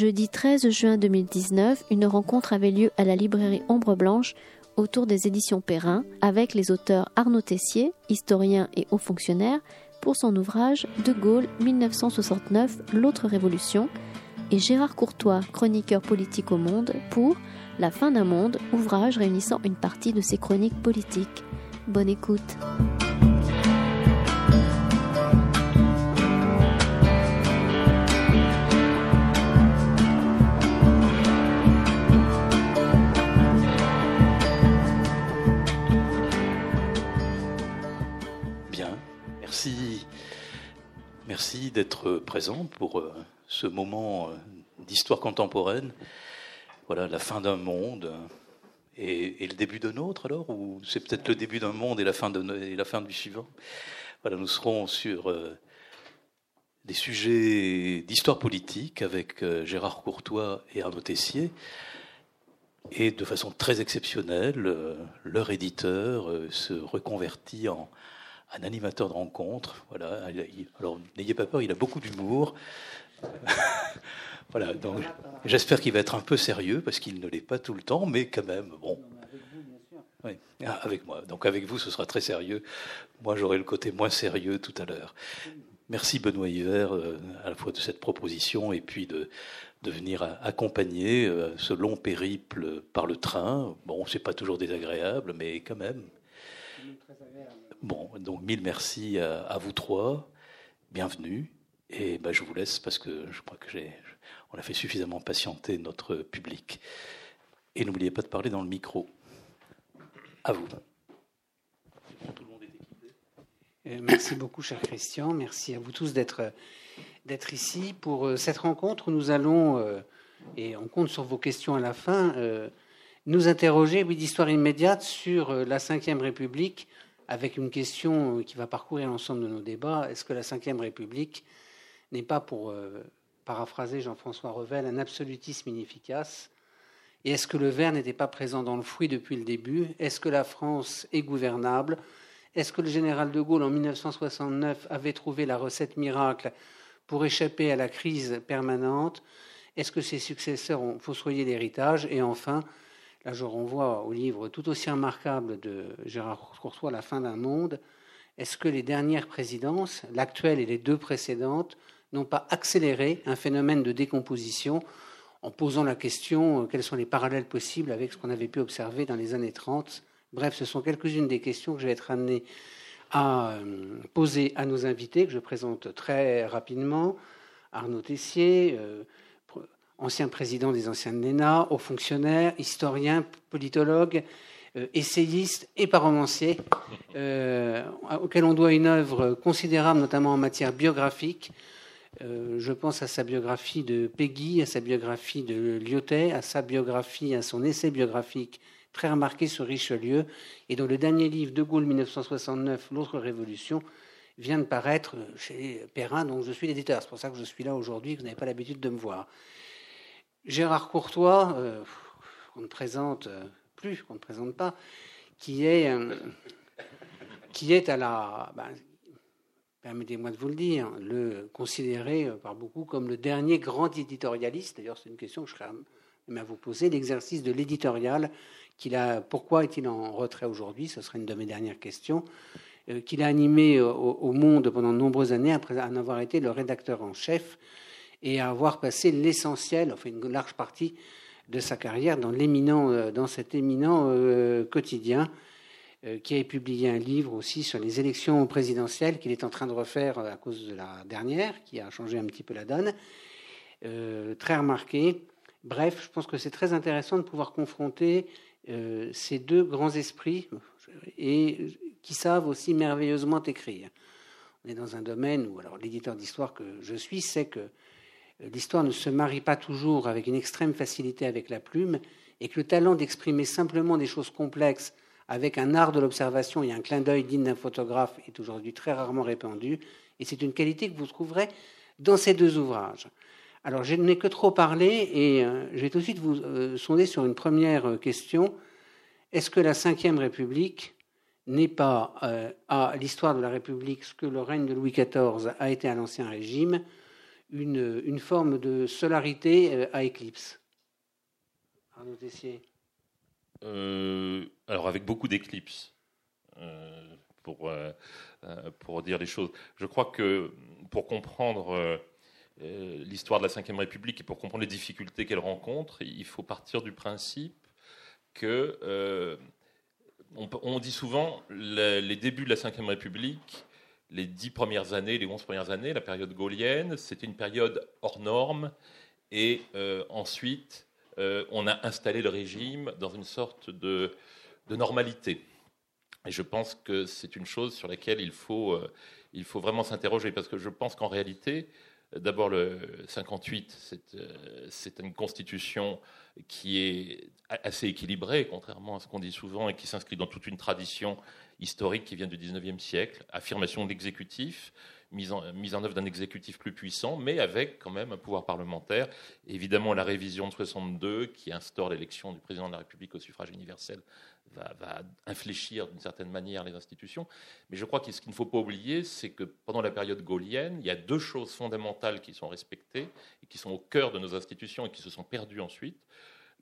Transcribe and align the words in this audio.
Jeudi 0.00 0.30
13 0.30 0.70
juin 0.70 0.96
2019, 0.96 1.84
une 1.90 2.06
rencontre 2.06 2.54
avait 2.54 2.70
lieu 2.70 2.90
à 2.96 3.04
la 3.04 3.16
librairie 3.16 3.60
Ombre 3.68 3.96
Blanche 3.96 4.34
autour 4.78 5.06
des 5.06 5.26
éditions 5.26 5.60
Perrin 5.60 6.04
avec 6.22 6.54
les 6.54 6.70
auteurs 6.70 7.10
Arnaud 7.16 7.42
Tessier, 7.42 7.92
historien 8.08 8.70
et 8.74 8.86
haut 8.90 8.96
fonctionnaire, 8.96 9.60
pour 10.00 10.16
son 10.16 10.34
ouvrage 10.36 10.86
De 11.04 11.12
Gaulle 11.12 11.48
1969, 11.62 12.94
l'autre 12.94 13.28
révolution, 13.28 13.90
et 14.50 14.58
Gérard 14.58 14.96
Courtois, 14.96 15.40
chroniqueur 15.52 16.00
politique 16.00 16.50
au 16.50 16.56
Monde, 16.56 16.94
pour 17.10 17.36
La 17.78 17.90
fin 17.90 18.10
d'un 18.10 18.24
monde, 18.24 18.56
ouvrage 18.72 19.18
réunissant 19.18 19.60
une 19.64 19.76
partie 19.76 20.14
de 20.14 20.22
ses 20.22 20.38
chroniques 20.38 20.80
politiques. 20.82 21.44
Bonne 21.88 22.08
écoute. 22.08 22.56
D'être 41.72 42.16
présent 42.16 42.64
pour 42.64 42.98
euh, 42.98 43.14
ce 43.46 43.68
moment 43.68 44.30
euh, 44.30 44.34
d'histoire 44.88 45.20
contemporaine. 45.20 45.92
Voilà, 46.88 47.06
la 47.06 47.20
fin 47.20 47.40
d'un 47.40 47.54
monde 47.54 48.12
et, 48.96 49.46
le 49.46 49.54
début 49.54 49.78
d'un 49.78 49.96
autre, 49.96 50.26
alors 50.26 50.50
Ou 50.50 50.80
c'est 50.84 50.98
peut-être 50.98 51.28
le 51.28 51.36
début 51.36 51.60
d'un 51.60 51.72
monde 51.72 52.00
et 52.00 52.04
la 52.04 52.12
fin, 52.12 52.28
de, 52.28 52.60
et 52.60 52.74
la 52.74 52.84
fin 52.84 53.00
du 53.02 53.12
suivant? 53.12 53.46
Voilà, 54.22 54.36
nous 54.36 54.48
serons 54.48 54.88
sur 54.88 55.30
euh, 55.30 55.56
des 56.84 56.94
sujets 56.94 58.02
d'histoire 58.02 58.40
politique 58.40 59.00
avec 59.00 59.44
Gérard 59.64 60.02
Courtois 60.02 60.64
et 60.74 60.82
Arnaud 60.82 61.00
Tessier. 61.00 61.52
Et 62.90 63.12
de 63.12 63.24
façon 63.24 63.52
très 63.52 63.80
exceptionnelle, 63.80 64.96
leur 65.22 65.50
éditeur 65.50 66.32
se 66.50 66.72
reconvertit 66.72 67.68
en, 67.68 67.88
un 68.52 68.62
animateur 68.62 69.08
de 69.08 69.14
rencontre. 69.14 69.84
Voilà. 69.90 70.26
Alors, 70.78 71.00
n'ayez 71.16 71.34
pas 71.34 71.46
peur, 71.46 71.62
il 71.62 71.70
a 71.70 71.74
beaucoup 71.74 72.00
d'humour. 72.00 72.54
voilà, 74.50 74.72
donc 74.72 75.02
j'espère 75.44 75.80
qu'il 75.80 75.92
va 75.92 75.98
être 75.98 76.14
un 76.14 76.20
peu 76.20 76.36
sérieux 76.36 76.80
parce 76.80 76.98
qu'il 76.98 77.20
ne 77.20 77.28
l'est 77.28 77.40
pas 77.40 77.58
tout 77.58 77.74
le 77.74 77.82
temps, 77.82 78.06
mais 78.06 78.28
quand 78.28 78.46
même, 78.46 78.70
bon. 78.80 78.98
Oui, 80.22 80.32
ah, 80.66 80.78
avec 80.82 81.06
moi. 81.06 81.22
Donc 81.28 81.46
avec 81.46 81.64
vous, 81.64 81.78
ce 81.78 81.90
sera 81.90 82.04
très 82.04 82.20
sérieux. 82.20 82.62
Moi, 83.22 83.36
j'aurai 83.36 83.56
le 83.56 83.64
côté 83.64 83.90
moins 83.90 84.10
sérieux 84.10 84.58
tout 84.58 84.74
à 84.80 84.84
l'heure. 84.84 85.14
Merci 85.88 86.18
Benoît 86.18 86.48
Hiver 86.48 86.94
euh, 86.94 87.18
à 87.42 87.48
la 87.48 87.56
fois 87.56 87.72
de 87.72 87.78
cette 87.78 88.00
proposition 88.00 88.72
et 88.72 88.80
puis 88.80 89.06
de, 89.06 89.28
de 89.82 89.90
venir 89.90 90.22
accompagner 90.42 91.26
euh, 91.26 91.56
ce 91.56 91.72
long 91.72 91.96
périple 91.96 92.82
par 92.92 93.06
le 93.06 93.16
train. 93.16 93.76
Bon, 93.86 94.06
c'est 94.06 94.18
pas 94.20 94.34
toujours 94.34 94.58
désagréable, 94.58 95.34
mais 95.36 95.60
quand 95.60 95.76
même. 95.76 96.02
Bon, 97.82 98.10
donc 98.18 98.42
mille 98.42 98.60
merci 98.60 99.18
à, 99.18 99.56
vous 99.58 99.72
trois. 99.72 100.30
Bienvenue. 100.92 101.50
Et 101.88 102.18
ben, 102.18 102.30
je 102.30 102.44
vous 102.44 102.52
laisse 102.52 102.78
parce 102.78 102.98
que 102.98 103.30
je 103.32 103.40
crois 103.40 103.56
que 103.56 103.70
j'ai, 103.70 103.94
on 104.52 104.58
a 104.58 104.62
fait 104.62 104.74
suffisamment 104.74 105.18
patienter 105.18 105.78
notre 105.78 106.16
public. 106.16 106.78
Et 107.74 107.86
n'oubliez 107.86 108.10
pas 108.10 108.20
de 108.20 108.26
parler 108.26 108.50
dans 108.50 108.60
le 108.60 108.68
micro. 108.68 109.08
À 110.44 110.52
vous. 110.52 110.66
Euh, 113.86 113.98
merci 114.02 114.34
beaucoup, 114.34 114.60
cher 114.60 114.78
Christian. 114.82 115.32
Merci 115.32 115.74
à 115.74 115.78
vous 115.78 115.90
tous 115.90 116.12
d'être, 116.12 116.52
ici. 117.50 117.94
Pour 117.98 118.26
euh, 118.26 118.36
cette 118.36 118.58
rencontre, 118.58 119.10
nous 119.10 119.30
allons, 119.30 119.78
euh, 119.78 120.00
et 120.58 120.76
on 120.76 120.86
compte 120.86 121.08
sur 121.08 121.24
vos 121.24 121.38
questions 121.38 121.76
à 121.76 121.80
la 121.80 121.94
fin, 121.94 122.34
nous 123.24 123.48
interroger, 123.48 124.02
oui, 124.02 124.16
d'histoire 124.16 124.50
immédiate 124.50 125.00
sur 125.00 125.52
la 125.52 125.78
Ve 125.78 126.20
République 126.20 126.86
avec 127.30 127.56
une 127.56 127.70
question 127.70 128.42
qui 128.42 128.56
va 128.56 128.66
parcourir 128.66 129.08
l'ensemble 129.08 129.42
de 129.42 129.46
nos 129.46 129.60
débats. 129.60 130.10
Est-ce 130.10 130.24
que 130.24 130.32
la 130.32 130.40
Ve 130.40 130.80
République 130.80 131.44
n'est 132.10 132.24
pas, 132.24 132.40
pour 132.40 132.70
euh, 132.70 133.04
paraphraser 133.44 134.00
Jean-François 134.00 134.50
Revel, 134.50 134.84
un 134.84 134.98
absolutisme 134.98 135.68
inefficace? 135.68 136.50
Et 137.24 137.30
est-ce 137.30 137.46
que 137.46 137.56
le 137.56 137.68
verre 137.68 137.92
n'était 137.92 138.12
pas 138.12 138.26
présent 138.26 138.64
dans 138.64 138.74
le 138.74 138.82
fruit 138.82 139.06
depuis 139.06 139.36
le 139.36 139.44
début? 139.44 139.86
Est-ce 140.00 140.18
que 140.18 140.28
la 140.28 140.42
France 140.42 141.06
est 141.12 141.22
gouvernable? 141.22 141.98
Est-ce 142.56 142.72
que 142.72 142.82
le 142.82 142.88
général 142.88 143.30
de 143.30 143.40
Gaulle, 143.40 143.62
en 143.62 143.70
1969, 143.70 144.88
avait 144.90 145.12
trouvé 145.12 145.46
la 145.46 145.56
recette 145.56 145.96
miracle 145.96 146.50
pour 147.06 147.24
échapper 147.24 147.70
à 147.70 147.76
la 147.76 147.88
crise 147.88 148.42
permanente? 148.44 149.22
Est-ce 149.76 149.92
que 149.92 150.00
ses 150.00 150.18
successeurs 150.18 150.82
ont 150.82 150.98
fossoyé 150.98 151.44
l'héritage? 151.44 152.08
Et 152.10 152.22
enfin, 152.22 152.64
Là, 153.26 153.34
je 153.34 153.44
renvoie 153.44 154.04
au 154.04 154.12
livre 154.12 154.48
tout 154.48 154.68
aussi 154.70 154.88
remarquable 154.88 155.60
de 155.60 155.84
Gérard 156.06 156.52
Courtois, 156.60 156.90
La 156.90 157.02
fin 157.02 157.20
d'un 157.20 157.36
monde. 157.36 157.78
Est-ce 158.38 158.56
que 158.56 158.68
les 158.68 158.82
dernières 158.82 159.26
présidences, 159.26 160.02
l'actuelle 160.14 160.58
et 160.58 160.64
les 160.64 160.78
deux 160.78 160.96
précédentes, 160.96 161.76
n'ont 162.14 162.24
pas 162.24 162.46
accéléré 162.48 163.22
un 163.26 163.36
phénomène 163.36 163.82
de 163.82 163.92
décomposition 163.92 164.80
en 165.42 165.50
posant 165.50 165.84
la 165.84 165.94
question 165.94 166.62
euh, 166.62 166.66
quels 166.66 166.82
sont 166.82 166.96
les 166.96 167.04
parallèles 167.04 167.44
possibles 167.44 167.92
avec 167.92 168.12
ce 168.12 168.16
qu'on 168.16 168.30
avait 168.30 168.48
pu 168.48 168.58
observer 168.58 169.04
dans 169.04 169.16
les 169.16 169.34
années 169.34 169.52
30 169.52 170.02
Bref, 170.32 170.54
ce 170.54 170.64
sont 170.64 170.80
quelques-unes 170.80 171.28
des 171.28 171.40
questions 171.40 171.74
que 171.74 171.80
je 171.80 171.86
vais 171.86 171.92
être 171.92 172.10
amené 172.10 172.44
à 173.10 173.52
euh, 173.52 173.98
poser 174.14 174.52
à 174.56 174.64
nos 174.64 174.86
invités, 174.86 175.26
que 175.26 175.32
je 175.32 175.38
présente 175.38 175.94
très 175.94 176.46
rapidement. 176.46 177.16
Arnaud 177.72 178.00
Tessier, 178.00 178.76
euh, 178.78 179.04
ancien 180.00 180.28
président 180.28 180.72
des 180.72 180.88
anciennes 180.88 181.20
NENA, 181.20 181.68
haut 181.70 181.78
fonctionnaire, 181.78 182.54
historien, 182.58 183.24
politologue, 183.50 184.24
euh, 184.76 184.86
essayiste 184.94 185.68
et 185.76 185.86
paromancier, 185.86 186.58
euh, 187.16 187.82
auquel 188.22 188.44
on 188.44 188.54
doit 188.54 188.72
une 188.72 188.86
œuvre 188.86 189.34
considérable, 189.34 190.00
notamment 190.00 190.32
en 190.32 190.36
matière 190.36 190.72
biographique. 190.72 191.52
Euh, 192.22 192.56
je 192.58 192.72
pense 192.72 193.02
à 193.02 193.06
sa 193.06 193.24
biographie 193.24 193.82
de 193.82 194.06
Peggy, 194.06 194.62
à 194.62 194.66
sa 194.66 194.80
biographie 194.80 195.42
de 195.42 195.78
Lyotet, 195.78 196.32
à 196.32 196.42
sa 196.42 196.62
biographie, 196.62 197.34
à 197.34 197.42
son 197.42 197.62
essai 197.64 197.90
biographique 197.90 198.60
très 198.92 199.10
remarqué 199.10 199.46
sur 199.46 199.66
Richelieu, 199.66 200.24
et 200.68 200.76
dont 200.76 200.86
le 200.86 200.98
dernier 200.98 201.28
livre, 201.28 201.52
De 201.52 201.62
Gaulle 201.62 201.86
1969, 201.86 202.88
L'autre 202.92 203.18
révolution, 203.18 203.82
vient 204.38 204.58
de 204.58 204.64
paraître 204.64 205.16
chez 205.36 205.84
Perrin, 205.94 206.24
dont 206.24 206.42
je 206.42 206.52
suis 206.52 206.66
l'éditeur. 206.66 207.02
C'est 207.02 207.08
pour 207.08 207.18
ça 207.18 207.30
que 207.30 207.36
je 207.36 207.44
suis 207.44 207.62
là 207.62 207.74
aujourd'hui, 207.74 208.14
que 208.14 208.20
vous 208.20 208.24
n'avez 208.24 208.36
pas 208.36 208.46
l'habitude 208.46 208.80
de 208.80 208.88
me 208.88 208.98
voir. 208.98 209.28
Gérard 210.46 210.88
Courtois, 210.88 211.54
euh, 211.58 211.82
qu'on 212.54 212.62
ne 212.62 212.66
présente 212.66 213.26
euh, 213.26 213.44
plus, 213.76 214.02
qu'on 214.02 214.14
ne 214.14 214.18
présente 214.18 214.54
pas, 214.54 214.74
qui 215.38 215.66
est, 215.66 215.90
euh, 215.90 216.14
à 217.88 217.96
la, 217.96 218.52
ben, 218.56 218.68
permettez-moi 219.82 220.30
de 220.30 220.36
vous 220.36 220.48
le 220.48 220.54
dire, 220.54 220.90
le 220.98 221.50
considéré 221.52 222.30
par 222.42 222.54
beaucoup 222.54 222.84
comme 222.84 223.08
le 223.08 223.18
dernier 223.18 223.58
grand 223.58 223.96
éditorialiste. 223.98 224.78
D'ailleurs, 224.78 224.96
c'est 224.96 225.10
une 225.10 225.16
question 225.16 225.44
que 225.44 225.50
je 225.50 225.54
serais 225.56 225.66
à 225.66 226.44
vous 226.44 226.56
poser. 226.56 226.88
L'exercice 226.88 227.42
de 227.42 227.52
l'éditorial, 227.52 228.30
qu'il 228.78 228.96
a, 228.96 229.20
pourquoi 229.20 229.64
est-il 229.64 229.86
en 229.88 230.10
retrait 230.12 230.46
aujourd'hui? 230.46 230.88
Ce 230.88 231.02
serait 231.02 231.18
une 231.18 231.26
de 231.26 231.34
mes 231.34 231.46
dernières 231.46 231.78
questions. 231.78 232.24
qu'il 233.04 233.22
a 233.22 233.26
animé 233.26 233.78
au, 233.80 234.32
Monde 234.32 234.70
pendant 234.70 234.92
de 234.92 234.98
nombreuses 234.98 235.32
années 235.32 235.52
après 235.52 235.78
en 235.78 235.96
avoir 235.96 236.20
été 236.20 236.40
le 236.40 236.50
rédacteur 236.50 237.02
en 237.02 237.12
chef 237.12 237.58
et 238.22 238.40
à 238.40 238.50
avoir 238.50 238.80
passé 238.80 239.12
l'essentiel, 239.12 239.92
enfin 239.92 240.10
une 240.10 240.28
large 240.28 240.54
partie 240.54 240.94
de 241.48 241.60
sa 241.60 241.76
carrière 241.76 242.16
dans, 242.16 242.30
l'éminent, 242.30 242.90
euh, 242.90 243.10
dans 243.10 243.26
cet 243.26 243.54
éminent 243.54 244.06
euh, 244.08 244.64
quotidien, 244.64 245.30
euh, 246.04 246.18
qui 246.18 246.38
a 246.38 246.44
publié 246.44 246.88
un 246.88 246.98
livre 246.98 247.34
aussi 247.34 247.62
sur 247.62 247.78
les 247.78 248.00
élections 248.00 248.46
présidentielles 248.46 249.18
qu'il 249.18 249.32
est 249.32 249.44
en 249.44 249.50
train 249.50 249.66
de 249.66 249.72
refaire 249.72 250.18
à 250.18 250.36
cause 250.36 250.68
de 250.68 250.74
la 250.74 251.02
dernière, 251.06 251.62
qui 251.64 251.80
a 251.80 251.90
changé 251.90 252.18
un 252.18 252.24
petit 252.24 252.42
peu 252.42 252.54
la 252.54 252.64
donne, 252.64 252.94
très 254.38 254.56
remarqué. 254.56 255.22
Bref, 255.64 256.02
je 256.02 256.08
pense 256.10 256.26
que 256.26 256.36
c'est 256.36 256.50
très 256.50 256.74
intéressant 256.74 257.16
de 257.16 257.22
pouvoir 257.22 257.52
confronter 257.52 258.26
ces 259.12 259.38
deux 259.38 259.64
grands 259.64 259.90
esprits 259.90 260.50
et 261.16 261.78
qui 262.02 262.12
savent 262.12 262.46
aussi 262.46 262.74
merveilleusement 262.74 263.42
écrire. 263.42 263.88
On 264.64 264.68
est 264.68 264.74
dans 264.74 264.96
un 264.96 265.02
domaine 265.02 265.46
où, 265.46 265.60
alors 265.60 265.78
l'éditeur 265.78 266.14
d'histoire 266.14 266.52
que 266.52 266.64
je 266.82 266.94
suis 266.94 267.22
sait 267.22 267.46
que 267.46 267.70
l'histoire 268.52 268.84
ne 268.84 268.90
se 268.90 269.10
marie 269.10 269.40
pas 269.40 269.56
toujours 269.56 270.08
avec 270.08 270.26
une 270.26 270.34
extrême 270.34 270.74
facilité 270.74 271.26
avec 271.26 271.50
la 271.50 271.60
plume, 271.60 271.98
et 272.40 272.48
que 272.48 272.58
le 272.58 272.64
talent 272.64 272.94
d'exprimer 272.94 273.44
simplement 273.44 273.98
des 273.98 274.06
choses 274.06 274.30
complexes 274.30 274.94
avec 275.28 275.58
un 275.58 275.74
art 275.74 275.92
de 275.92 276.00
l'observation 276.00 276.62
et 276.62 276.72
un 276.72 276.80
clin 276.80 277.00
d'œil 277.00 277.24
digne 277.24 277.44
d'un 277.44 277.54
photographe 277.54 278.18
est 278.26 278.40
aujourd'hui 278.40 278.72
très 278.72 278.92
rarement 278.92 279.22
répandu, 279.22 279.78
et 280.18 280.24
c'est 280.24 280.42
une 280.42 280.52
qualité 280.52 280.90
que 280.90 280.96
vous 280.96 281.06
trouverez 281.06 281.48
dans 281.98 282.16
ces 282.16 282.34
deux 282.34 282.58
ouvrages. 282.58 283.06
Alors, 283.62 283.84
je 283.84 283.94
n'ai 283.94 284.16
que 284.16 284.26
trop 284.26 284.50
parlé, 284.50 285.10
et 285.12 285.44
euh, 285.44 285.66
je 285.74 285.80
vais 285.80 285.90
tout 285.90 285.98
de 285.98 286.04
suite 286.04 286.18
vous 286.18 286.40
euh, 286.40 286.78
sonder 286.78 287.04
sur 287.04 287.26
une 287.26 287.34
première 287.34 288.00
question. 288.00 288.54
Est-ce 289.32 289.50
que 289.50 289.60
la 289.60 289.72
Ve 289.72 290.18
République 290.18 290.94
n'est 291.46 291.68
pas 291.68 292.14
à 292.68 292.94
l'histoire 292.96 293.34
de 293.34 293.40
la 293.40 293.48
République 293.48 294.04
ce 294.04 294.14
que 294.14 294.26
le 294.26 294.40
règne 294.40 294.66
de 294.66 294.74
Louis 294.74 294.92
XIV 294.92 295.52
a 295.58 295.70
été 295.70 295.88
à 295.88 295.94
l'Ancien 295.94 296.28
Régime, 296.28 296.80
une, 297.52 298.02
une 298.04 298.18
forme 298.18 298.58
de 298.58 298.86
solarité 298.86 299.88
à 299.92 300.02
éclipse 300.02 300.60
Arnaud 301.96 302.16
Tessier 302.16 302.62
Alors, 303.62 304.88
avec 304.88 305.04
beaucoup 305.04 305.28
d'éclipses. 305.28 305.92
pour, 307.42 307.70
pour 308.80 309.02
dire 309.02 309.18
les 309.18 309.26
choses. 309.26 309.50
Je 309.76 309.86
crois 309.86 310.06
que 310.06 310.52
pour 310.90 311.06
comprendre 311.06 312.00
euh, 312.62 313.02
l'histoire 313.04 313.40
de 313.40 313.46
la 313.46 313.62
Ve 313.62 313.78
République 313.78 314.20
et 314.20 314.24
pour 314.24 314.38
comprendre 314.38 314.60
les 314.60 314.66
difficultés 314.66 315.24
qu'elle 315.24 315.38
rencontre, 315.38 316.02
il 316.02 316.26
faut 316.26 316.42
partir 316.42 316.82
du 316.82 316.92
principe 316.92 317.56
que 318.34 318.78
euh, 318.82 319.36
on, 320.36 320.78
dit 320.78 320.92
souvent 320.92 321.42
les, 321.48 322.16
débuts 322.16 322.44
de 322.44 322.50
la 322.50 322.56
Ve 322.56 322.86
République, 322.86 323.64
les 324.10 324.26
dix 324.26 324.50
premières 324.50 324.92
années, 324.92 325.18
les 325.18 325.26
onze 325.26 325.42
premières 325.42 325.70
années, 325.70 325.92
la 325.92 326.00
période 326.00 326.32
gaulienne, 326.34 326.96
c'était 326.96 327.26
une 327.26 327.36
période 327.36 327.88
hors 328.02 328.18
norme, 328.20 328.72
et 329.32 329.62
euh, 329.74 330.04
ensuite 330.08 330.86
on 331.50 331.66
a 331.66 331.86
installé 331.86 332.22
le 332.22 332.30
régime 332.30 332.92
dans 332.98 333.10
une 333.10 333.24
sorte 333.24 333.68
de, 333.68 334.16
normalité. 334.70 335.44
Et 336.26 336.30
je 336.30 336.40
pense 336.40 336.74
que 336.74 337.04
c'est 337.04 337.36
une 337.36 337.44
chose 337.44 337.74
sur 337.74 337.88
laquelle 337.88 338.22
il 338.22 338.32
faut, 338.32 338.80
il 339.34 339.44
faut 339.44 339.60
vraiment 339.60 339.82
s'interroger, 339.82 340.32
parce 340.32 340.48
que 340.48 340.56
je 340.56 340.70
pense 340.70 340.94
qu'en 340.94 341.08
réalité, 341.08 341.68
D'abord, 342.16 342.48
le 342.48 343.04
58, 343.06 343.94
euh, 344.14 344.66
c'est 344.68 344.98
une 344.98 345.14
constitution 345.14 346.00
qui 346.48 346.78
est 346.78 347.30
assez 347.48 347.86
équilibrée, 347.86 348.48
contrairement 348.50 348.96
à 348.96 349.00
ce 349.00 349.06
qu'on 349.06 349.20
dit 349.20 349.30
souvent, 349.30 349.68
et 349.68 349.76
qui 349.76 349.86
s'inscrit 349.86 350.16
dans 350.16 350.26
toute 350.26 350.48
une 350.48 350.56
tradition 350.56 351.16
historique 351.60 352.04
qui 352.04 352.16
vient 352.16 352.26
du 352.26 352.38
19e 352.38 352.78
siècle. 352.78 353.24
Affirmation 353.30 353.84
de 353.84 353.90
l'exécutif, 353.90 354.72
mise 355.12 355.32
en, 355.32 355.52
mise 355.52 355.74
en 355.74 355.84
œuvre 355.84 355.94
d'un 355.94 356.04
exécutif 356.04 356.58
plus 356.58 356.72
puissant, 356.72 357.16
mais 357.16 357.38
avec 357.38 357.78
quand 357.78 357.90
même 357.90 358.12
un 358.12 358.16
pouvoir 358.16 358.44
parlementaire. 358.44 359.08
Évidemment, 359.46 359.94
la 359.94 360.04
révision 360.04 360.48
de 360.48 360.52
62, 360.52 361.26
qui 361.26 361.52
instaure 361.52 361.90
l'élection 361.90 362.32
du 362.32 362.40
président 362.40 362.66
de 362.66 362.72
la 362.72 362.78
République 362.78 363.14
au 363.14 363.20
suffrage 363.20 363.50
universel 363.50 364.00
va, 364.52 365.02
infléchir 365.26 365.86
d'une 365.86 366.00
certaine 366.00 366.30
manière 366.30 366.64
les 366.64 366.74
institutions. 366.74 367.26
Mais 367.70 367.76
je 367.76 367.84
crois 367.84 368.00
que 368.00 368.10
ce 368.10 368.20
qu'il 368.20 368.30
ne 368.30 368.34
faut 368.34 368.46
pas 368.46 368.58
oublier, 368.58 369.04
c'est 369.04 369.30
que 369.30 369.44
pendant 369.44 369.80
la 369.80 369.90
période 369.90 370.22
gaulienne, 370.22 370.78
il 370.80 370.86
y 370.86 370.90
a 370.90 370.96
deux 370.96 371.18
choses 371.18 371.52
fondamentales 371.52 372.20
qui 372.20 372.34
sont 372.34 372.48
respectées 372.48 373.08
et 373.42 373.46
qui 373.48 373.58
sont 373.58 373.70
au 373.70 373.78
cœur 373.78 374.10
de 374.10 374.18
nos 374.18 374.34
institutions 374.34 374.86
et 374.86 374.90
qui 374.90 375.02
se 375.02 375.10
sont 375.10 375.22
perdues 375.22 375.60
ensuite. 375.60 376.00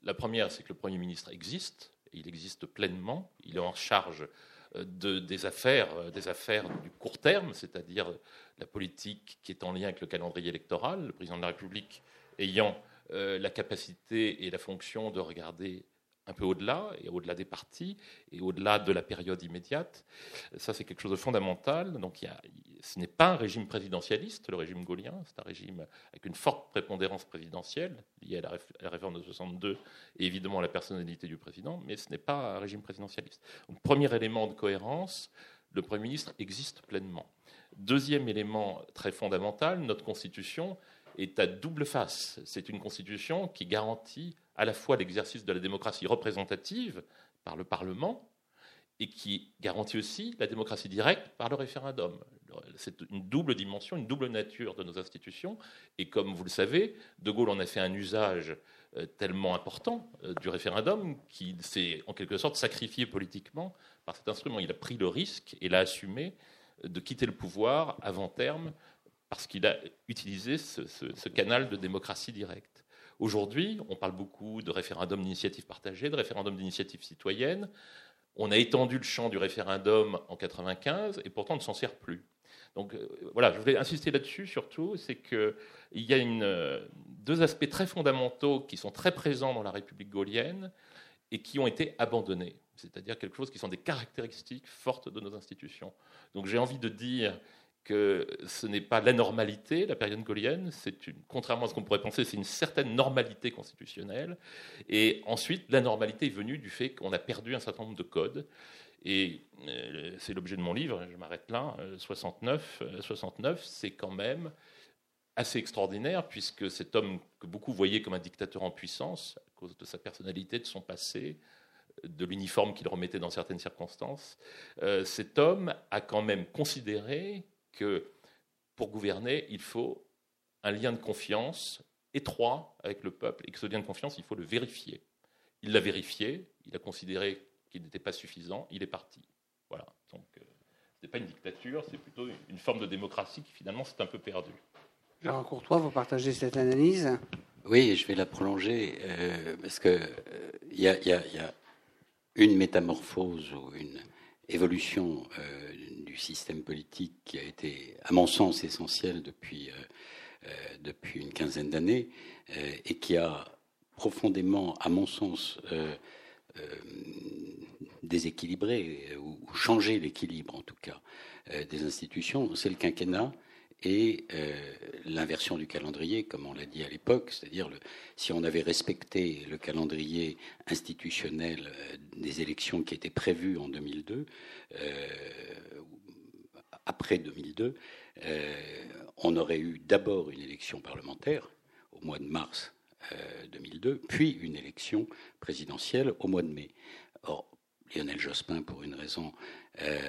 La 0.03 0.13
première, 0.13 0.51
c'est 0.51 0.63
que 0.63 0.69
le 0.69 0.75
Premier 0.77 0.97
ministre 0.97 1.31
existe, 1.31 1.91
il 2.13 2.27
existe 2.27 2.65
pleinement, 2.65 3.31
il 3.43 3.55
est 3.55 3.59
en 3.59 3.73
charge 3.73 4.27
de, 4.75 5.19
des, 5.19 5.45
affaires, 5.45 5.95
euh, 5.97 6.11
des 6.11 6.27
affaires 6.27 6.69
du 6.81 6.91
court 6.91 7.17
terme, 7.17 7.53
c'est-à-dire 7.53 8.13
la 8.57 8.65
politique 8.65 9.39
qui 9.43 9.51
est 9.51 9.63
en 9.63 9.71
lien 9.71 9.83
avec 9.83 10.01
le 10.01 10.07
calendrier 10.07 10.49
électoral, 10.49 11.07
le 11.07 11.13
président 11.13 11.37
de 11.37 11.41
la 11.41 11.47
République 11.47 12.03
ayant 12.37 12.77
euh, 13.11 13.39
la 13.39 13.49
capacité 13.49 14.45
et 14.45 14.51
la 14.51 14.59
fonction 14.59 15.11
de 15.11 15.19
regarder 15.19 15.85
un 16.29 16.33
peu 16.33 16.45
au-delà, 16.45 16.91
et 17.01 17.09
au-delà 17.09 17.35
des 17.35 17.45
partis, 17.45 17.97
et 18.31 18.39
au-delà 18.39 18.79
de 18.79 18.91
la 18.91 19.01
période 19.01 19.41
immédiate. 19.41 20.05
Ça, 20.57 20.73
c'est 20.73 20.83
quelque 20.83 21.01
chose 21.01 21.11
de 21.11 21.17
fondamental. 21.17 21.99
Donc, 21.99 22.25
ce 22.81 22.99
n'est 22.99 23.07
pas 23.07 23.29
un 23.33 23.35
régime 23.35 23.67
présidentialiste, 23.67 24.49
le 24.49 24.55
régime 24.55 24.83
gaulien, 24.83 25.13
c'est 25.25 25.39
un 25.39 25.43
régime 25.43 25.85
avec 26.09 26.25
une 26.25 26.35
forte 26.35 26.69
prépondérance 26.71 27.25
présidentielle, 27.25 28.03
liée 28.21 28.37
à 28.37 28.41
la, 28.41 28.89
réforme 28.89 29.15
de 29.15 29.23
62, 29.23 29.77
et 30.17 30.25
évidemment 30.25 30.59
à 30.59 30.61
la 30.61 30.69
personnalité 30.69 31.27
du 31.27 31.37
président, 31.37 31.81
mais 31.85 31.97
ce 31.97 32.09
n'est 32.09 32.17
pas 32.17 32.55
un 32.55 32.59
régime 32.59 32.81
présidentialiste. 32.81 33.41
Premier 33.83 34.13
élément 34.15 34.47
de 34.47 34.53
cohérence, 34.53 35.31
le 35.73 35.81
Premier 35.81 36.03
ministre 36.03 36.33
existe 36.39 36.81
pleinement. 36.83 37.25
Deuxième 37.75 38.27
élément 38.27 38.81
très 38.93 39.11
fondamental, 39.11 39.79
notre 39.81 40.03
Constitution 40.03 40.77
est 41.17 41.37
à 41.39 41.47
double 41.47 41.85
face. 41.85 42.39
C'est 42.45 42.69
une 42.69 42.79
Constitution 42.79 43.47
qui 43.47 43.65
garantit 43.65 44.35
à 44.59 44.65
la 44.65 44.73
fois 44.73 44.97
l'exercice 44.97 45.45
de 45.45 45.53
la 45.53 45.59
démocratie 45.61 46.05
représentative 46.05 47.01
par 47.45 47.55
le 47.55 47.63
Parlement 47.63 48.29
et 48.99 49.07
qui 49.07 49.53
garantit 49.61 49.97
aussi 49.97 50.35
la 50.37 50.47
démocratie 50.47 50.89
directe 50.89 51.31
par 51.37 51.47
le 51.47 51.55
référendum. 51.55 52.19
C'est 52.75 52.99
une 53.09 53.29
double 53.29 53.55
dimension, 53.55 53.95
une 53.95 54.05
double 54.05 54.27
nature 54.27 54.75
de 54.75 54.83
nos 54.83 54.99
institutions. 54.99 55.57
Et 55.97 56.09
comme 56.09 56.33
vous 56.33 56.43
le 56.43 56.49
savez, 56.49 56.97
De 57.19 57.31
Gaulle 57.31 57.49
en 57.49 57.59
a 57.59 57.65
fait 57.65 57.79
un 57.79 57.93
usage 57.93 58.57
euh, 58.97 59.05
tellement 59.05 59.55
important 59.55 60.11
euh, 60.25 60.33
du 60.41 60.49
référendum 60.49 61.15
qu'il 61.29 61.61
s'est 61.61 62.03
en 62.07 62.13
quelque 62.13 62.37
sorte 62.37 62.57
sacrifié 62.57 63.05
politiquement 63.05 63.73
par 64.03 64.17
cet 64.17 64.27
instrument. 64.27 64.59
Il 64.59 64.69
a 64.71 64.73
pris 64.73 64.97
le 64.97 65.07
risque 65.07 65.55
et 65.61 65.69
l'a 65.69 65.79
assumé 65.79 66.35
euh, 66.83 66.89
de 66.89 66.99
quitter 66.99 67.25
le 67.25 67.31
pouvoir 67.31 67.97
avant 68.01 68.27
terme 68.27 68.73
parce 69.29 69.47
qu'il 69.47 69.65
a 69.65 69.77
utilisé 70.09 70.57
ce 70.57 71.29
canal 71.29 71.69
de 71.69 71.77
démocratie 71.77 72.33
directe. 72.33 72.78
Aujourd'hui, 73.19 73.79
on 73.89 73.97
parle 73.97 74.13
beaucoup 74.13 74.61
de 74.61 74.71
référendum 74.71 75.21
d'initiative 75.21 75.65
partagée, 75.65 76.09
de 76.09 76.15
référendum 76.15 76.55
d'initiative 76.55 77.03
citoyenne. 77.03 77.69
On 78.37 78.49
a 78.49 78.57
étendu 78.57 78.97
le 78.97 79.03
champ 79.03 79.27
du 79.27 79.37
référendum 79.37 80.15
en 80.29 80.35
1995 80.37 81.21
et 81.25 81.29
pourtant 81.29 81.55
on 81.55 81.57
ne 81.57 81.61
s'en 81.61 81.73
sert 81.73 81.95
plus. 81.95 82.25
Donc 82.75 82.93
euh, 82.93 83.09
voilà, 83.33 83.51
je 83.51 83.59
voulais 83.59 83.77
insister 83.77 84.09
là-dessus 84.09 84.47
surtout, 84.47 84.95
c'est 84.95 85.17
qu'il 85.17 85.53
y 85.91 86.13
a 86.13 86.17
euh, 86.17 86.87
deux 87.07 87.41
aspects 87.41 87.69
très 87.69 87.85
fondamentaux 87.85 88.61
qui 88.61 88.77
sont 88.77 88.91
très 88.91 89.13
présents 89.13 89.53
dans 89.53 89.63
la 89.63 89.71
République 89.71 90.09
gaulienne 90.09 90.71
et 91.31 91.41
qui 91.41 91.59
ont 91.59 91.67
été 91.67 91.95
abandonnés, 91.99 92.55
c'est-à-dire 92.75 93.19
quelque 93.19 93.35
chose 93.35 93.51
qui 93.51 93.59
sont 93.59 93.67
des 93.67 93.77
caractéristiques 93.77 94.67
fortes 94.67 95.09
de 95.09 95.19
nos 95.19 95.35
institutions. 95.35 95.93
Donc 96.33 96.45
j'ai 96.45 96.57
envie 96.57 96.79
de 96.79 96.89
dire 96.89 97.37
que 97.89 98.27
ce 98.45 98.67
n'est 98.67 98.81
pas 98.81 99.01
la 99.01 99.13
normalité, 99.13 99.87
la 99.87 99.95
période 99.95 100.21
gaulienne, 100.21 100.69
c'est 100.71 101.07
une, 101.07 101.15
contrairement 101.27 101.65
à 101.65 101.69
ce 101.69 101.73
qu'on 101.73 101.81
pourrait 101.81 102.03
penser, 102.03 102.23
c'est 102.23 102.37
une 102.37 102.43
certaine 102.43 102.93
normalité 102.93 103.49
constitutionnelle. 103.49 104.37
Et 104.89 105.23
ensuite, 105.25 105.63
la 105.71 105.81
normalité 105.81 106.27
est 106.27 106.29
venue 106.29 106.59
du 106.59 106.69
fait 106.69 106.91
qu'on 106.91 107.11
a 107.13 107.17
perdu 107.17 107.55
un 107.55 107.59
certain 107.59 107.81
nombre 107.85 107.95
de 107.95 108.03
codes. 108.03 108.45
Et 109.05 109.41
euh, 109.67 110.15
c'est 110.19 110.35
l'objet 110.35 110.55
de 110.55 110.61
mon 110.61 110.75
livre, 110.75 111.03
je 111.11 111.17
m'arrête 111.17 111.49
là, 111.49 111.75
69, 111.97 112.83
euh, 112.83 113.01
69 113.01 113.59
euh, 113.59 113.63
c'est 113.65 113.91
quand 113.91 114.11
même 114.11 114.51
assez 115.35 115.57
extraordinaire, 115.57 116.27
puisque 116.27 116.69
cet 116.69 116.95
homme 116.95 117.19
que 117.39 117.47
beaucoup 117.47 117.73
voyaient 117.73 118.03
comme 118.03 118.13
un 118.13 118.19
dictateur 118.19 118.61
en 118.61 118.69
puissance, 118.69 119.39
à 119.39 119.59
cause 119.59 119.75
de 119.75 119.85
sa 119.85 119.97
personnalité, 119.97 120.59
de 120.59 120.65
son 120.65 120.81
passé, 120.81 121.39
de 122.03 122.25
l'uniforme 122.25 122.75
qu'il 122.75 122.87
remettait 122.87 123.19
dans 123.19 123.31
certaines 123.31 123.59
circonstances, 123.59 124.37
cet 125.03 125.39
homme 125.39 125.73
a 125.91 126.01
quand 126.01 126.21
même 126.21 126.45
considéré 126.45 127.45
que 127.71 128.11
pour 128.75 128.89
gouverner, 128.89 129.45
il 129.49 129.59
faut 129.59 130.05
un 130.63 130.71
lien 130.71 130.91
de 130.91 130.97
confiance 130.97 131.81
étroit 132.13 132.75
avec 132.83 133.03
le 133.03 133.11
peuple 133.11 133.45
et 133.47 133.51
que 133.51 133.59
ce 133.59 133.65
lien 133.65 133.79
de 133.79 133.85
confiance, 133.85 134.17
il 134.17 134.23
faut 134.23 134.35
le 134.35 134.43
vérifier. 134.43 135.01
Il 135.61 135.73
l'a 135.73 135.79
vérifié, 135.79 136.49
il 136.65 136.75
a 136.75 136.79
considéré 136.79 137.45
qu'il 137.69 137.83
n'était 137.83 137.99
pas 137.99 138.11
suffisant, 138.11 138.67
il 138.71 138.81
est 138.81 138.87
parti. 138.87 139.21
Voilà. 139.69 139.85
Donc, 140.11 140.25
euh, 140.37 140.41
ce 140.95 141.05
n'est 141.05 141.09
pas 141.09 141.17
une 141.17 141.25
dictature, 141.25 141.83
c'est 141.89 141.97
plutôt 141.97 142.27
une 142.49 142.57
forme 142.57 142.79
de 142.79 142.85
démocratie 142.85 143.41
qui 143.41 143.51
finalement 143.51 143.83
s'est 143.83 144.01
un 144.01 144.05
peu 144.05 144.19
perdue. 144.19 144.51
Jean 145.21 145.43
Courtois, 145.43 145.77
vous 145.77 145.91
partagez 145.91 146.31
cette 146.33 146.57
analyse? 146.57 147.19
Oui, 147.65 147.95
je 147.95 148.07
vais 148.07 148.15
la 148.15 148.25
prolonger 148.25 148.97
euh, 149.01 149.57
parce 149.61 149.79
qu'il 149.79 149.91
euh, 149.91 150.51
y, 150.71 150.83
y, 150.83 151.11
a 151.11 151.53
une 152.35 152.55
métamorphose 152.55 153.53
ou 153.53 153.75
une 153.75 153.99
évolution 154.47 155.27
du 156.09 156.17
système 156.17 156.63
politique 156.63 157.13
qui 157.23 157.37
a 157.37 157.43
été, 157.43 157.95
à 158.03 158.11
mon 158.11 158.25
sens, 158.25 158.63
essentiel 158.63 159.21
depuis, 159.21 159.69
euh, 159.69 159.73
euh, 160.47 160.77
depuis 160.81 161.19
une 161.19 161.31
quinzaine 161.31 161.69
d'années 161.69 162.09
euh, 162.57 162.71
et 162.83 162.95
qui 162.95 163.15
a 163.15 163.45
profondément, 163.95 164.73
à 164.79 164.89
mon 164.89 165.05
sens, 165.05 165.59
déséquilibré 168.01 169.17
ou 169.21 169.37
changé 169.53 169.99
l'équilibre, 169.99 170.55
en 170.55 170.61
tout 170.61 170.77
cas, 170.81 171.01
des 171.69 171.83
institutions, 171.83 172.55
c'est 172.55 172.69
le 172.69 172.75
quinquennat 172.75 173.33
et 173.83 174.25
l'inversion 175.03 175.57
du 175.57 175.67
calendrier, 175.67 176.23
comme 176.23 176.45
on 176.45 176.53
l'a 176.53 176.65
dit 176.65 176.81
à 176.83 176.87
l'époque, 176.87 177.31
c'est-à-dire 177.31 177.69
si 178.15 178.31
on 178.31 178.43
avait 178.45 178.61
respecté 178.61 179.45
le 179.49 179.57
calendrier 179.57 180.37
institutionnel 180.67 181.73
des 182.15 182.39
élections 182.41 182.83
qui 182.83 182.95
étaient 182.95 183.09
prévues 183.09 183.57
en 183.57 183.67
2002, 183.67 184.25
après 186.89 187.19
2002, 187.19 187.75
euh, 188.25 188.53
on 189.17 189.37
aurait 189.37 189.59
eu 189.59 189.79
d'abord 189.79 190.31
une 190.31 190.41
élection 190.41 190.81
parlementaire 190.81 191.47
au 191.91 192.03
mois 192.03 192.17
de 192.17 192.25
mars 192.25 192.73
2002, 193.51 193.89
euh, 193.89 194.01
puis 194.09 194.31
une 194.41 194.55
élection 194.55 195.07
présidentielle 195.39 196.13
au 196.19 196.27
mois 196.27 196.41
de 196.41 196.47
mai. 196.47 196.69
Or, 197.23 197.45
Lionel 197.95 198.19
Jospin, 198.19 198.63
pour 198.63 198.81
une 198.81 198.95
raison 198.95 199.33
euh, 199.81 200.01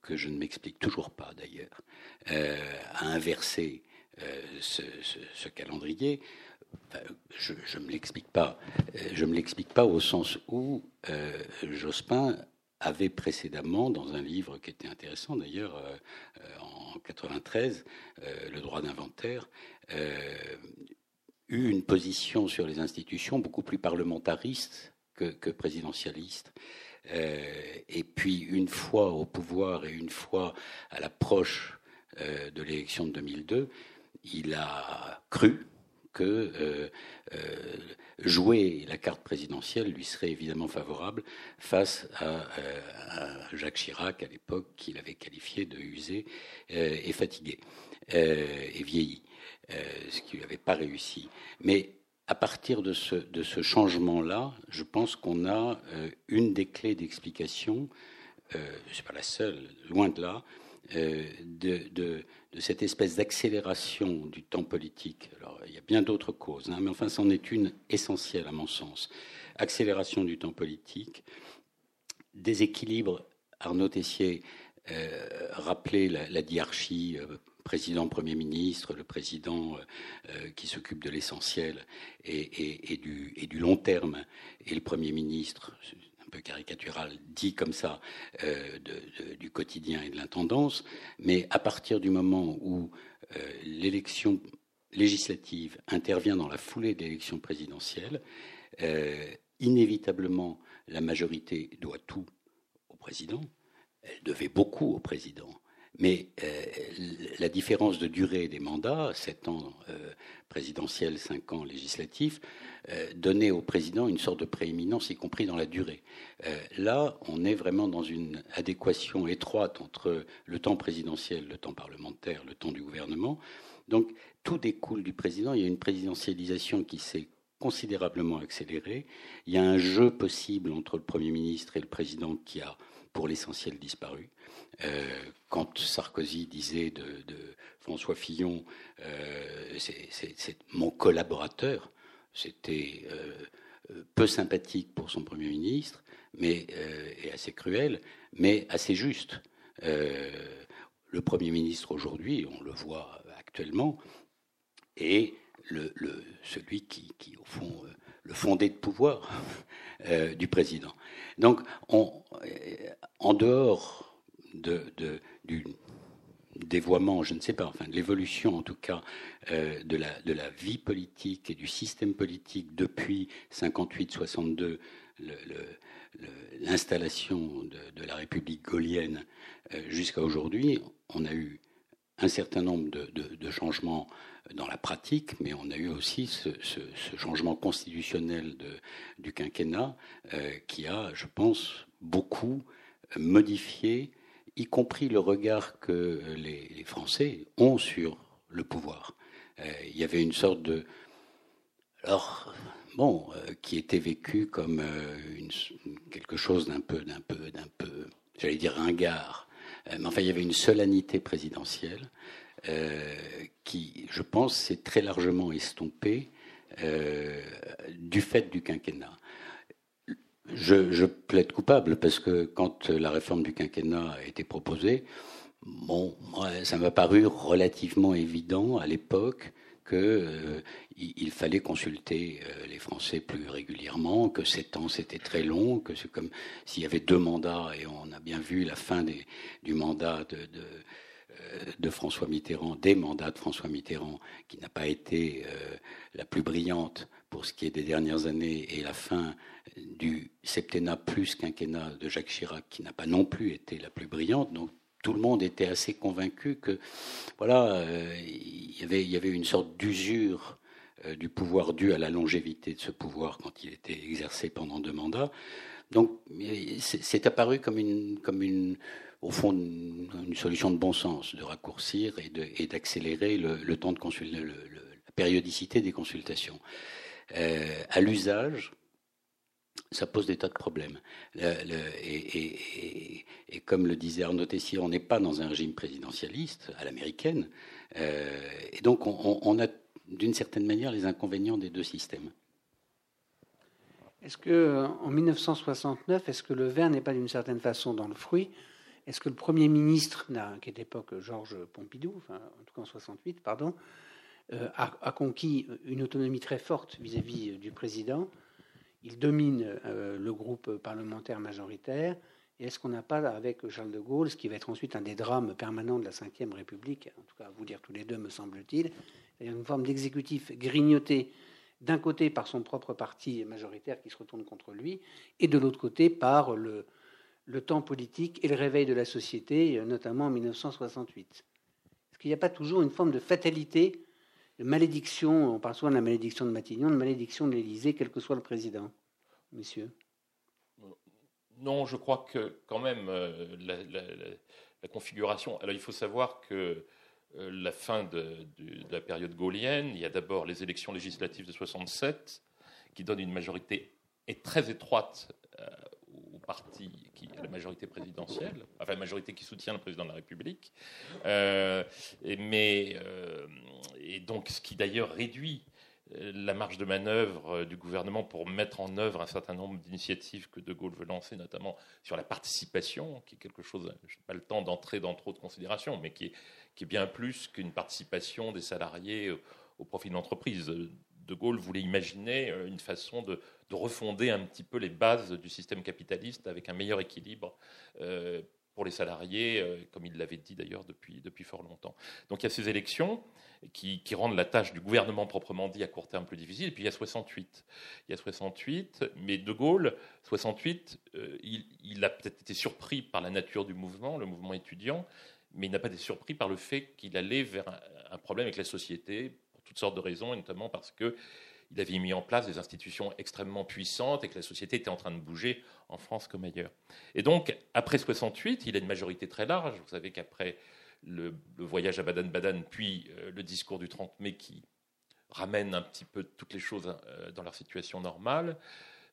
que 0.00 0.16
je 0.16 0.28
ne 0.28 0.38
m'explique 0.38 0.78
toujours 0.78 1.10
pas 1.10 1.32
d'ailleurs, 1.36 1.82
a 2.94 3.06
inversé 3.06 3.82
ce, 4.60 5.48
calendrier. 5.48 6.20
je 7.30 7.78
ne 7.78 7.88
l'explique 7.88 8.28
pas. 8.28 8.58
Je 9.12 9.24
me 9.26 9.34
l'explique 9.34 9.68
pas 9.68 9.84
au 9.84 10.00
sens 10.00 10.38
où 10.48 10.82
Jospin 11.62 12.36
avait 12.80 13.08
précédemment, 13.08 13.90
dans 13.90 14.14
un 14.14 14.22
livre 14.22 14.58
qui 14.58 14.70
était 14.70 14.88
intéressant 14.88 15.36
d'ailleurs, 15.36 15.82
en 16.60 16.98
93, 17.00 17.84
Le 18.52 18.60
droit 18.60 18.82
d'inventaire, 18.82 19.48
eu 21.48 21.68
une 21.70 21.82
position 21.82 22.48
sur 22.48 22.66
les 22.66 22.78
institutions 22.78 23.38
beaucoup 23.38 23.62
plus 23.62 23.78
parlementariste 23.78 24.92
que, 25.14 25.50
présidentialiste. 25.50 26.52
et 27.08 28.04
puis, 28.04 28.40
une 28.40 28.68
fois 28.68 29.12
au 29.12 29.24
pouvoir 29.24 29.86
et 29.86 29.92
une 29.92 30.10
fois 30.10 30.52
à 30.90 31.00
l'approche 31.00 31.78
de 32.18 32.62
l'élection 32.62 33.06
de 33.06 33.12
2002, 33.12 33.70
il 34.24 34.54
a 34.54 35.22
cru 35.30 35.66
que 36.16 36.24
euh, 36.24 36.88
euh, 37.34 37.76
jouer 38.20 38.86
la 38.88 38.96
carte 38.96 39.22
présidentielle 39.22 39.92
lui 39.92 40.04
serait 40.04 40.30
évidemment 40.30 40.66
favorable 40.66 41.22
face 41.58 42.08
à, 42.14 42.48
euh, 42.58 43.42
Jacques 43.52 43.74
Chirac 43.74 44.22
à 44.22 44.26
l'époque 44.26 44.66
qu'il 44.78 44.96
avait 44.96 45.14
qualifié 45.14 45.66
de 45.66 45.76
usé 45.76 46.24
et 46.70 47.12
fatigué 47.12 47.58
et 48.08 48.82
vieilli, 48.82 49.22
ce 49.68 50.22
qui 50.22 50.38
n'avait 50.38 50.56
pas 50.56 50.74
réussi. 50.74 51.28
Mais 51.60 51.90
à 52.26 52.34
partir 52.34 52.82
de 52.82 52.92
ce, 52.94 53.62
changement-là, 53.62 54.54
je 54.68 54.84
pense 54.84 55.16
qu'on 55.16 55.46
a 55.46 55.78
une 56.28 56.54
des 56.54 56.66
clés 56.66 56.94
d'explication, 56.94 57.88
ce 58.52 58.58
n'est 58.58 59.06
pas 59.06 59.14
la 59.14 59.22
seule, 59.22 59.68
loin 59.90 60.08
de 60.08 60.22
là, 60.22 60.44
de 60.94 62.24
cette 62.60 62.82
espèce 62.82 63.16
d'accélération 63.16 64.26
du 64.26 64.42
temps 64.42 64.64
politique. 64.64 65.30
Alors, 65.38 65.60
il 65.66 65.74
y 65.74 65.78
a 65.78 65.82
bien 65.86 66.02
d'autres 66.02 66.32
causes, 66.32 66.70
hein, 66.70 66.78
mais 66.80 66.90
enfin, 66.90 67.08
c'en 67.08 67.30
est 67.30 67.50
une 67.50 67.72
essentielle 67.90 68.46
à 68.46 68.52
mon 68.52 68.66
sens. 68.66 69.08
Accélération 69.56 70.24
du 70.24 70.38
temps 70.38 70.52
politique, 70.52 71.24
déséquilibre. 72.34 73.26
Arnaud 73.58 73.88
Tessier 73.88 74.42
euh, 74.90 75.48
rappelait 75.52 76.08
la, 76.08 76.42
diarchie 76.42 77.16
euh, 77.18 77.38
président, 77.64 78.06
Premier 78.06 78.34
ministre, 78.34 78.94
le 78.94 79.02
président 79.02 79.76
euh, 80.28 80.50
qui 80.54 80.66
s'occupe 80.66 81.02
de 81.02 81.10
l'essentiel 81.10 81.84
et, 82.24 82.98
du, 83.02 83.58
long 83.58 83.76
terme, 83.76 84.24
et 84.66 84.74
le 84.74 84.80
Premier 84.80 85.10
ministre, 85.10 85.72
un 86.26 86.30
peu 86.30 86.40
caricatural, 86.40 87.12
dit 87.28 87.54
comme 87.54 87.72
ça, 87.72 88.00
euh, 88.42 88.78
du 89.38 89.50
quotidien 89.50 90.02
et 90.02 90.10
de 90.10 90.16
l'intendance, 90.16 90.84
mais 91.18 91.46
à 91.50 91.58
partir 91.58 92.00
du 92.00 92.10
moment 92.10 92.58
où 92.60 92.90
euh, 93.36 93.52
l'élection 93.64 94.40
législative 94.92 95.78
intervient 95.88 96.36
dans 96.36 96.48
la 96.48 96.58
foulée 96.58 96.94
de 96.94 97.04
l'élection 97.04 97.38
présidentielle, 97.38 98.22
euh, 98.82 99.24
inévitablement, 99.60 100.60
la 100.88 101.00
majorité 101.00 101.70
doit 101.80 101.98
tout 101.98 102.26
au 102.88 102.96
président. 102.96 103.40
Elle 104.02 104.22
devait 104.22 104.48
beaucoup 104.48 104.94
au 104.94 105.00
président. 105.00 105.50
Mais 105.98 106.28
euh, 106.42 106.64
la 107.38 107.48
différence 107.48 107.98
de 107.98 108.06
durée 108.06 108.48
des 108.48 108.58
mandats, 108.58 109.12
7 109.14 109.48
ans 109.48 109.72
euh, 109.88 110.12
présidentiels, 110.48 111.18
5 111.18 111.52
ans 111.52 111.64
législatifs, 111.64 112.40
euh, 112.90 113.10
donnait 113.14 113.50
au 113.50 113.62
président 113.62 114.06
une 114.06 114.18
sorte 114.18 114.40
de 114.40 114.44
prééminence, 114.44 115.10
y 115.10 115.16
compris 115.16 115.46
dans 115.46 115.56
la 115.56 115.66
durée. 115.66 116.02
là, 116.76 117.16
on 117.28 117.44
est 117.44 117.54
vraiment 117.54 117.88
dans 117.88 118.02
une 118.02 118.42
adéquation 118.52 119.26
étroite 119.26 119.80
entre 119.80 120.26
le 120.44 120.58
temps 120.58 120.76
présidentiel, 120.76 121.48
le 121.48 121.56
temps 121.56 121.72
parlementaire, 121.72 122.44
le 122.46 122.54
temps 122.54 122.72
du 122.72 122.82
gouvernement. 122.82 123.38
Donc, 123.88 124.12
tout 124.44 124.58
découle 124.58 125.02
du 125.02 125.12
président. 125.12 125.54
Il 125.54 125.62
y 125.62 125.64
a 125.64 125.68
une 125.68 125.78
présidentialisation 125.78 126.84
qui 126.84 126.98
s'est 126.98 127.28
considérablement 127.58 128.38
accélérée. 128.38 129.06
Il 129.46 129.54
y 129.54 129.58
a 129.58 129.62
un 129.62 129.78
jeu 129.78 130.10
possible 130.10 130.72
entre 130.72 130.96
le 130.96 131.02
Premier 131.02 131.30
ministre 131.30 131.76
et 131.76 131.80
le 131.80 131.86
président 131.86 132.36
qui 132.44 132.60
a, 132.60 132.76
pour 133.16 133.28
l'essentiel, 133.28 133.78
disparu. 133.78 134.28
Euh, 134.84 135.08
quand 135.48 135.78
Sarkozy 135.78 136.46
disait 136.46 136.90
de, 136.90 137.24
François 137.80 138.14
Fillon, 138.14 138.62
euh, 139.00 139.78
c'est 139.78 140.58
mon 140.74 140.90
collaborateur, 140.90 141.90
c'était 142.34 143.08
euh, 143.10 144.04
peu 144.14 144.26
sympathique 144.26 144.94
pour 144.94 145.10
son 145.10 145.22
Premier 145.24 145.48
ministre, 145.48 146.04
mais 146.38 146.66
et 147.24 147.32
assez 147.32 147.52
cruel, 147.52 148.02
mais 148.34 148.66
assez 148.68 148.94
juste. 148.94 149.40
le 149.82 151.20
Premier 151.22 151.50
ministre 151.50 151.92
aujourd'hui, 151.92 152.46
on 152.46 152.62
le 152.62 152.72
voit 152.72 153.22
actuellement, 153.38 153.96
est 154.98 155.32
celui 156.42 156.82
qui, 156.82 157.12
qui, 157.18 157.36
au 157.38 157.44
fond, 157.44 157.82
le 158.24 158.34
fondé 158.34 158.68
de 158.68 158.74
pouvoir 158.74 159.30
du 160.36 160.48
président. 160.48 160.94
Donc, 161.38 161.60
on, 161.88 162.12
en 163.18 163.34
dehors 163.34 164.16
de, 164.54 164.82
du 165.44 165.64
dévoiement, 166.56 167.22
je 167.22 167.34
ne 167.34 167.40
sais 167.40 167.52
pas, 167.52 167.66
enfin 167.66 167.86
de 167.86 167.92
l'évolution 167.92 168.56
en 168.56 168.62
tout 168.62 168.74
cas 168.74 169.02
euh, 169.50 169.82
de, 169.84 169.96
la, 169.96 170.20
de 170.22 170.32
la 170.32 170.48
vie 170.50 170.78
politique 170.78 171.50
et 171.50 171.54
du 171.54 171.66
système 171.66 172.14
politique 172.14 172.74
depuis 172.74 173.28
58-62, 173.52 174.78
l'installation 176.60 177.62
de, 177.64 178.04
la 178.04 178.14
République 178.14 178.62
gaulienne 178.62 179.24
euh, 179.74 179.82
jusqu'à 179.88 180.22
aujourd'hui, 180.22 180.80
on 181.10 181.24
a 181.24 181.32
eu 181.32 181.60
un 182.18 182.28
certain 182.28 182.62
nombre 182.62 182.88
de, 182.90 183.50
changements 183.50 184.06
dans 184.54 184.66
la 184.66 184.78
pratique, 184.78 185.38
mais 185.40 185.52
on 185.54 185.70
a 185.70 185.76
eu 185.76 185.88
aussi 185.88 186.26
ce, 186.26 186.48
changement 187.16 187.54
constitutionnel 187.54 188.56
du 189.18 189.32
quinquennat 189.32 189.96
euh, 190.32 190.52
qui 190.66 190.86
a, 190.86 191.10
je 191.14 191.26
pense, 191.26 191.86
beaucoup 192.00 192.62
modifié 193.16 194.10
y 194.56 194.64
compris 194.64 195.08
le 195.08 195.18
regard 195.18 195.78
que 195.78 196.22
les, 196.36 196.84
Français 196.84 197.46
ont 197.56 197.78
sur 197.78 198.16
le 198.48 198.64
pouvoir. 198.64 199.16
Euh, 199.60 199.64
il 199.86 199.96
y 199.96 200.04
avait 200.04 200.22
une 200.22 200.32
sorte 200.32 200.62
de... 200.62 200.84
Alors, 202.04 202.54
bon, 202.96 203.26
euh, 203.34 203.54
qui 203.60 203.76
était 203.76 203.98
vécu 203.98 204.46
comme 204.46 204.80
euh, 204.80 205.18
quelque 206.10 206.36
chose 206.36 206.66
d'un 206.66 206.80
peu, 206.80 207.00
d'un 207.00 207.20
peu, 207.20 207.50
d'un 207.50 207.66
peu, 207.76 208.06
j'allais 208.38 208.56
dire 208.56 208.74
ringard. 208.74 209.48
mais 209.98 210.06
enfin, 210.06 210.20
il 210.20 210.28
y 210.28 210.30
avait 210.30 210.42
une 210.42 210.52
solennité 210.52 211.20
présidentielle 211.20 212.10
qui, 213.62 214.06
je 214.10 214.22
pense, 214.22 214.56
s'est 214.56 214.82
très 214.82 215.00
largement 215.00 215.52
estompée 215.52 216.30
du 217.90 218.20
fait 218.20 218.50
du 218.50 218.60
quinquennat. 218.60 219.16
Je, 220.54 221.04
plaide 221.04 221.52
coupable 221.52 221.96
parce 221.96 222.18
que 222.18 222.44
quand 222.44 222.88
la 222.88 223.10
réforme 223.10 223.42
du 223.42 223.52
quinquennat 223.52 224.12
a 224.12 224.24
été 224.24 224.44
proposée, 224.44 225.04
bon, 225.62 226.16
ça 226.62 226.78
m'a 226.78 226.90
paru 226.90 227.26
relativement 227.26 228.14
évident 228.14 228.78
à 228.78 228.86
l'époque 228.86 229.52
qu'il 229.88 229.98
euh, 229.98 230.60
fallait 231.30 231.60
consulter 231.60 232.40
euh, 232.42 232.66
les 232.66 232.78
Français 232.78 233.20
plus 233.20 233.48
régulièrement, 233.48 234.28
que 234.28 234.44
sept 234.44 234.76
ans 234.76 234.88
c'était 234.88 235.18
très 235.18 235.42
long, 235.42 235.78
que 235.78 235.94
c'est 235.94 236.10
comme 236.10 236.30
s'il 236.64 236.82
y 236.82 236.86
avait 236.86 237.00
deux 237.00 237.18
mandats 237.18 237.70
et 237.80 237.86
on 237.86 238.10
a 238.12 238.18
bien 238.18 238.40
vu 238.40 238.64
la 238.64 238.74
fin 238.74 239.04
du 239.04 239.74
mandat 239.74 240.24
de, 240.28 240.36
euh, 240.36 241.58
de, 241.78 241.90
François 241.90 242.26
Mitterrand, 242.26 242.74
des 242.74 242.96
mandats 242.96 243.30
de 243.30 243.38
François 243.38 243.68
Mitterrand, 243.68 244.18
qui 244.48 244.58
n'a 244.58 244.68
pas 244.68 244.86
été 244.86 245.44
la 246.14 246.24
plus 246.24 246.42
brillante 246.42 247.08
pour 247.30 247.46
ce 247.46 247.52
qui 247.52 247.66
est 247.66 247.70
des 247.70 247.82
dernières 247.82 248.26
années 248.26 248.66
et 248.76 248.82
la 248.82 248.92
fin 248.92 249.36
du 249.76 250.30
septennat 250.42 250.96
plus 250.96 251.34
quinquennat 251.34 251.90
de 252.00 252.08
Jacques 252.08 252.28
Chirac, 252.28 252.64
qui 252.68 252.82
n'a 252.82 252.92
pas 252.92 253.06
non 253.06 253.24
plus 253.24 253.52
été 253.52 253.78
la 253.78 253.90
plus 253.90 254.06
brillante. 254.06 254.52
Donc 254.52 254.70
tout 255.02 255.12
le 255.12 255.20
monde 255.20 255.42
était 255.42 255.66
assez 255.66 255.94
convaincu 255.94 256.56
que 256.56 256.78
voilà, 257.38 257.76
euh, 257.76 258.16
y 258.26 258.82
avait, 258.82 259.02
il 259.02 259.10
y 259.10 259.16
avait 259.16 259.30
une 259.30 259.44
sorte 259.44 259.76
d'usure 259.76 260.58
euh, 261.04 261.14
du 261.14 261.28
pouvoir 261.28 261.74
dû 261.74 261.92
à 261.92 261.98
la 261.98 262.10
longévité 262.10 262.74
de 262.74 262.80
ce 262.80 262.90
pouvoir 262.90 263.38
quand 263.38 263.62
il 263.62 263.72
était 263.72 263.92
exercé 263.92 264.50
pendant 264.50 264.80
deux 264.80 264.92
mandats. 264.92 265.30
Donc 265.90 266.10
c'est 266.80 267.26
apparu 267.26 267.60
comme 267.60 267.78
une, 267.78 268.18
comme 268.18 268.42
une, 268.42 268.76
au 269.22 269.30
fond, 269.30 269.52
une, 269.52 270.34
solution 270.34 270.70
de 270.70 270.76
bon 270.76 270.92
sens, 270.92 271.36
de 271.36 271.42
raccourcir 271.42 272.18
et 272.18 272.66
d'accélérer 272.66 273.36
le, 273.38 273.76
temps 273.76 273.92
de 273.92 273.98
consulter, 273.98 274.36
la 274.36 275.12
périodicité 275.14 275.80
des 275.80 275.92
consultations. 275.92 276.58
Euh, 277.36 277.82
à 277.90 278.00
l'usage, 278.00 278.72
ça 279.90 280.06
pose 280.06 280.26
des 280.26 280.36
tas 280.36 280.48
de 280.48 280.52
problèmes. 280.52 280.98
et, 281.38 283.24
comme 283.64 283.86
le 283.86 283.96
disait 283.96 284.22
Arnaud 284.22 284.46
Tessier, 284.46 284.78
on 284.78 284.88
n'est 284.88 284.98
pas 284.98 285.18
dans 285.20 285.42
un 285.42 285.48
régime 285.48 285.72
présidentialiste 285.74 286.72
à 286.78 286.84
l'américaine. 286.84 287.48
Euh, 287.96 288.40
et 288.72 288.80
donc, 288.82 289.06
on, 289.06 289.58
a 289.58 289.66
d'une 290.08 290.34
certaine 290.34 290.66
manière 290.66 290.92
les 290.92 291.06
inconvénients 291.06 291.58
des 291.58 291.70
deux 291.70 291.82
systèmes. 291.82 292.30
Est-ce 294.22 294.36
que, 294.36 294.86
en 295.02 295.10
1969, 295.10 296.28
est-ce 296.28 296.42
que 296.42 296.52
le 296.52 296.68
verre 296.68 296.90
n'est 296.90 297.00
pas 297.00 297.12
d'une 297.12 297.28
certaine 297.28 297.60
façon 297.60 297.94
dans 297.94 298.08
le 298.08 298.14
fruit? 298.14 298.50
Est-ce 299.06 299.20
que 299.20 299.28
le 299.28 299.36
Premier 299.36 299.68
ministre, 299.68 300.26
qui 300.60 300.70
est 300.70 300.72
d'époque 300.72 301.18
Georges 301.20 301.56
Pompidou, 301.72 302.22
en 302.28 302.64
tout 302.66 302.74
cas 302.74 302.82
en 302.82 302.86
68, 302.86 303.40
pardon, 303.40 303.72
euh, 304.52 304.68
a, 304.76 305.12
conquis 305.12 305.68
une 305.84 306.02
autonomie 306.02 306.40
très 306.40 306.58
forte 306.58 306.98
vis-à-vis 307.00 307.58
du 307.58 307.70
président? 307.70 308.28
Il 309.06 309.20
domine 309.20 309.78
euh, 309.84 310.18
le 310.18 310.32
groupe 310.34 310.78
parlementaire 310.78 311.38
majoritaire 311.38 312.16
Et 312.58 312.66
est-ce 312.66 312.80
qu'on 312.80 312.88
n'a 312.88 313.02
pas, 313.02 313.18
avec 313.18 313.68
Charles 313.68 313.92
de 313.92 314.00
Gaulle, 314.00 314.28
ce 314.28 314.36
qui 314.36 314.48
va 314.48 314.56
être 314.56 314.68
ensuite 314.68 314.96
un 314.96 315.00
des 315.00 315.14
drames 315.14 315.54
permanents 315.54 316.00
de 316.00 316.04
la 316.04 316.10
Ve 316.10 316.52
République, 316.52 317.10
en 317.16 317.22
tout 317.22 317.36
cas 317.38 317.44
à 317.44 317.50
vous 317.56 317.64
dire 317.64 317.80
tous 317.80 317.92
les 317.92 318.04
deux, 318.04 318.18
me 318.18 318.30
semble-t-il, 318.30 318.90
une 319.40 319.64
forme 319.64 319.84
d'exécutif 319.84 320.50
grignoté 320.58 321.30
d'un 321.80 321.98
côté 321.98 322.30
par 322.30 322.48
son 322.48 322.62
propre 322.62 322.94
parti 322.94 323.44
majoritaire 323.44 324.00
qui 324.00 324.10
se 324.10 324.16
retourne 324.16 324.44
contre 324.44 324.72
lui, 324.72 325.00
et 325.38 325.46
de 325.46 325.58
l'autre 325.58 325.78
côté 325.78 326.10
par 326.10 326.56
le 326.56 326.84
temps 327.64 327.82
politique 327.82 328.44
et 328.44 328.48
le 328.48 328.56
réveil 328.56 328.86
de 328.86 328.94
la 328.94 329.04
société, 329.04 329.80
notamment 329.86 330.26
en 330.26 330.30
1968. 330.30 331.44
Est-ce 332.10 332.18
qu'il 332.18 332.30
n'y 332.30 332.34
a 332.34 332.38
pas 332.38 332.48
toujours 332.48 332.82
une 332.82 332.90
forme 332.90 333.12
de 333.12 333.20
fatalité, 333.20 334.05
de 334.58 334.64
malédiction, 334.64 335.54
on 335.54 335.58
parle 335.58 335.74
souvent 335.74 335.90
de 335.90 335.96
la 335.96 336.02
malédiction 336.02 336.46
de 336.46 336.50
Matignon, 336.50 336.90
de 336.90 336.96
malédiction 336.96 337.46
de 337.46 337.52
l'Élysée, 337.52 337.94
quel 337.94 338.10
que 338.10 338.20
soit 338.20 338.36
le 338.36 338.42
président, 338.42 338.90
messieurs 339.52 339.94
Non, 341.58 341.84
je 341.84 341.96
crois 341.96 342.26
que 342.30 342.60
quand 342.66 342.78
même 342.78 343.08
euh, 343.08 343.56
la, 343.60 344.88
configuration. 344.88 345.58
Alors 345.58 345.74
il 345.74 345.80
faut 345.80 345.92
savoir 345.92 346.40
que 346.48 346.86
euh, 347.36 347.50
la 347.50 347.72
fin 347.72 348.04
de, 348.04 348.46
la 348.90 349.00
période 349.00 349.34
gaulienne, 349.34 349.88
il 349.88 349.98
y 349.98 350.04
a 350.04 350.08
d'abord 350.08 350.46
les 350.46 350.62
élections 350.62 350.92
législatives 350.92 351.46
de 351.46 351.52
67 351.52 352.42
qui 352.94 353.02
donnent 353.02 353.20
une 353.20 353.32
majorité 353.32 353.92
très 354.42 354.70
étroite 354.70 355.32
euh, 355.58 355.66
parti 356.46 356.90
qui 357.14 357.28
a 357.38 357.42
la 357.42 357.48
majorité 357.48 357.86
présidentielle, 357.86 358.64
enfin 358.80 358.92
la 358.92 358.98
majorité 358.98 359.34
qui 359.34 359.44
soutient 359.44 359.72
le 359.72 359.80
président 359.80 360.04
de 360.04 360.10
la 360.10 360.14
République, 360.16 360.72
euh, 361.24 361.84
et, 362.22 362.36
mais, 362.36 362.96
et 364.00 364.20
donc 364.20 364.48
ce 364.48 364.60
qui 364.60 364.76
d'ailleurs 364.76 365.10
réduit 365.10 365.64
la 366.12 366.54
marge 366.54 366.78
de 366.78 366.84
manœuvre 366.84 367.64
du 367.64 367.76
gouvernement 367.76 368.22
pour 368.22 368.48
mettre 368.48 368.80
en 368.80 368.96
œuvre 368.96 369.22
un 369.22 369.26
certain 369.26 369.54
nombre 369.54 369.80
d'initiatives 369.80 370.48
que 370.48 370.60
De 370.60 370.72
Gaulle 370.72 370.94
veut 370.94 371.04
lancer, 371.04 371.34
notamment 371.34 371.76
sur 372.04 372.16
la 372.16 372.22
participation, 372.22 373.22
qui 373.26 373.34
est 373.34 373.38
quelque 373.38 373.62
chose, 373.62 373.92
je 374.06 374.14
n'ai 374.14 374.22
pas 374.24 374.34
le 374.34 374.40
temps 374.40 374.62
d'entrer 374.62 375.00
dans 375.00 375.14
trop 375.14 375.32
de 375.32 375.38
considérations, 375.38 375.98
mais 375.98 376.12
qui 376.12 376.26
est 376.26 376.32
qui 376.76 376.84
est 376.84 376.86
bien 376.86 377.06
plus 377.06 377.48
qu'une 377.48 377.72
participation 377.72 378.52
des 378.52 378.60
salariés 378.60 379.34
au 379.78 379.84
profit 379.84 380.10
de 380.10 380.14
l'entreprise. 380.14 380.66
De 380.66 381.34
Gaulle 381.34 381.58
voulait 381.58 381.80
imaginer 381.80 382.50
euh, 382.50 382.68
une 382.68 382.78
façon 382.78 383.22
de, 383.22 383.40
refonder 383.74 384.30
un 384.30 384.40
petit 384.40 384.62
peu 384.62 384.78
les 384.78 384.88
bases 384.88 385.32
du 385.32 385.48
système 385.48 385.82
capitaliste 385.82 386.46
avec 386.46 386.68
un 386.68 386.72
meilleur 386.72 387.00
équilibre 387.00 387.56
euh, 388.00 388.42
pour 388.74 388.84
les 388.84 388.90
salariés, 388.90 389.60
euh, 389.60 389.78
comme 389.90 390.06
il 390.06 390.16
l'avait 390.16 390.36
dit 390.36 390.54
d'ailleurs 390.54 390.84
depuis, 390.84 391.20
depuis 391.20 391.44
fort 391.44 391.62
longtemps. 391.62 391.94
Donc 392.28 392.42
il 392.42 392.44
y 392.44 392.46
a 392.46 392.50
ces 392.50 392.68
élections 392.68 393.22
qui, 393.72 394.02
rendent 394.14 394.36
la 394.36 394.44
tâche 394.44 394.72
du 394.74 394.80
gouvernement 394.80 395.26
proprement 395.26 395.68
dit 395.68 395.82
à 395.82 395.88
court 395.88 396.08
terme 396.08 396.26
plus 396.26 396.36
difficile. 396.36 396.68
Et 396.68 396.70
puis 396.70 396.82
il 396.82 396.86
y 396.86 396.88
a 396.88 396.92
68. 396.92 397.64
Il 398.08 398.12
y 398.12 398.14
a 398.14 398.16
68, 398.18 399.06
mais 399.16 399.38
De 399.38 399.50
Gaulle, 399.50 399.96
68, 400.24 400.98
il, 401.42 401.64
il, 401.82 402.04
a 402.04 402.10
peut-être 402.10 402.42
été 402.42 402.52
surpris 402.52 403.00
par 403.00 403.22
la 403.22 403.30
nature 403.30 403.64
du 403.64 403.72
mouvement, 403.72 404.18
le 404.18 404.26
mouvement 404.26 404.52
étudiant, 404.52 405.06
mais 405.56 405.66
il 405.66 405.70
n'a 405.70 405.78
pas 405.78 405.88
été 405.88 405.96
surpris 405.96 406.34
par 406.34 406.48
le 406.48 406.56
fait 406.56 406.94
qu'il 406.96 407.16
allait 407.16 407.42
vers 407.42 407.64
un, 408.10 408.18
problème 408.18 408.46
avec 408.46 408.56
la 408.56 408.64
société, 408.64 409.32
pour 409.52 409.62
toutes 409.62 409.78
sortes 409.78 409.94
de 409.96 410.00
raisons, 410.00 410.32
et 410.34 410.36
notamment 410.36 410.68
parce 410.68 410.92
qu'il 411.68 411.80
avait 411.80 411.98
mis 411.98 412.12
en 412.12 412.22
place 412.22 412.46
des 412.46 412.58
institutions 412.58 413.12
extrêmement 413.18 413.64
puissantes 413.64 414.24
et 414.24 414.28
que 414.28 414.34
la 414.34 414.42
société 414.42 414.76
était 414.76 414.88
en 414.88 414.96
train 414.96 415.10
de 415.10 415.18
bouger 415.18 415.64
en 415.88 415.98
France 415.98 416.28
comme 416.28 416.44
ailleurs. 416.44 416.70
Et 417.14 417.22
donc, 417.22 417.56
après 417.74 417.98
68, 417.98 418.64
il 418.66 418.76
a 418.76 418.78
une 418.78 418.86
majorité 418.86 419.28
très 419.28 419.46
large. 419.46 419.78
Vous 419.78 419.88
savez 419.88 420.10
qu'après 420.10 420.56
le, 421.04 421.34
voyage 421.58 421.98
à 421.98 422.02
Baden-Baden, 422.02 422.64
puis 422.68 423.10
euh, 423.18 423.30
le 423.30 423.42
discours 423.42 423.78
du 423.78 423.88
30 423.88 424.12
mai 424.20 424.36
qui 424.36 424.62
ramène 425.30 425.74
un 425.74 425.82
petit 425.82 426.04
peu 426.04 426.24
toutes 426.24 426.52
les 426.52 426.60
choses 426.60 426.96
euh, 427.06 427.30
dans 427.32 427.42
leur 427.42 427.54
situation 427.54 428.00
normale, 428.00 428.56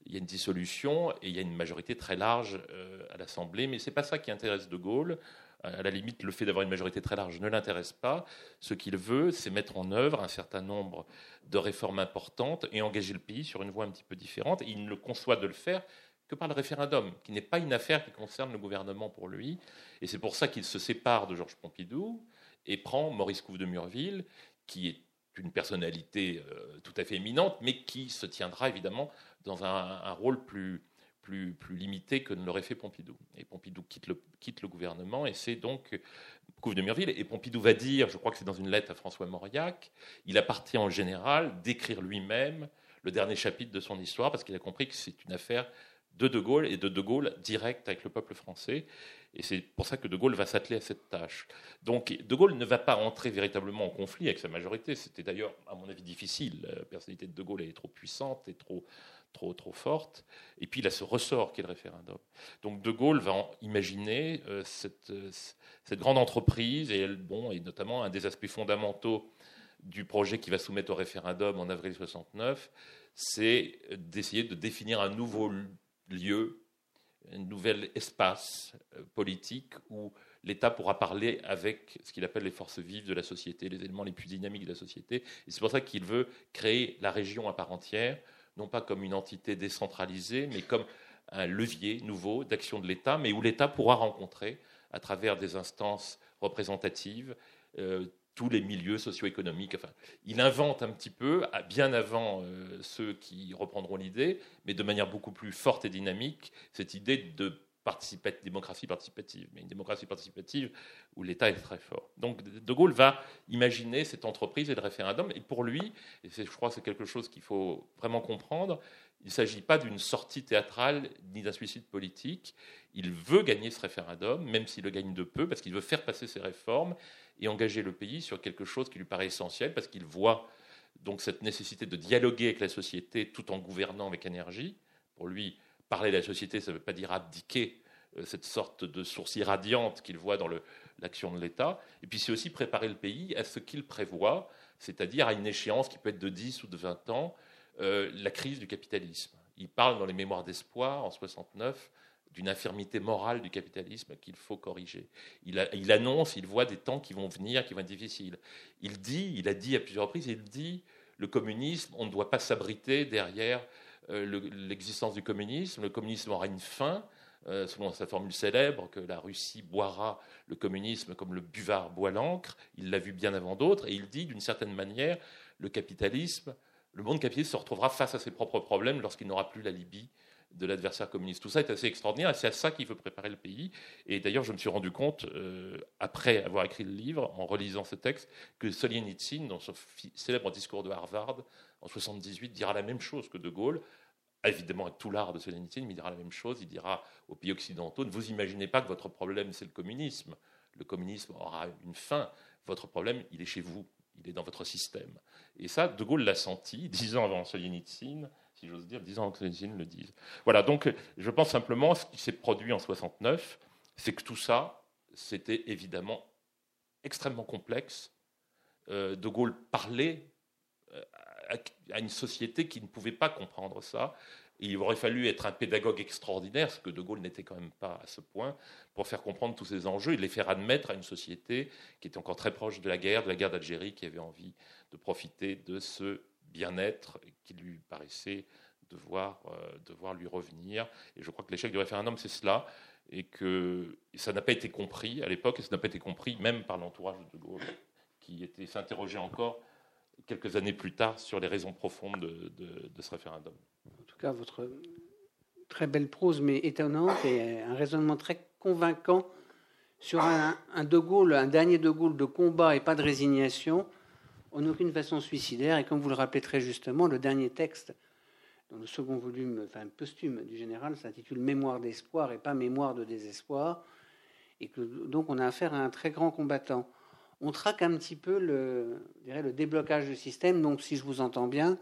il 0.05 0.13
y 0.13 0.15
a 0.15 0.19
une 0.19 0.25
dissolution 0.25 1.11
et 1.21 1.29
il 1.29 1.35
y 1.35 1.39
a 1.39 1.41
une 1.41 1.55
majorité 1.55 1.95
très 1.95 2.15
large 2.15 2.59
euh, 2.69 3.05
à 3.11 3.17
l'Assemblée. 3.17 3.67
Mais 3.67 3.79
ce 3.79 3.89
n'est 3.89 3.93
pas 3.93 4.03
ça 4.03 4.19
qui 4.19 4.31
intéresse 4.31 4.67
De 4.67 4.77
Gaulle 4.77 5.17
à 5.63 5.81
la 5.81 5.89
limite, 5.89 6.23
le 6.23 6.31
fait 6.31 6.45
d'avoir 6.45 6.63
une 6.63 6.69
majorité 6.69 7.01
très 7.01 7.15
large 7.15 7.39
ne 7.39 7.47
l'intéresse 7.47 7.93
pas. 7.93 8.25
Ce 8.59 8.73
qu'il 8.73 8.97
veut, 8.97 9.31
c'est 9.31 9.49
mettre 9.49 9.77
en 9.77 9.91
œuvre 9.91 10.21
un 10.21 10.27
certain 10.27 10.61
nombre 10.61 11.05
de 11.49 11.57
réformes 11.57 11.99
importantes 11.99 12.65
et 12.71 12.81
engager 12.81 13.13
le 13.13 13.19
pays 13.19 13.45
sur 13.45 13.63
une 13.63 13.71
voie 13.71 13.85
un 13.85 13.91
petit 13.91 14.03
peu 14.03 14.15
différente. 14.15 14.61
il 14.65 14.83
ne 14.83 14.89
le 14.89 14.97
conçoit 14.97 15.37
de 15.37 15.47
le 15.47 15.53
faire 15.53 15.81
que 16.27 16.35
par 16.35 16.47
le 16.47 16.53
référendum, 16.53 17.11
qui 17.23 17.31
n'est 17.31 17.41
pas 17.41 17.59
une 17.59 17.73
affaire 17.73 18.03
qui 18.03 18.11
concerne 18.11 18.51
le 18.51 18.57
gouvernement 18.57 19.09
pour 19.09 19.27
lui. 19.27 19.57
Et 20.01 20.07
c'est 20.07 20.19
pour 20.19 20.35
ça 20.35 20.47
qu'il 20.47 20.63
se 20.63 20.79
sépare 20.79 21.27
de 21.27 21.35
Georges 21.35 21.55
Pompidou 21.55 22.25
et 22.65 22.77
prend 22.77 23.11
Maurice 23.11 23.41
Couve 23.41 23.57
de 23.57 23.65
Murville, 23.65 24.25
qui 24.67 24.87
est 24.87 25.01
une 25.35 25.51
personnalité 25.51 26.43
euh, 26.49 26.79
tout 26.83 26.93
à 26.97 27.03
fait 27.03 27.15
éminente, 27.15 27.57
mais 27.61 27.83
qui 27.83 28.09
se 28.09 28.25
tiendra 28.25 28.69
évidemment 28.69 29.11
dans 29.43 29.65
un 29.65 30.11
rôle 30.11 30.45
plus, 30.45 30.83
plus, 31.23 31.53
plus 31.53 31.75
limité 31.75 32.23
que 32.23 32.33
ne 32.33 32.45
l'aurait 32.45 32.61
fait 32.61 32.75
Pompidou. 32.75 33.17
Et 33.37 33.45
Pompidou 33.45 33.83
quitte 33.89 34.07
le, 34.07 34.21
quitte 34.39 34.61
le 34.61 34.67
gouvernement, 34.67 35.25
et 35.25 35.33
c'est 35.33 35.55
donc 35.55 35.99
Couve 36.61 36.75
de 36.75 36.81
Murville. 36.81 37.09
Et 37.09 37.23
Pompidou 37.23 37.59
va 37.61 37.73
dire, 37.73 38.09
je 38.09 38.17
crois 38.17 38.31
que 38.31 38.37
c'est 38.37 38.45
dans 38.45 38.53
une 38.53 38.69
lettre 38.69 38.91
à 38.91 38.95
François 38.95 39.25
Mauriac, 39.25 39.91
il 40.25 40.37
appartient 40.37 40.77
en 40.77 40.89
général 40.89 41.59
d'écrire 41.61 42.01
lui-même 42.01 42.69
le 43.01 43.11
dernier 43.11 43.35
chapitre 43.35 43.71
de 43.71 43.79
son 43.79 43.99
histoire, 43.99 44.31
parce 44.31 44.43
qu'il 44.43 44.55
a 44.55 44.59
compris 44.59 44.87
que 44.87 44.93
c'est 44.93 45.23
une 45.25 45.33
affaire 45.33 45.69
de 46.17 46.27
De 46.27 46.39
Gaulle 46.39 46.67
et 46.67 46.77
de 46.77 46.89
De 46.89 47.01
Gaulle 47.01 47.35
direct 47.43 47.87
avec 47.87 48.03
le 48.03 48.09
peuple 48.09 48.35
français. 48.35 48.85
Et 49.33 49.41
c'est 49.41 49.61
pour 49.61 49.87
ça 49.87 49.97
que 49.97 50.07
De 50.07 50.15
Gaulle 50.15 50.35
va 50.35 50.45
s'atteler 50.45 50.75
à 50.75 50.81
cette 50.81 51.09
tâche. 51.09 51.47
Donc 51.81 52.15
De 52.15 52.35
Gaulle 52.35 52.53
ne 52.53 52.65
va 52.65 52.77
pas 52.77 52.97
entrer 52.97 53.31
véritablement 53.31 53.85
en 53.85 53.89
conflit 53.89 54.27
avec 54.27 54.39
sa 54.39 54.47
majorité. 54.47 54.93
C'était 54.95 55.23
d'ailleurs, 55.23 55.53
à 55.67 55.75
mon 55.75 55.89
avis, 55.89 56.03
difficile. 56.03 56.61
La 56.61 56.85
personnalité 56.85 57.27
de 57.27 57.33
De 57.33 57.41
Gaulle 57.41 57.63
est 57.63 57.73
trop 57.73 57.87
puissante 57.87 58.47
et 58.47 58.53
trop, 58.53 58.85
trop, 59.33 59.53
trop 59.53 59.73
forte. 59.73 60.25
Et 60.59 60.67
puis 60.67 60.81
il 60.81 60.87
a 60.87 60.91
ce 60.91 61.03
ressort 61.03 61.51
qu'est 61.51 61.61
le 61.61 61.67
référendum. 61.67 62.17
Donc 62.61 62.81
De 62.81 62.91
Gaulle 62.91 63.19
va 63.19 63.49
imaginer 63.61 64.41
euh, 64.47 64.63
cette, 64.63 65.09
euh, 65.09 65.29
cette, 65.83 65.99
grande 65.99 66.17
entreprise, 66.17 66.91
et, 66.91 67.07
bon, 67.07 67.51
et 67.51 67.59
notamment 67.59 68.03
un 68.03 68.09
des 68.09 68.25
aspects 68.25 68.47
fondamentaux 68.47 69.33
du 69.81 70.05
projet 70.05 70.39
qui 70.39 70.49
va 70.49 70.57
soumettre 70.57 70.91
au 70.91 70.95
référendum 70.95 71.59
en 71.59 71.69
avril 71.69 71.93
69, 71.93 72.71
c'est 73.15 73.79
d'essayer 73.91 74.43
de 74.43 74.55
définir 74.55 75.01
un 75.01 75.09
nouveau 75.09 75.51
lieu, 76.09 76.63
un 77.31 77.39
nouvel 77.39 77.91
espace 77.95 78.73
euh, 78.95 79.03
politique 79.15 79.73
où 79.89 80.13
l'État 80.43 80.69
pourra 80.71 80.99
parler 80.99 81.39
avec 81.43 81.97
ce 82.03 82.11
qu'il 82.11 82.23
appelle 82.25 82.43
les 82.43 82.51
forces 82.51 82.79
vives 82.79 83.05
de 83.05 83.13
la 83.13 83.23
société, 83.23 83.69
les 83.69 83.83
éléments 83.83 84.03
les 84.03 84.11
plus 84.11 84.27
dynamiques 84.27 84.65
de 84.65 84.69
la 84.69 84.75
société. 84.75 85.23
Et 85.47 85.51
c'est 85.51 85.59
pour 85.59 85.71
ça 85.71 85.81
qu'il 85.81 86.03
veut 86.03 86.27
créer 86.51 86.97
la 87.01 87.11
région 87.11 87.47
à 87.47 87.53
part 87.53 87.71
entière, 87.71 88.19
non 88.57 88.67
pas 88.67 88.81
comme 88.81 89.03
une 89.03 89.13
entité 89.13 89.55
décentralisée, 89.55 90.47
mais 90.47 90.61
comme 90.61 90.85
un 91.31 91.47
levier 91.47 91.99
nouveau 92.01 92.43
d'action 92.43 92.79
de 92.79 92.87
l'État, 92.87 93.17
mais 93.17 93.31
où 93.31 93.41
l'État 93.41 93.67
pourra 93.67 93.95
rencontrer, 93.95 94.59
à 94.91 94.99
travers 94.99 95.37
des 95.37 95.55
instances 95.55 96.19
représentatives, 96.41 97.35
euh, 97.79 98.05
tous 98.35 98.49
les 98.49 98.61
milieux 98.61 98.97
socio-économiques. 98.97 99.77
Il 100.25 100.41
invente 100.41 100.81
un 100.81 100.91
petit 100.91 101.09
peu, 101.09 101.45
bien 101.69 101.93
avant 101.93 102.41
euh, 102.41 102.79
ceux 102.81 103.13
qui 103.13 103.53
reprendront 103.53 103.95
l'idée, 103.95 104.39
mais 104.65 104.73
de 104.73 104.83
manière 104.83 105.09
beaucoup 105.09 105.31
plus 105.31 105.51
forte 105.51 105.85
et 105.85 105.89
dynamique, 105.89 106.51
cette 106.73 106.93
idée 106.93 107.17
de 107.17 107.59
démocratie 108.43 108.87
participative, 108.87 109.47
mais 109.53 109.61
une 109.61 109.67
démocratie 109.67 110.05
participative 110.05 110.71
où 111.15 111.23
l'État 111.23 111.49
est 111.49 111.55
très 111.55 111.77
fort. 111.77 112.09
Donc 112.17 112.43
De 112.43 112.73
Gaulle 112.73 112.93
va 112.93 113.23
imaginer 113.49 114.05
cette 114.05 114.25
entreprise 114.25 114.69
et 114.69 114.75
le 114.75 114.81
référendum, 114.81 115.31
et 115.35 115.41
pour 115.41 115.63
lui, 115.63 115.93
et 116.23 116.29
je 116.29 116.43
crois 116.43 116.69
que 116.69 116.75
c'est 116.75 116.83
quelque 116.83 117.05
chose 117.05 117.29
qu'il 117.29 117.41
faut 117.41 117.89
vraiment 117.97 118.21
comprendre, 118.21 118.79
il 119.23 119.27
ne 119.27 119.31
s'agit 119.31 119.61
pas 119.61 119.77
d'une 119.77 119.99
sortie 119.99 120.43
théâtrale 120.43 121.09
ni 121.33 121.41
d'un 121.41 121.53
suicide 121.53 121.85
politique. 121.85 122.55
Il 122.93 123.11
veut 123.11 123.41
gagner 123.41 123.71
ce 123.71 123.79
référendum, 123.79 124.43
même 124.43 124.67
s'il 124.67 124.83
le 124.83 124.89
gagne 124.89 125.13
de 125.13 125.23
peu, 125.23 125.47
parce 125.47 125.61
qu'il 125.61 125.73
veut 125.73 125.81
faire 125.81 126.03
passer 126.03 126.27
ses 126.27 126.41
réformes 126.41 126.95
et 127.39 127.47
engager 127.47 127.81
le 127.83 127.93
pays 127.93 128.21
sur 128.21 128.41
quelque 128.41 128.65
chose 128.65 128.89
qui 128.89 128.97
lui 128.97 129.05
paraît 129.05 129.27
essentiel, 129.27 129.73
parce 129.73 129.87
qu'il 129.87 130.03
voit 130.03 130.49
donc 131.01 131.21
cette 131.21 131.41
nécessité 131.41 131.85
de 131.85 131.95
dialoguer 131.95 132.47
avec 132.47 132.59
la 132.59 132.69
société 132.69 133.31
tout 133.31 133.51
en 133.51 133.59
gouvernant 133.59 134.07
avec 134.07 134.25
énergie. 134.25 134.77
Pour 135.15 135.27
lui, 135.27 135.57
parler 135.93 136.09
de 136.09 136.17
la 136.17 136.23
société, 136.23 136.59
ça 136.59 136.71
ne 136.71 136.77
veut 136.77 136.83
pas 136.83 136.91
dire 136.91 137.11
abdiquer 137.11 137.79
euh, 138.17 138.25
cette 138.25 138.45
sorte 138.45 138.83
de 138.83 139.03
source 139.03 139.35
irradiante 139.35 140.01
qu'il 140.01 140.17
voit 140.17 140.37
dans 140.37 140.49
l'action 140.97 141.31
de 141.31 141.39
l'État. 141.39 141.79
Et 142.01 142.07
puis 142.07 142.17
c'est 142.17 142.31
aussi 142.31 142.49
préparer 142.49 142.87
le 142.87 142.95
pays 142.95 143.35
à 143.35 143.43
ce 143.43 143.59
qu'il 143.59 143.85
prévoit, 143.85 144.49
c'est-à-dire 144.79 145.27
à 145.27 145.33
une 145.33 145.45
échéance 145.45 145.89
qui 145.89 145.99
peut 145.99 146.09
être 146.09 146.17
de 146.17 146.29
10 146.29 146.63
ou 146.63 146.67
de 146.67 146.77
20 146.77 147.11
ans, 147.11 147.35
euh, 147.79 148.09
la 148.15 148.31
crise 148.31 148.57
du 148.57 148.65
capitalisme. 148.65 149.37
Il 149.59 149.69
parle 149.69 149.99
dans 149.99 150.07
les 150.07 150.13
mémoires 150.13 150.43
d'espoir 150.43 151.05
en 151.05 151.11
69 151.11 151.91
d'une 152.31 152.49
infirmité 152.49 152.99
morale 152.99 153.43
du 153.43 153.51
capitalisme 153.51 154.15
qu'il 154.15 154.35
faut 154.35 154.57
corriger. 154.57 155.07
Il, 155.45 155.63
il, 155.73 155.91
annonce, 155.91 156.35
il 156.37 156.47
voit 156.47 156.65
des 156.65 156.77
temps 156.77 156.99
qui 156.99 157.13
vont 157.13 157.27
venir, 157.27 157.67
qui 157.67 157.75
vont 157.75 157.81
être 157.81 157.85
difficiles. 157.85 158.39
Il 158.81 158.99
dit, 158.99 159.31
il 159.37 159.47
a 159.47 159.53
dit 159.53 159.75
à 159.75 159.79
plusieurs 159.79 160.05
reprises, 160.05 160.25
il 160.25 160.43
dit, 160.43 160.81
le 161.19 161.27
communisme, 161.27 161.93
on 161.99 162.07
ne 162.07 162.11
doit 162.11 162.31
pas 162.31 162.39
s'abriter 162.39 163.05
derrière 163.05 163.63
euh, 164.09 164.49
l'existence 164.67 165.13
du 165.13 165.23
communisme. 165.23 165.81
Le 165.81 165.89
communisme 165.89 166.31
aura 166.31 166.47
une 166.47 166.59
fin, 166.59 167.05
euh, 167.47 167.67
selon 167.67 167.91
sa 167.91 168.07
formule 168.07 168.33
célèbre, 168.33 168.89
que 168.89 168.99
la 168.99 169.19
Russie 169.19 169.61
boira 169.61 170.19
le 170.47 170.55
communisme 170.55 171.15
comme 171.15 171.33
le 171.33 171.41
buvard 171.41 171.89
boit 171.89 172.11
l'encre. 172.11 172.57
Il 172.77 172.89
l'a 172.89 172.99
vu 172.99 173.13
bien 173.13 173.33
avant 173.33 173.55
d'autres, 173.55 173.87
et 173.87 173.93
il 173.93 174.07
dit 174.09 174.25
d'une 174.25 174.41
certaine 174.41 174.73
manière, 174.73 175.17
le 175.59 175.69
capitalisme, 175.69 176.55
le 176.93 177.03
monde 177.03 177.19
capitaliste 177.19 177.51
se 177.51 177.57
retrouvera 177.57 177.89
face 177.89 178.15
à 178.15 178.19
ses 178.19 178.31
propres 178.31 178.59
problèmes 178.59 179.01
lorsqu'il 179.01 179.27
n'aura 179.27 179.49
plus 179.49 179.61
la 179.61 179.71
Libye 179.71 180.09
de 180.55 180.65
l'adversaire 180.65 181.09
communiste. 181.09 181.41
Tout 181.41 181.49
ça 181.49 181.59
est 181.59 181.69
assez 181.69 181.87
extraordinaire 181.87 182.29
et 182.29 182.33
c'est 182.33 182.47
à 182.47 182.51
ça 182.51 182.71
qu'il 182.71 182.85
veut 182.85 182.95
préparer 182.95 183.29
le 183.29 183.35
pays. 183.35 183.71
Et 184.05 184.19
d'ailleurs, 184.19 184.43
je 184.43 184.53
me 184.53 184.57
suis 184.57 184.69
rendu 184.69 184.91
compte, 184.91 185.25
euh, 185.25 185.77
après 185.99 186.43
avoir 186.43 186.65
écrit 186.65 186.83
le 186.83 186.91
livre, 186.91 187.33
en 187.39 187.45
relisant 187.45 187.83
ce 187.83 187.95
texte, 187.95 188.29
que 188.59 188.69
Solzhenitsyn, 188.69 189.47
dans 189.47 189.59
son 189.59 189.73
célèbre 190.15 190.51
discours 190.51 190.83
de 190.83 190.91
Harvard 190.91 191.37
en 191.83 191.87
78, 191.87 192.49
dira 192.49 192.73
la 192.73 192.81
même 192.81 192.99
chose 192.99 193.29
que 193.29 193.37
De 193.37 193.49
Gaulle. 193.49 193.81
Évidemment, 194.45 194.87
avec 194.87 194.97
tout 194.97 195.09
l'art 195.09 195.31
de 195.31 195.39
Solzhenitsyn, 195.39 195.85
mais 195.85 195.91
il 195.91 195.95
dira 195.95 196.09
la 196.09 196.17
même 196.17 196.31
chose. 196.31 196.61
Il 196.61 196.67
dira 196.67 197.03
aux 197.27 197.35
pays 197.35 197.51
occidentaux 197.51 198.03
ne 198.03 198.11
vous 198.11 198.29
imaginez 198.29 198.67
pas 198.67 198.81
que 198.81 198.87
votre 198.87 199.07
problème, 199.07 199.53
c'est 199.53 199.65
le 199.65 199.71
communisme. 199.71 200.35
Le 200.73 200.83
communisme 200.83 201.33
aura 201.35 201.67
une 201.85 201.95
fin. 201.95 202.29
Votre 202.65 202.87
problème, 202.87 203.23
il 203.31 203.41
est 203.41 203.45
chez 203.45 203.61
vous. 203.61 203.85
Il 204.19 204.29
est 204.29 204.33
dans 204.33 204.43
votre 204.43 204.63
système. 204.63 205.17
Et 205.55 205.67
ça, 205.67 205.87
De 205.87 206.03
Gaulle 206.03 206.23
l'a 206.23 206.35
senti, 206.35 206.89
dix 206.89 207.15
ans 207.15 207.25
avant 207.25 207.45
Solzhenitsyn 207.45 208.29
si 208.53 208.67
j'ose 208.67 208.87
dire, 208.87 209.01
disant 209.01 209.31
que 209.31 209.43
les 209.43 209.67
le 209.67 209.85
disent. 209.85 210.13
Voilà, 210.45 210.63
donc 210.63 210.93
je 211.17 211.29
pense 211.29 211.49
simplement 211.49 211.95
ce 211.95 212.05
qui 212.05 212.17
s'est 212.17 212.31
produit 212.31 212.71
en 212.71 212.79
69, 212.79 213.59
c'est 213.97 214.13
que 214.13 214.23
tout 214.23 214.35
ça, 214.35 214.85
c'était 215.13 215.63
évidemment 215.67 216.25
extrêmement 217.03 217.43
complexe. 217.43 218.11
Euh, 218.89 219.15
de 219.15 219.27
Gaulle 219.27 219.55
parlait 219.71 220.29
euh, 220.93 221.03
à 221.91 221.99
une 221.99 222.09
société 222.09 222.67
qui 222.67 222.81
ne 222.81 222.87
pouvait 222.87 223.11
pas 223.11 223.29
comprendre 223.29 223.81
ça. 223.81 224.15
il 224.59 224.77
aurait 224.77 224.95
fallu 224.95 225.27
être 225.27 225.45
un 225.45 225.51
pédagogue 225.51 225.99
extraordinaire, 225.99 226.71
ce 226.71 226.79
que 226.79 226.89
De 226.89 227.01
Gaulle 227.01 227.19
n'était 227.19 227.43
quand 227.43 227.55
même 227.55 227.71
pas 227.79 227.99
à 228.01 228.07
ce 228.07 228.21
point, 228.21 228.55
pour 228.93 229.07
faire 229.07 229.21
comprendre 229.21 229.55
tous 229.55 229.65
ces 229.65 229.87
enjeux 229.87 230.13
et 230.13 230.17
les 230.17 230.29
faire 230.29 230.49
admettre 230.49 230.91
à 230.91 230.93
une 230.93 231.03
société 231.03 231.69
qui 231.99 232.07
était 232.07 232.17
encore 232.17 232.35
très 232.35 232.53
proche 232.53 232.79
de 232.81 232.89
la 232.89 232.97
guerre, 232.97 233.23
de 233.23 233.29
la 233.29 233.35
guerre 233.35 233.51
d'Algérie, 233.51 233.93
qui 233.93 234.05
avait 234.05 234.19
envie 234.19 234.53
de 234.91 234.97
profiter 234.97 235.55
de 235.55 235.79
ce 235.79 236.21
bien-être 236.53 237.19
qui 237.43 237.53
lui 237.55 237.79
paraissait 237.89 238.45
devoir, 238.89 239.41
euh, 239.47 239.77
devoir 239.85 240.13
lui 240.13 240.27
revenir. 240.27 240.87
Et 241.17 241.23
je 241.23 241.31
crois 241.31 241.43
que 241.43 241.51
l'échec 241.51 241.71
du 241.71 241.77
référendum, 241.77 242.17
c'est 242.17 242.29
cela, 242.29 242.65
et 243.09 243.23
que 243.23 243.97
ça 244.15 244.31
n'a 244.33 244.41
pas 244.41 244.51
été 244.51 244.69
compris 244.69 245.21
à 245.23 245.27
l'époque, 245.27 245.59
et 245.59 245.61
ça 245.63 245.69
n'a 245.71 245.77
pas 245.77 245.87
été 245.87 245.99
compris 245.99 246.37
même 246.37 246.63
par 246.63 246.77
l'entourage 246.77 247.17
de 247.17 247.37
De 247.37 247.43
Gaulle, 247.43 247.61
qui 248.19 248.49
s'interrogeait 248.67 249.17
encore 249.17 249.59
quelques 250.25 250.55
années 250.55 250.73
plus 250.73 250.93
tard 250.93 251.19
sur 251.19 251.39
les 251.39 251.47
raisons 251.47 251.73
profondes 251.73 252.19
de, 252.19 253.01
ce 253.01 253.09
référendum. 253.11 253.53
En 253.99 254.03
tout 254.03 254.17
cas, 254.17 254.31
votre 254.31 254.69
très 255.69 255.87
belle 255.87 256.09
prose, 256.09 256.41
mais 256.41 256.57
étonnante, 256.57 257.23
et 257.25 257.61
un 257.61 257.73
raisonnement 257.73 258.15
très 258.15 258.47
convaincant 258.59 259.27
sur 259.99 260.21
un, 260.21 260.55
De 260.83 260.97
Gaulle, 260.97 261.33
un 261.33 261.47
dernier 261.47 261.77
De 261.77 261.89
Gaulle 261.89 262.17
de 262.17 262.25
combat 262.25 262.75
et 262.75 262.79
pas 262.79 262.95
de 262.95 263.01
résignation, 263.01 263.85
en 264.51 264.65
aucune 264.67 264.91
façon 264.91 265.19
suicidaire. 265.19 265.77
Et 265.77 265.85
comme 265.85 265.99
vous 265.99 266.09
le 266.09 266.15
rappelez 266.15 266.41
très 266.41 266.61
justement, 266.61 267.07
le 267.07 267.19
dernier 267.19 267.49
texte, 267.49 267.95
dans 268.69 268.77
le 268.77 268.85
second 268.85 269.17
volume, 269.17 269.65
enfin 269.67 269.87
posthume 269.87 270.43
du 270.45 270.57
général, 270.57 270.97
s'intitule 270.97 271.39
Mémoire 271.39 271.79
d'espoir 271.79 272.31
et 272.31 272.37
pas 272.37 272.53
Mémoire 272.53 272.95
de 272.95 273.03
désespoir. 273.03 273.85
Et 274.59 274.67
que 274.67 274.81
donc 275.07 275.29
on 275.29 275.37
a 275.37 275.45
affaire 275.45 275.73
à 275.73 275.77
un 275.77 275.89
très 275.89 276.11
grand 276.11 276.31
combattant. 276.31 276.89
On 277.45 277.51
traque 277.51 277.81
un 277.81 277.97
petit 277.97 278.15
peu 278.15 278.39
le, 278.39 279.05
dirais, 279.25 279.41
le 279.41 279.51
déblocage 279.51 280.07
du 280.07 280.15
système. 280.15 280.61
Donc, 280.61 280.81
si 280.81 280.95
je 280.95 281.03
vous 281.03 281.19
entends 281.19 281.47
bien, 281.47 281.77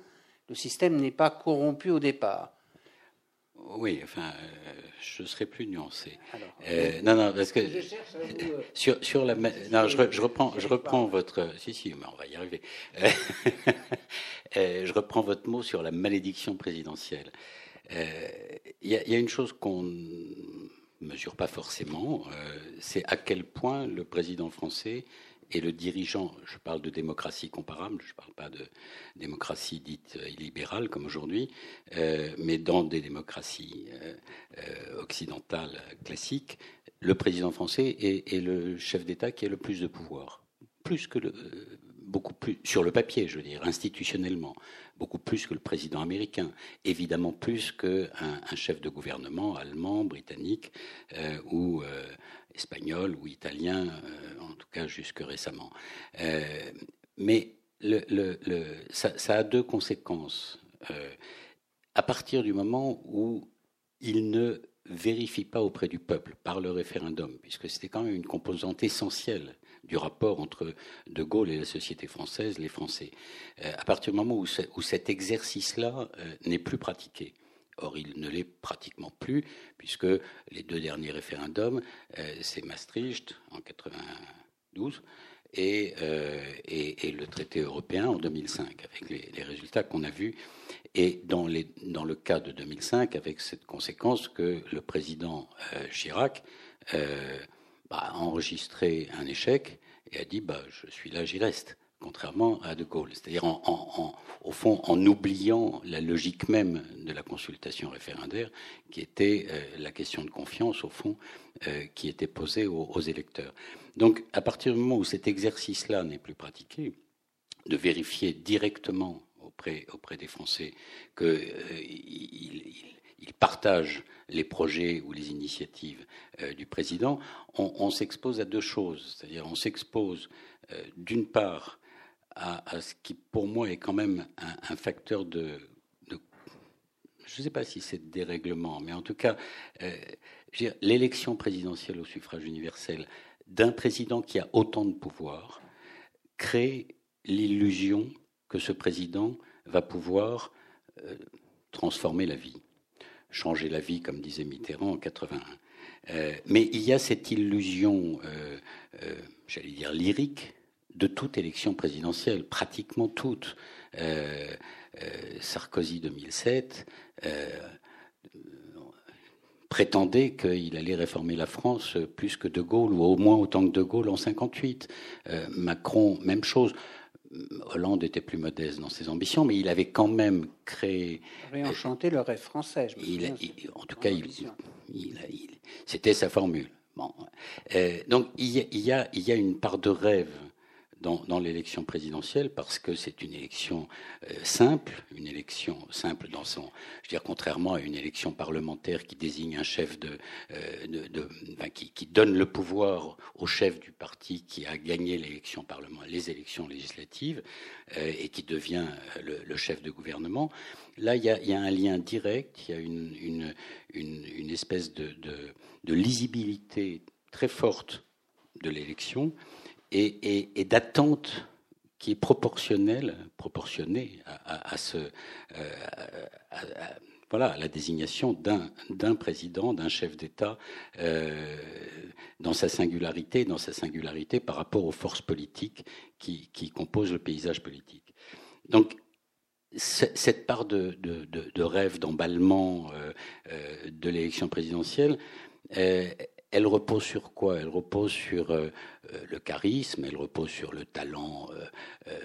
le 0.49 0.55
système 0.55 0.95
n'est 0.95 1.11
pas 1.11 1.29
corrompu 1.29 1.91
au 1.91 1.99
départ. 1.99 2.51
Oui, 3.77 3.99
enfin, 4.03 4.33
euh, 4.41 4.73
je 5.01 5.23
serai 5.23 5.45
plus 5.45 5.67
nuancé. 5.67 6.17
Euh, 6.67 7.01
non, 7.03 7.15
non, 7.15 7.31
parce 7.31 7.51
que 7.51 7.59
euh, 7.59 8.61
sur, 8.73 8.97
sur 9.05 9.23
la, 9.23 9.35
non, 9.35 9.87
je, 9.87 10.09
je 10.09 10.21
reprends, 10.21 10.53
je 10.57 10.67
reprends 10.67 11.05
votre, 11.05 11.47
si, 11.59 11.75
si, 11.75 11.93
mais 11.93 12.05
on 12.11 12.15
va 12.15 12.25
y 12.25 12.35
arriver. 12.35 12.61
je 14.55 14.91
reprends 14.93 15.21
votre 15.21 15.47
mot 15.47 15.61
sur 15.61 15.83
la 15.83 15.91
malédiction 15.91 16.55
présidentielle. 16.55 17.31
Il 17.91 18.89
y, 18.89 18.93
y, 18.93 19.15
a 19.15 19.19
une 19.19 19.29
chose 19.29 19.53
qu'on 19.53 19.83
ne 19.83 20.33
mesure 21.01 21.35
pas 21.35 21.47
forcément, 21.47 22.25
c'est 22.79 23.03
à 23.05 23.17
quel 23.17 23.43
point 23.43 23.85
le 23.85 24.03
président 24.03 24.49
français 24.49 25.05
et 25.51 25.61
le 25.61 25.71
dirigeant, 25.71 26.35
je 26.45 26.57
parle 26.57 26.81
de 26.81 26.89
démocratie 26.89 27.49
comparable, 27.49 28.01
je 28.01 28.11
ne 28.11 28.15
parle 28.15 28.33
pas 28.33 28.49
de 28.49 28.65
démocratie 29.15 29.79
dite 29.79 30.17
illibérale 30.27 30.89
comme 30.89 31.05
aujourd'hui, 31.05 31.49
euh, 31.97 32.33
mais 32.37 32.57
dans 32.57 32.83
des 32.83 33.01
démocraties 33.01 33.87
euh, 33.91 34.13
euh, 34.59 35.01
occidentales 35.01 35.81
classiques, 36.05 36.57
le 36.99 37.15
président 37.15 37.51
français 37.51 37.95
est, 37.99 38.41
le 38.41 38.77
chef 38.77 39.05
d'État 39.05 39.31
qui 39.31 39.45
a 39.45 39.49
le 39.49 39.57
plus 39.57 39.81
de 39.81 39.87
pouvoir, 39.87 40.43
plus 40.83 41.07
que 41.07 41.19
beaucoup 41.99 42.33
plus 42.33 42.59
sur 42.63 42.83
le 42.83 42.91
papier, 42.91 43.27
je 43.27 43.37
veux 43.37 43.43
dire, 43.43 43.63
institutionnellement, 43.63 44.55
beaucoup 44.97 45.17
plus 45.17 45.47
que 45.47 45.53
le 45.53 45.59
président 45.59 46.01
américain, 46.01 46.51
évidemment 46.85 47.31
plus 47.31 47.71
qu'un 47.71 48.09
un 48.19 48.55
chef 48.55 48.81
de 48.81 48.89
gouvernement 48.89 49.55
allemand, 49.55 50.05
britannique 50.05 50.71
ou 51.51 51.81
espagnol 52.55 53.15
ou 53.21 53.27
italien, 53.27 53.87
euh, 53.87 54.39
en 54.41 54.53
tout 54.53 54.67
cas 54.71 54.87
jusque 54.87 55.19
récemment. 55.19 55.71
Euh, 56.19 56.71
mais 57.17 57.55
ça, 58.91 59.13
a 59.35 59.43
deux 59.43 59.63
conséquences. 59.63 60.59
Euh, 60.91 61.11
à 61.95 62.03
partir 62.03 62.43
du 62.43 62.53
moment 62.53 63.01
où 63.05 63.49
il 63.99 64.29
ne 64.29 64.61
vérifie 64.85 65.45
pas 65.45 65.61
auprès 65.61 65.87
du 65.87 65.99
peuple 65.99 66.35
par 66.43 66.59
le 66.59 66.71
référendum, 66.71 67.37
puisque 67.39 67.69
c'était 67.69 67.89
quand 67.89 68.03
même 68.03 68.15
une 68.15 68.25
composante 68.25 68.83
essentielle 68.83 69.55
du 69.83 69.97
rapport 69.97 70.39
entre 70.39 70.73
De 71.07 71.23
Gaulle 71.23 71.49
et 71.49 71.57
la 71.57 71.65
société 71.65 72.07
française, 72.07 72.59
les 72.59 72.67
Français. 72.67 73.11
à 73.57 73.83
partir 73.83 74.13
du 74.13 74.17
moment 74.17 74.37
où 74.37 74.81
cet 74.81 75.09
exercice-là 75.09 76.09
n'est 76.45 76.59
plus 76.59 76.77
pratiqué, 76.77 77.33
Or, 77.81 77.97
il 77.97 78.19
ne 78.19 78.29
l'est 78.29 78.43
pratiquement 78.43 79.11
plus, 79.19 79.43
puisque 79.77 80.05
les 80.51 80.63
deux 80.63 80.79
derniers 80.79 81.11
référendums, 81.11 81.81
euh, 82.19 82.35
c'est 82.41 82.63
Maastricht 82.63 83.35
en 83.49 83.59
92 83.59 85.01
euh, 85.57 86.53
et, 86.65 87.11
le 87.11 87.27
traité 87.27 87.59
européen 87.61 88.07
en 88.07 88.15
2005, 88.15 88.85
avec 88.85 89.09
les, 89.09 89.43
résultats 89.43 89.83
qu'on 89.83 90.03
a 90.03 90.11
vus. 90.11 90.35
Et 90.93 91.21
dans, 91.25 91.47
le 91.47 92.15
cas 92.15 92.39
de 92.39 92.51
2005, 92.51 93.15
avec 93.15 93.41
cette 93.41 93.65
conséquence 93.65 94.27
que 94.27 94.61
le 94.71 94.81
président 94.81 95.49
euh, 95.73 95.87
Chirac 95.89 96.43
bah, 96.93 97.97
a 97.97 98.13
enregistré 98.15 99.09
un 99.17 99.25
échec 99.25 99.79
et 100.11 100.19
a 100.19 100.25
dit 100.25 100.41
bah, 100.41 100.61
Je 100.69 100.89
suis 100.91 101.09
là, 101.09 101.25
j'y 101.25 101.39
reste 101.39 101.77
contrairement 102.01 102.59
à 102.63 102.75
De 102.75 102.83
Gaulle. 102.83 103.11
C'est-à-dire, 103.13 103.45
au 103.45 104.51
fond, 104.51 104.81
en 104.83 105.05
oubliant 105.05 105.81
la 105.85 106.01
logique 106.01 106.49
même 106.49 106.83
de 106.97 107.13
la 107.13 107.23
consultation 107.23 107.89
référendaire, 107.89 108.49
qui 108.89 109.01
était 109.01 109.45
euh, 109.49 109.61
la 109.77 109.91
question 109.91 110.25
de 110.25 110.29
confiance, 110.29 110.83
au 110.83 110.89
fond, 110.89 111.15
euh, 111.67 111.85
qui 111.95 112.09
était 112.09 112.27
posée 112.27 112.65
aux, 112.65 112.99
électeurs. 112.99 113.53
Donc, 113.95 114.23
à 114.33 114.41
partir 114.41 114.73
du 114.73 114.79
moment 114.79 114.97
où 114.97 115.03
cet 115.03 115.27
exercice-là 115.27 116.03
n'est 116.03 116.17
plus 116.17 116.33
pratiqué, 116.33 116.93
de 117.67 117.77
vérifier 117.77 118.33
directement 118.33 119.21
auprès, 119.39 119.85
auprès 119.93 120.17
des 120.17 120.27
Français 120.27 120.73
qu'ils 121.15 121.27
euh, 121.27 123.33
partagent 123.39 124.03
les 124.29 124.43
projets 124.43 125.03
ou 125.05 125.11
les 125.11 125.29
initiatives 125.29 126.05
du 126.57 126.65
président, 126.65 127.19
on, 127.55 127.91
s'expose 127.91 128.39
à 128.39 128.45
deux 128.45 128.61
choses. 128.61 129.17
C'est-à-dire, 129.17 129.45
on 129.45 129.55
s'expose 129.55 130.29
d'une 130.95 131.25
part 131.25 131.80
à, 132.35 132.81
ce 132.81 132.93
qui, 133.03 133.13
pour 133.13 133.47
moi, 133.47 133.69
est 133.69 133.77
quand 133.77 133.93
même 133.93 134.25
un, 134.37 134.75
facteur 134.75 135.25
de, 135.25 135.59
je 137.25 137.39
ne 137.39 137.43
sais 137.43 137.49
pas 137.49 137.63
si 137.63 137.81
c'est 137.81 138.09
dérèglement, 138.09 138.79
mais 138.81 138.93
en 138.93 139.01
tout 139.01 139.13
cas, 139.13 139.37
euh, 139.81 139.95
l'élection 140.81 141.35
présidentielle 141.35 141.99
au 141.99 142.05
suffrage 142.05 142.43
universel 142.43 143.07
d'un 143.47 143.71
président 143.71 144.21
qui 144.21 144.39
a 144.39 144.47
autant 144.53 144.85
de 144.85 144.93
pouvoir 144.93 145.61
crée 146.37 146.87
l'illusion 147.25 148.09
que 148.49 148.59
ce 148.59 148.71
président 148.71 149.37
va 149.65 149.81
pouvoir 149.81 150.51
euh, 151.03 151.15
transformer 151.71 152.25
la 152.25 152.35
vie, 152.35 152.61
changer 153.29 153.69
la 153.69 153.79
vie, 153.79 154.01
comme 154.01 154.19
disait 154.19 154.43
Mitterrand 154.43 154.91
en 154.91 154.97
81. 154.97 155.41
Euh, 156.09 156.33
mais 156.47 156.69
il 156.73 156.81
y 156.81 156.91
a 156.91 156.99
cette 156.99 157.31
illusion, 157.31 158.19
j'allais 159.47 159.71
dire 159.71 159.93
lyrique, 159.93 160.53
de 160.95 161.07
toute 161.07 161.37
élection 161.37 161.73
présidentielle, 161.73 162.43
pratiquement 162.43 163.07
toute. 163.07 163.55
Euh, 163.99 164.53
euh, 165.01 165.07
Sarkozy 165.39 165.99
2007 165.99 166.85
euh, 167.25 167.49
prétendait 169.69 170.35
qu'il 170.35 170.75
allait 170.77 170.95
réformer 170.95 171.35
la 171.35 171.45
France 171.45 171.97
plus 172.15 172.37
que 172.37 172.47
De 172.47 172.61
Gaulle, 172.61 172.93
ou 172.93 173.03
au 173.03 173.17
moins 173.17 173.35
autant 173.35 173.65
que 173.65 173.71
De 173.71 173.81
Gaulle 173.81 174.09
en 174.09 174.17
58. 174.17 174.87
Macron, 175.49 176.19
même 176.23 176.43
chose. 176.43 176.73
Hollande 177.67 178.03
était 178.03 178.19
plus 178.19 178.37
modeste 178.37 178.79
dans 178.79 178.89
ses 178.89 179.07
ambitions, 179.07 179.45
mais 179.45 179.57
il 179.57 179.69
avait 179.69 179.89
quand 179.89 180.09
même 180.09 180.47
créé. 180.65 181.21
Réenchanter 181.53 182.09
le 182.09 182.19
rêve 182.19 182.41
français. 182.41 182.87
en 183.73 183.85
tout 183.85 183.95
cas, 183.95 184.09
c'était 185.85 186.13
sa 186.13 186.29
formule. 186.29 186.69
Bon. 186.97 187.13
donc 188.09 188.27
il 188.37 188.49
y, 188.49 188.59
a, 188.91 189.07
il 189.13 189.21
y, 189.21 189.31
a, 189.31 189.35
une 189.35 189.57
part 189.57 189.77
de 189.77 189.89
rêve 189.89 190.27
dans, 191.01 191.39
l'élection 191.39 191.83
présidentielle 191.83 192.49
parce 192.49 192.79
que 192.79 192.95
c'est 192.95 193.21
une 193.21 193.33
élection 193.33 193.87
euh, 194.29 194.33
simple, 194.43 195.03
une 195.15 195.27
élection 195.27 195.77
simple 195.89 196.29
dans 196.29 196.43
son, 196.43 196.61
je 197.01 197.07
veux 197.07 197.09
dire, 197.09 197.23
contrairement 197.23 197.73
à 197.73 197.81
une 197.81 197.95
élection 197.95 198.31
parlementaire 198.31 199.03
qui 199.05 199.15
désigne 199.15 199.57
un 199.57 199.63
chef 199.63 199.99
de, 199.99 200.17
de, 200.87 201.27
qui, 201.73 202.05
donne 202.05 202.37
le 202.37 202.45
pouvoir 202.45 203.17
au 203.35 203.47
chef 203.47 203.79
du 203.79 203.91
parti 203.91 204.43
qui 204.43 204.65
a 204.65 204.77
gagné 204.77 205.17
l'élection 205.17 205.65
les 206.07 206.29
élections 206.29 206.67
législatives 206.67 207.41
et 207.97 208.29
qui 208.29 208.43
devient 208.43 208.87
le, 209.23 209.55
chef 209.55 209.81
de 209.81 209.91
gouvernement. 209.91 210.51
Là, 210.97 211.15
il 211.15 211.23
y, 211.23 211.29
a, 211.29 211.61
un 211.61 211.71
lien 211.71 211.97
direct, 211.97 212.67
il 212.67 212.75
y 212.75 212.77
a 212.77 212.81
une, 212.81 214.51
espèce 214.51 214.93
de 214.93 215.13
lisibilité 215.93 217.03
très 217.31 217.47
forte 217.47 218.03
de 218.61 218.69
l'élection 218.69 219.33
et, 219.91 220.65
d'attente 220.65 221.47
qui 221.99 222.11
est 222.11 222.15
proportionnelle, 222.15 223.15
proportionnée 223.37 224.19
à, 224.25 224.77
ce, 224.77 224.97
euh, 224.97 225.71
voilà, 227.31 227.55
la 227.57 227.67
désignation 227.67 228.33
d'un 228.33 229.15
président, 229.15 229.73
d'un 229.73 229.87
chef 229.87 230.17
d'État 230.17 230.57
euh, 230.99 231.57
dans 232.39 232.53
sa 232.53 232.69
singularité, 232.69 233.45
dans 233.45 233.57
sa 233.57 233.71
singularité 233.71 234.39
par 234.39 234.57
rapport 234.57 234.85
aux 234.85 234.91
forces 234.91 235.21
politiques 235.21 235.85
qui, 236.19 236.71
composent 236.75 237.13
le 237.13 237.19
paysage 237.19 237.63
politique. 237.63 238.13
Donc 238.67 238.97
cette 239.75 240.45
part 240.45 240.65
de, 240.65 240.97
rêve, 241.61 241.99
d'emballement 241.99 242.91
euh, 242.93 243.89
de 243.89 244.09
l'élection 244.09 244.49
présidentielle, 244.49 245.17
elle 246.51 246.67
repose 246.67 247.03
sur 247.03 247.33
quoi? 247.33 247.59
Elle 247.59 247.69
repose 247.69 248.11
sur 248.11 248.51
euh, 248.51 248.67
euh, 249.13 249.25
le 249.29 249.39
charisme, 249.39 250.05
elle 250.05 250.17
repose 250.17 250.49
sur 250.49 250.73
le 250.73 250.85
talent 250.85 251.49
euh, 252.07 252.19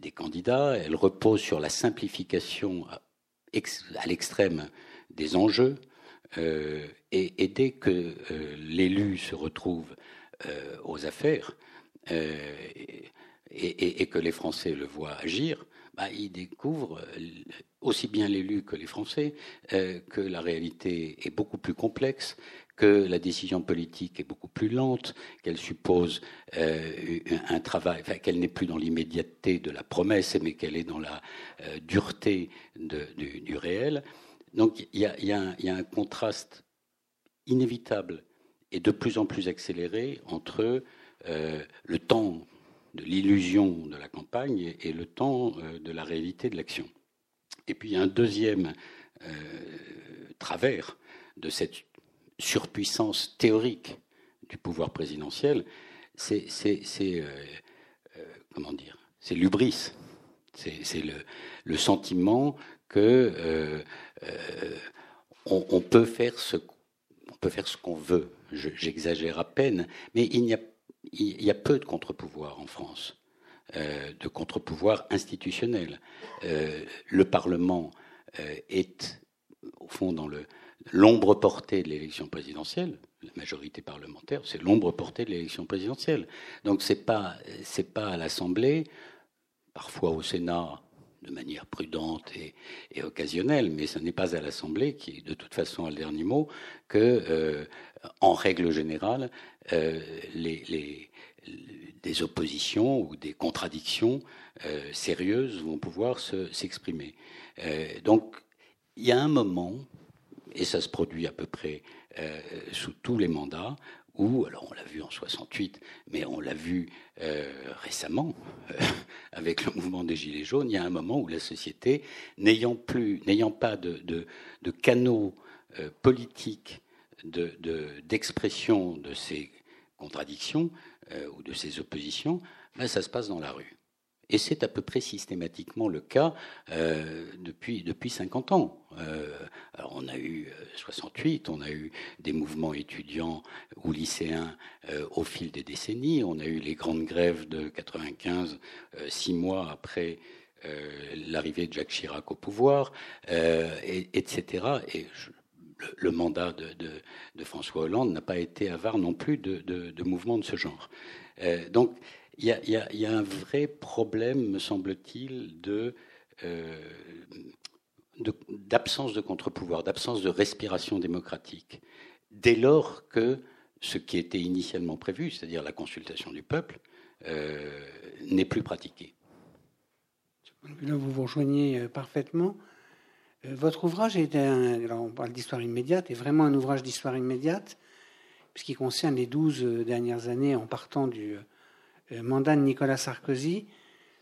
des 0.00 0.10
candidats, 0.10 0.76
elle 0.76 0.96
repose 0.96 1.40
sur 1.40 1.60
la 1.60 1.68
simplification 1.68 2.86
à 2.88 4.06
l'extrême 4.06 4.68
des 5.10 5.36
enjeux. 5.36 5.76
Et, 6.36 7.48
dès 7.48 7.72
que 7.72 8.14
l'élu 8.56 9.18
se 9.18 9.34
retrouve 9.34 9.96
aux 10.84 11.04
affaires 11.04 11.56
et, 12.08 14.06
que 14.06 14.18
les 14.18 14.30
Français 14.30 14.70
le 14.70 14.86
voient 14.86 15.16
agir, 15.16 15.66
bah, 15.94 16.08
il 16.12 16.30
découvre, 16.30 17.04
aussi 17.80 18.06
bien 18.06 18.28
l'élu 18.28 18.62
que 18.62 18.76
les 18.76 18.86
Français, 18.86 19.34
que 19.68 20.20
la 20.20 20.40
réalité 20.40 21.16
est 21.26 21.34
beaucoup 21.34 21.58
plus 21.58 21.74
complexe, 21.74 22.36
que 22.80 22.86
la 22.86 23.18
décision 23.18 23.60
politique 23.60 24.20
est 24.20 24.24
beaucoup 24.24 24.48
plus 24.48 24.70
lente, 24.70 25.14
qu'elle 25.42 25.58
suppose 25.58 26.22
euh, 26.56 27.18
un 27.50 27.60
travail, 27.60 28.02
qu'elle 28.22 28.40
n'est 28.40 28.48
plus 28.48 28.64
dans 28.64 28.78
l'immédiateté 28.78 29.58
de 29.58 29.70
la 29.70 29.84
promesse, 29.84 30.38
mais 30.40 30.54
qu'elle 30.54 30.76
est 30.76 30.84
dans 30.84 30.98
la 30.98 31.20
euh, 31.60 31.78
dureté 31.80 32.48
du, 32.76 33.54
réel. 33.54 34.02
Donc 34.54 34.88
il 34.94 35.00
y, 35.00 35.32
a, 35.32 35.74
un 35.74 35.82
contraste 35.82 36.64
inévitable 37.46 38.24
et 38.72 38.80
de 38.80 38.90
plus 38.92 39.18
en 39.18 39.26
plus 39.26 39.46
accéléré 39.46 40.22
entre 40.24 40.82
euh, 41.28 41.62
le 41.84 41.98
temps 41.98 42.46
de 42.94 43.04
l'illusion 43.04 43.86
de 43.88 43.96
la 43.98 44.08
campagne 44.08 44.74
et 44.80 44.94
le 44.94 45.04
temps 45.04 45.50
de 45.50 45.92
la 45.92 46.02
réalité 46.02 46.48
de 46.48 46.56
l'action. 46.56 46.88
Et 47.68 47.74
puis 47.74 47.90
il 47.90 47.92
y 47.92 47.96
a 47.96 48.00
un 48.00 48.06
deuxième 48.06 48.72
travers 50.38 50.96
de 51.36 51.50
cette 51.50 51.89
surpuissance 52.40 53.36
théorique 53.38 53.98
du 54.48 54.56
pouvoir 54.58 54.90
présidentiel, 54.90 55.64
c'est 56.16 56.46
euh, 57.00 57.24
euh, 58.16 58.24
comment 58.54 58.72
dire, 58.72 58.98
c'est 59.20 59.34
l'ubris, 59.34 59.92
c'est 60.54 61.02
le, 61.64 61.76
sentiment 61.76 62.56
que 62.88 63.32
euh, 63.36 63.82
on, 65.46 65.80
peut 65.80 66.04
faire 66.04 66.38
ce 66.38 66.56
qu'on 67.76 67.94
veut. 67.94 68.30
J'exagère 68.52 69.38
à 69.38 69.44
peine, 69.44 69.86
mais 70.14 70.26
il 70.26 70.44
y 70.44 70.56
il 71.12 71.42
y 71.42 71.50
a 71.50 71.54
peu 71.54 71.78
de 71.78 71.84
contre-pouvoirs 71.86 72.60
en 72.60 72.66
France, 72.66 73.16
de 73.74 74.28
contre-pouvoirs 74.28 75.06
institutionnels. 75.08 75.98
le 76.42 77.24
Parlement 77.24 77.90
est 78.68 79.22
au 79.78 79.88
fond 79.88 80.12
dans 80.12 80.28
le 80.28 80.44
l'ombre 80.92 81.34
portée 81.34 81.82
de 81.82 81.88
l'élection 81.88 82.26
présidentielle, 82.26 82.98
la 83.22 83.30
majorité 83.36 83.82
parlementaire, 83.82 84.40
c'est 84.44 84.62
l'ombre 84.62 84.92
portée 84.92 85.24
de 85.24 85.30
l'élection 85.30 85.66
présidentielle. 85.66 86.26
Donc 86.64 86.82
c'est 86.82 87.04
pas 87.04 87.36
pas 87.94 88.08
à 88.08 88.16
l'Assemblée, 88.16 88.84
parfois 89.74 90.10
au 90.10 90.22
Sénat 90.22 90.80
de 91.22 91.30
manière 91.30 91.66
prudente 91.66 92.32
et, 92.34 93.02
occasionnelle, 93.02 93.70
mais 93.70 93.86
ce 93.86 93.98
n'est 93.98 94.12
pas 94.12 94.34
à 94.34 94.40
l'Assemblée 94.40 94.96
qui, 94.96 95.22
de 95.22 95.34
toute 95.34 95.54
façon, 95.54 95.86
le 95.88 95.94
dernier 95.94 96.24
mot, 96.24 96.48
que, 96.88 96.98
euh, 96.98 97.64
en 98.20 98.32
règle 98.32 98.70
générale, 98.70 99.30
euh, 99.72 100.00
des 102.02 102.22
oppositions 102.22 103.02
ou 103.02 103.16
des 103.16 103.34
contradictions 103.34 104.20
euh, 104.64 104.90
sérieuses 104.92 105.62
vont 105.62 105.78
pouvoir 105.78 106.18
s'exprimer. 106.18 107.14
donc, 108.04 108.36
il 108.96 109.04
y 109.04 109.12
a 109.12 109.20
un 109.20 109.28
moment 109.28 109.74
et 110.54 110.64
ça 110.64 110.80
se 110.80 110.88
produit 110.88 111.26
à 111.26 111.32
peu 111.32 111.46
près 111.46 111.82
euh, 112.18 112.40
sous 112.72 112.92
tous 112.92 113.18
les 113.18 113.28
mandats, 113.28 113.76
où, 114.14 114.44
alors 114.44 114.66
on 114.70 114.74
l'a 114.74 114.82
vu 114.84 115.02
en 115.02 115.10
68, 115.10 115.80
mais 116.10 116.24
on 116.24 116.40
l'a 116.40 116.54
vu 116.54 116.88
euh, 117.20 117.52
récemment 117.82 118.34
euh, 118.70 118.74
avec 119.32 119.64
le 119.64 119.72
mouvement 119.72 120.04
des 120.04 120.16
Gilets 120.16 120.44
jaunes, 120.44 120.68
il 120.70 120.74
y 120.74 120.76
a 120.76 120.84
un 120.84 120.90
moment 120.90 121.20
où 121.20 121.28
la 121.28 121.38
société, 121.38 122.02
n'ayant 122.38 122.74
plus, 122.74 123.22
n'ayant 123.26 123.52
pas 123.52 123.76
de, 123.76 124.26
canaux 124.82 125.34
politiques 126.02 126.80
d'expression 127.24 128.96
de, 128.96 129.10
de, 129.10 129.14
ces 129.14 129.52
contradictions 129.96 130.70
ou 131.36 131.42
de 131.42 131.52
ces 131.52 131.78
oppositions, 131.78 132.40
ben, 132.76 132.88
ça 132.88 133.02
se 133.02 133.08
passe 133.08 133.28
dans 133.28 133.40
la 133.40 133.52
rue. 133.52 133.80
Et 134.30 134.38
c'est 134.38 134.62
à 134.62 134.68
peu 134.68 134.80
près 134.80 135.00
systématiquement 135.00 135.88
le 135.88 136.00
cas 136.00 136.34
euh, 136.70 137.26
depuis, 137.38 137.82
depuis 137.82 138.10
50 138.10 138.52
ans. 138.52 138.86
Euh, 138.98 139.36
alors 139.80 139.96
on 139.96 140.08
a 140.08 140.16
eu 140.16 140.46
68, 140.76 141.48
euh, 141.48 141.52
on 141.52 141.60
a 141.62 141.70
eu 141.70 141.90
des 142.20 142.32
mouvements 142.32 142.74
étudiants 142.74 143.42
ou 143.82 143.92
lycéens 143.92 144.56
au 145.12 145.24
fil 145.24 145.50
des 145.50 145.62
décennies, 145.62 146.22
on 146.22 146.38
a 146.38 146.44
eu 146.44 146.58
les 146.58 146.74
grandes 146.74 147.04
grèves 147.04 147.48
de 147.48 147.68
95, 147.68 148.58
six 149.08 149.32
mois 149.32 149.70
après 149.70 150.18
l'arrivée 151.28 151.66
de 151.66 151.72
Jacques 151.72 151.88
Chirac 151.88 152.30
au 152.30 152.34
pouvoir, 152.34 152.92
et, 153.28 154.08
etc. 154.12 154.80
Et 154.94 155.06
le, 155.96 156.10
mandat 156.10 156.52
de, 156.52 156.66
de, 157.36 157.44
François 157.44 157.82
Hollande 157.82 158.12
n'a 158.12 158.20
pas 158.20 158.38
été 158.38 158.68
avare 158.68 158.98
non 158.98 159.14
plus 159.14 159.38
de, 159.38 159.60
de 159.60 160.02
mouvements 160.02 160.38
de 160.38 160.44
ce 160.44 160.56
genre. 160.56 160.90
donc 161.70 161.96
il 162.42 162.46
y, 162.46 163.06
a, 163.06 163.12
un 163.12 163.22
vrai 163.22 163.66
problème, 163.66 164.48
me 164.48 164.58
semble-t-il, 164.58 165.60
euh, 166.42 166.80
d'absence 168.48 169.12
de, 169.12 169.20
contre-pouvoir, 169.20 169.82
d'absence 169.82 170.22
de 170.22 170.28
respiration 170.28 170.98
démocratique. 170.98 171.80
Dès 172.30 172.54
lors 172.54 173.08
que 173.08 173.38
ce 173.80 173.98
qui 173.98 174.18
était 174.18 174.40
initialement 174.40 174.96
prévu, 174.96 175.30
c'est-à-dire 175.30 175.62
la 175.62 175.72
consultation 175.72 176.30
du 176.30 176.42
peuple, 176.42 176.80
euh, 177.26 177.80
n'est 178.30 178.44
plus 178.44 178.62
pratiqué. 178.62 179.14
Là, 180.82 180.94
vous 180.94 181.10
vous 181.10 181.22
rejoignez 181.22 181.80
euh, 181.80 181.88
parfaitement. 181.88 182.56
Votre 183.44 183.84
ouvrage 183.84 184.16
est 184.16 184.36
un, 184.36 184.90
on 184.90 185.08
parle 185.08 185.30
d'histoire 185.30 185.62
immédiate, 185.62 186.10
est 186.10 186.14
vraiment 186.14 186.44
un 186.44 186.54
ouvrage 186.54 186.82
d'histoire 186.82 187.16
immédiate, 187.16 187.78
puisqu'il 188.52 188.74
concerne 188.74 189.16
les 189.16 189.26
douze 189.26 189.62
dernières 189.62 190.28
années 190.28 190.54
en 190.54 190.66
partant 190.66 191.08
du, 191.08 191.38
euh, 192.12 192.22
mandat 192.22 192.56
de 192.56 192.62
Nicolas 192.62 192.96
Sarkozy, 192.96 193.66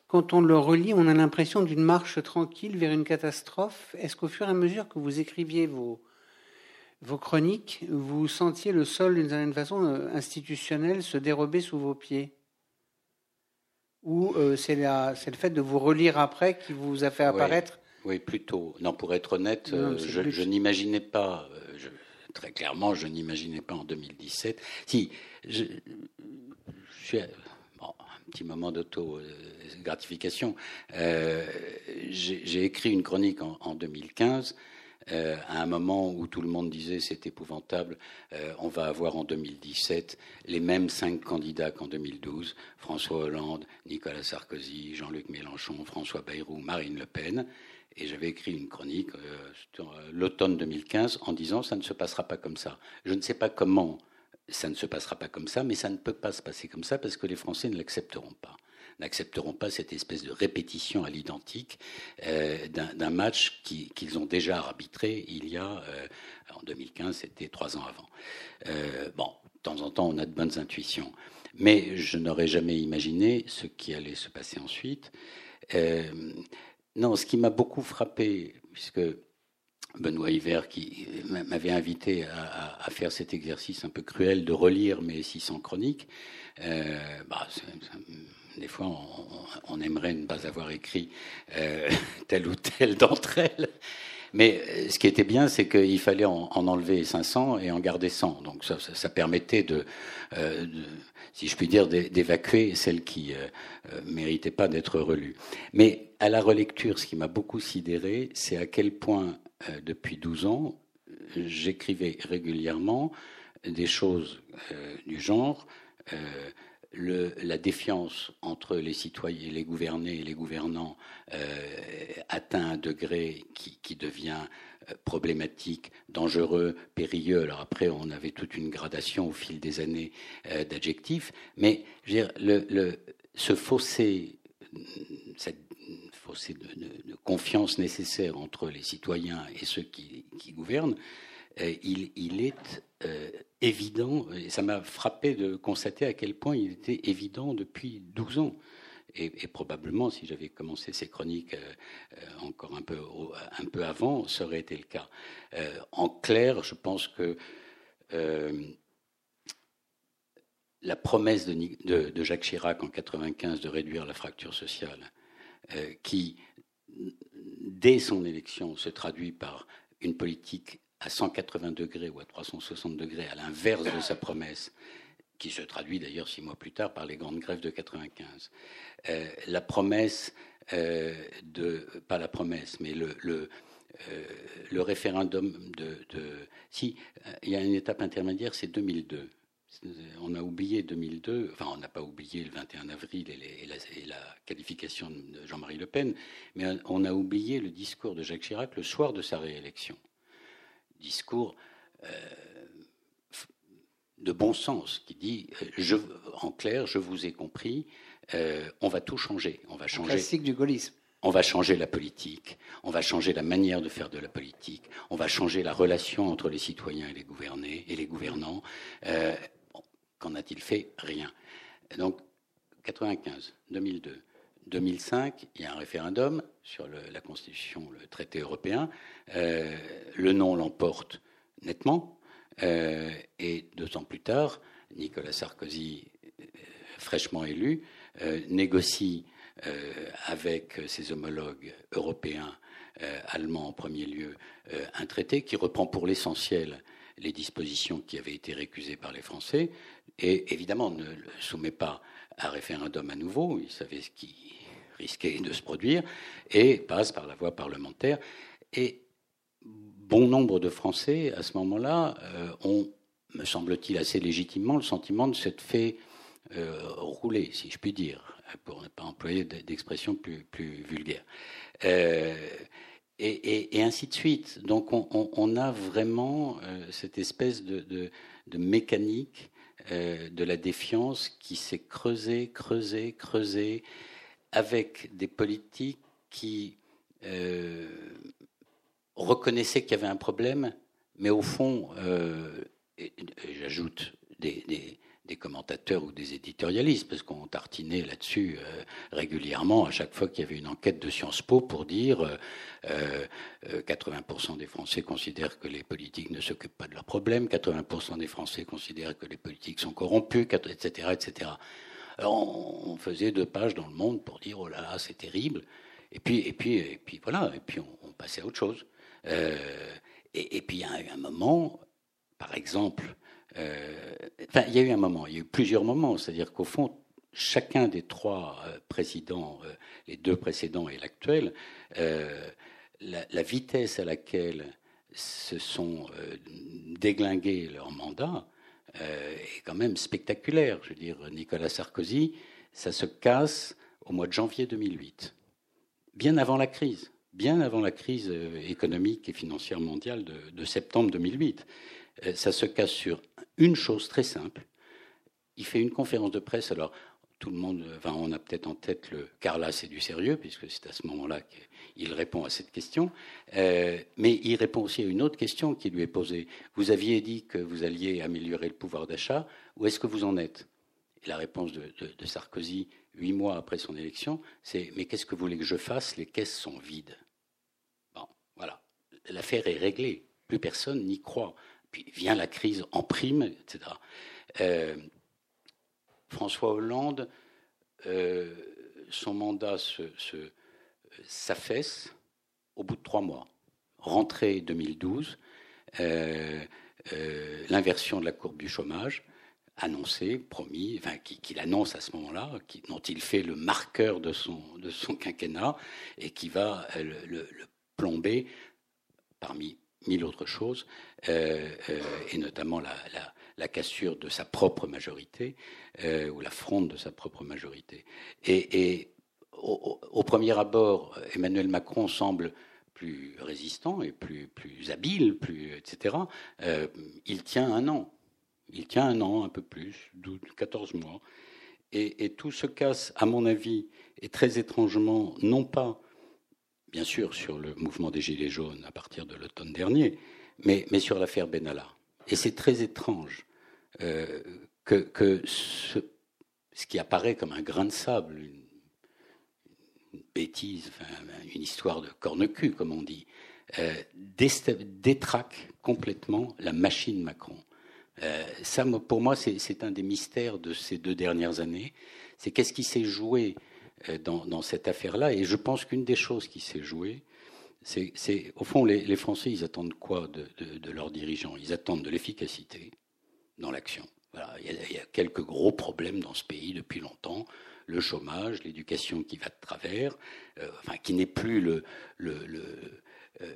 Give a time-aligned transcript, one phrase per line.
[0.09, 3.95] quand on le relit, on a l'impression d'une marche tranquille vers une catastrophe.
[3.99, 6.03] Est-ce qu'au fur et à mesure que vous écriviez vos,
[7.03, 11.95] vos chroniques, vous sentiez le sol, d'une certaine façon, euh, institutionnel se dérober sous vos
[11.95, 12.35] pieds?
[14.03, 17.79] Ou euh, c'est le fait de vous relire après qui vous a fait apparaître?
[18.07, 18.75] Oui, plutôt.
[18.81, 21.51] Non, pour être honnête, je, n'imaginais pas,
[22.33, 24.59] très clairement, je n'imaginais pas en 2017.
[24.87, 25.11] Si,
[25.47, 25.65] je,
[26.99, 27.19] je suis
[28.29, 30.55] petit moment d'auto-gratification.
[30.95, 31.47] Euh,
[32.09, 34.55] j'ai écrit une chronique en, 2015
[35.11, 37.97] à un moment où tout le monde disait c'est épouvantable,
[38.59, 44.95] on va avoir en 2017 les mêmes cinq candidats qu'en 2012 François Hollande, Nicolas Sarkozy,
[44.95, 47.47] Jean-Luc Mélenchon, François Bayrou, Marine Le Pen.
[47.97, 49.09] Et j'avais écrit une chronique
[50.13, 52.79] l'automne 2015 en disant ça ne se passera pas comme ça.
[53.07, 53.99] Je ne sais pas comment
[54.49, 56.85] ça ne se passera pas comme ça, mais ça ne peut pas se passer comme
[56.85, 58.57] ça parce que les Français ne l'accepteront pas
[58.99, 61.79] n'accepteront pas cette espèce de répétition à l'identique
[62.27, 66.07] euh, d'un match qu'ils ont déjà arbitré il y a, euh,
[66.55, 68.09] en 2015, c'était trois ans avant.
[68.67, 71.13] Euh, bon, de temps en temps, on a de bonnes intuitions,
[71.55, 75.13] mais je n'aurais jamais imaginé ce qui allait se passer ensuite.
[76.97, 79.01] non, ce qui m'a beaucoup frappé, puisque
[79.97, 85.23] Benoît Hiver qui m'avait invité à, faire cet exercice un peu cruel de relire mes
[85.23, 86.09] 600 chroniques.
[86.61, 86.99] Euh,
[87.29, 87.47] bah,
[88.57, 88.91] des fois,
[89.69, 91.11] on, aimerait ne pas avoir écrit
[91.57, 91.89] euh,
[92.29, 93.69] telle ou telle d'entre elles.
[94.33, 98.09] Mais euh, ce qui était bien, c'est qu'il fallait en, enlever 500 et en garder
[98.09, 98.43] 100.
[98.43, 99.85] Donc ça, permettait de,
[101.33, 103.33] si je puis dire, d'évacuer celles qui
[103.93, 105.37] ne méritaient pas d'être relues.
[105.73, 110.17] Mais à la relecture, ce qui m'a beaucoup sidéré, c'est à quel point euh, depuis
[110.17, 110.81] 12 ans,
[111.37, 113.13] j'écrivais régulièrement
[113.65, 114.41] des choses
[114.73, 115.67] euh, du genre
[116.13, 116.51] euh,
[116.95, 120.97] la défiance entre les citoyens, les gouvernés et les gouvernants
[122.31, 124.41] atteint un degré qui, devient
[125.05, 127.43] problématique, dangereux, périlleux.
[127.43, 130.13] Alors après, on avait toute une gradation au fil des années
[130.71, 132.99] d'adjectifs, mais le, le,
[133.35, 134.39] ce fossé,
[135.37, 135.68] cette
[136.29, 140.97] fossé de, confiance nécessaire entre les citoyens et ceux qui, gouvernent,
[141.61, 143.31] euh, il, est euh,
[143.63, 148.39] évident, et ça m'a frappé de constater à quel point il était évident depuis 12
[148.41, 148.57] ans.
[149.15, 154.77] Et, probablement, si j'avais commencé ces chroniques euh, encore un peu, avant, ça aurait été
[154.77, 155.09] le cas.
[155.93, 157.37] en clair, je pense que
[160.83, 165.11] la promesse de, de, Jacques Chirac en 95 de réduire la fracture sociale
[166.03, 166.37] qui,
[167.61, 169.67] dès son élection, se traduit par
[170.01, 174.73] une politique à 180 degrés ou à 360 degrés, à l'inverse de sa promesse,
[175.39, 178.51] qui se traduit d'ailleurs six mois plus tard par les grandes grèves de 95.
[179.09, 180.35] Euh, la promesse
[180.73, 183.49] euh, de, pas la promesse, mais le, le,
[184.71, 186.97] le référendum de, de, si
[187.43, 189.29] il y a une étape intermédiaire, c'est 2002
[190.21, 193.67] on a oublié 2002, enfin on n'a pas oublié le 21 avril et,
[194.07, 196.15] la, qualification de Jean-Marie Le Pen,
[196.57, 199.97] mais on a oublié le discours de Jacques Chirac le soir de sa réélection.
[201.01, 201.55] Discours
[202.05, 202.09] euh,
[204.19, 205.97] de bon sens qui dit, euh, je,
[206.41, 207.87] en clair, je vous ai compris,
[208.35, 209.61] euh, on va tout changer.
[209.69, 210.11] On va changer.
[210.11, 210.95] Classique du gaullisme.
[211.23, 214.85] On va changer la politique, on va changer la manière de faire de la politique,
[215.11, 218.63] on va changer la relation entre les citoyens et les gouvernés et les gouvernants.
[220.19, 221.31] Qu'en a-t-il fait Rien.
[221.97, 222.19] Donc,
[222.85, 224.23] 95, 2002,
[224.69, 228.91] 2005, il y a un référendum sur la Constitution, le traité européen.
[229.35, 229.77] Euh,
[230.17, 231.21] le non l'emporte
[231.63, 232.19] nettement.
[232.63, 234.61] Euh, et deux ans plus tard,
[234.97, 236.09] Nicolas Sarkozy,
[236.41, 236.45] euh,
[236.99, 237.83] fraîchement élu,
[238.49, 239.25] négocie
[240.27, 242.57] avec ses homologues européens,
[243.29, 244.35] allemands en premier lieu,
[244.95, 246.83] un traité qui reprend pour l'essentiel
[247.21, 249.71] les dispositions qui avaient été récusées par les Français,
[250.19, 252.03] et évidemment ne le soumet pas
[252.37, 254.35] à référendum à nouveau, il savait ce qui
[254.99, 256.03] risquait de se produire,
[256.51, 258.19] et passe par la voie parlementaire.
[258.73, 259.03] Et
[259.63, 262.89] bon nombre de Français, à ce moment-là, euh, ont,
[263.35, 265.97] me semble-t-il assez légitimement, le sentiment de s'être fait
[266.57, 271.23] euh, rouler, si je puis dire, pour ne pas employer d'expression plus, plus vulgaire.
[271.85, 272.35] Euh,
[273.21, 274.61] et, ainsi de suite.
[274.65, 276.61] Donc on, a vraiment
[276.93, 278.11] cette espèce de,
[278.47, 279.51] de mécanique
[279.91, 283.83] euh, de la défiance qui s'est creusée, creusée, creusée,
[284.53, 285.99] avec des politiques
[286.31, 286.79] qui
[287.25, 287.89] euh,
[289.17, 290.73] reconnaissaient qu'il y avait un problème,
[291.17, 292.65] mais au fond, euh,
[293.61, 294.99] j'ajoute des
[295.37, 300.47] commentateurs ou des éditorialistes, parce qu'on tartinait là-dessus euh, régulièrement à chaque fois qu'il y
[300.47, 302.39] avait une enquête de Sciences Po pour dire
[302.85, 303.27] euh,
[303.65, 308.19] 80% euh, des Français considèrent que les politiques ne s'occupent pas de leurs problèmes, 80%
[308.19, 311.51] des Français considèrent que les politiques sont corrompus, etc., etc.
[312.19, 315.63] Alors on, faisait deux pages dans le Monde pour dire oh là là c'est terrible,
[316.11, 318.85] et puis et puis et puis voilà, et puis on, passait à autre chose.
[319.27, 319.57] Euh,
[320.35, 321.79] et, et, puis il y a un moment,
[322.37, 325.85] par exemple euh, enfin, il y a eu un moment, il y a eu plusieurs
[325.85, 326.95] moments, c'est-à-dire qu'au fond,
[327.33, 329.73] chacun des trois euh, présidents, euh,
[330.07, 331.53] les deux précédents et l'actuel,
[333.01, 334.67] la, vitesse à laquelle
[335.13, 336.07] se sont
[336.99, 338.47] déglingués leur mandat
[338.95, 340.81] est quand même spectaculaire.
[340.83, 342.35] Je veux dire, Nicolas Sarkozy,
[342.73, 345.35] ça se casse au mois de janvier 2008,
[346.15, 348.33] bien avant la crise, bien avant la crise
[348.69, 351.67] économique et financière mondiale de, septembre 2008.
[352.35, 353.23] Ça se casse sur
[353.57, 354.67] une chose très simple.
[355.57, 356.73] Il fait une conférence de presse.
[356.73, 356.93] Alors,
[357.39, 360.69] tout le monde, enfin, on a peut-être en tête le Carla, c'est du sérieux, puisque
[360.71, 363.13] c'est à ce moment-là qu'il répond à cette question.
[363.55, 366.49] Euh, mais il répond aussi à une autre question qui lui est posée.
[366.75, 369.47] Vous aviez dit que vous alliez améliorer le pouvoir d'achat.
[369.77, 370.69] Où est-ce que vous en êtes?
[371.27, 371.93] La réponse de,
[372.25, 376.17] Sarkozy, huit mois après son élection, c'est Mais qu'est-ce que vous voulez que je fasse?
[376.17, 377.17] Les caisses sont vides.
[378.15, 378.83] Bon, voilà.
[379.29, 380.25] L'affaire est réglée.
[380.49, 381.55] Plus personne n'y croit.
[381.91, 383.91] Puis vient la crise en prime, etc.
[386.29, 387.29] François Hollande,
[388.07, 388.55] euh,
[389.11, 389.77] son mandat
[391.25, 392.13] s'affaisse
[392.77, 393.49] au bout de trois mois.
[393.99, 395.39] Rentrée 2012,
[396.01, 396.65] euh,
[397.13, 399.25] euh, l'inversion de la courbe du chômage,
[399.77, 402.53] annoncée, promis, enfin, qu'il annonce à ce moment-là,
[402.89, 405.77] dont il fait le marqueur de son, de son quinquennat
[406.19, 407.49] et qui va le,
[407.97, 408.47] plomber
[409.41, 409.77] parmi
[410.07, 410.87] mille autres choses,
[411.27, 412.95] et notamment la,
[413.59, 415.57] la cassure de sa propre majorité
[416.05, 418.05] euh, ou la fronde de sa propre majorité.
[418.47, 419.11] Et,
[419.61, 422.53] au, premier abord, Emmanuel Macron semble
[422.95, 426.15] plus résistant et plus, plus habile, plus, etc.
[426.63, 426.87] Euh,
[427.27, 428.15] il tient un an.
[428.69, 431.21] Il tient un an, un peu plus, 12, 14 mois.
[431.91, 433.89] Et, tout se casse, à mon avis,
[434.23, 436.01] et très étrangement, non pas,
[436.93, 440.19] bien sûr, sur le mouvement des Gilets jaunes à partir de l'automne dernier,
[440.65, 441.89] mais, sur l'affaire Benalla.
[442.27, 443.47] Et c'est très étrange
[444.01, 444.43] euh,
[444.85, 445.99] que, ce,
[446.89, 450.91] qui apparaît comme un grain de sable, une, bêtise,
[451.55, 453.27] une histoire de corne-cul, comme on dit,
[453.79, 457.57] euh, détraque complètement la machine Macron.
[458.23, 461.93] Euh, ça, pour moi, c'est un des mystères de ces deux dernières années.
[462.37, 463.55] C'est qu'est-ce qui s'est joué
[464.25, 465.33] dans, cette affaire-là.
[465.33, 467.23] Et je pense qu'une des choses qui s'est jouée,
[467.83, 471.57] c'est, au fond, les, Français, ils attendent quoi de leurs dirigeants?
[471.57, 472.91] Ils attendent de l'efficacité,
[473.59, 474.05] dans l'action.
[474.61, 477.45] il, y a, quelques gros problèmes dans ce pays depuis longtemps.
[477.87, 480.17] Le chômage, l'éducation qui va de travers,
[480.59, 481.85] euh, enfin, qui n'est plus le,
[482.19, 482.33] le,
[483.41, 483.53] euh,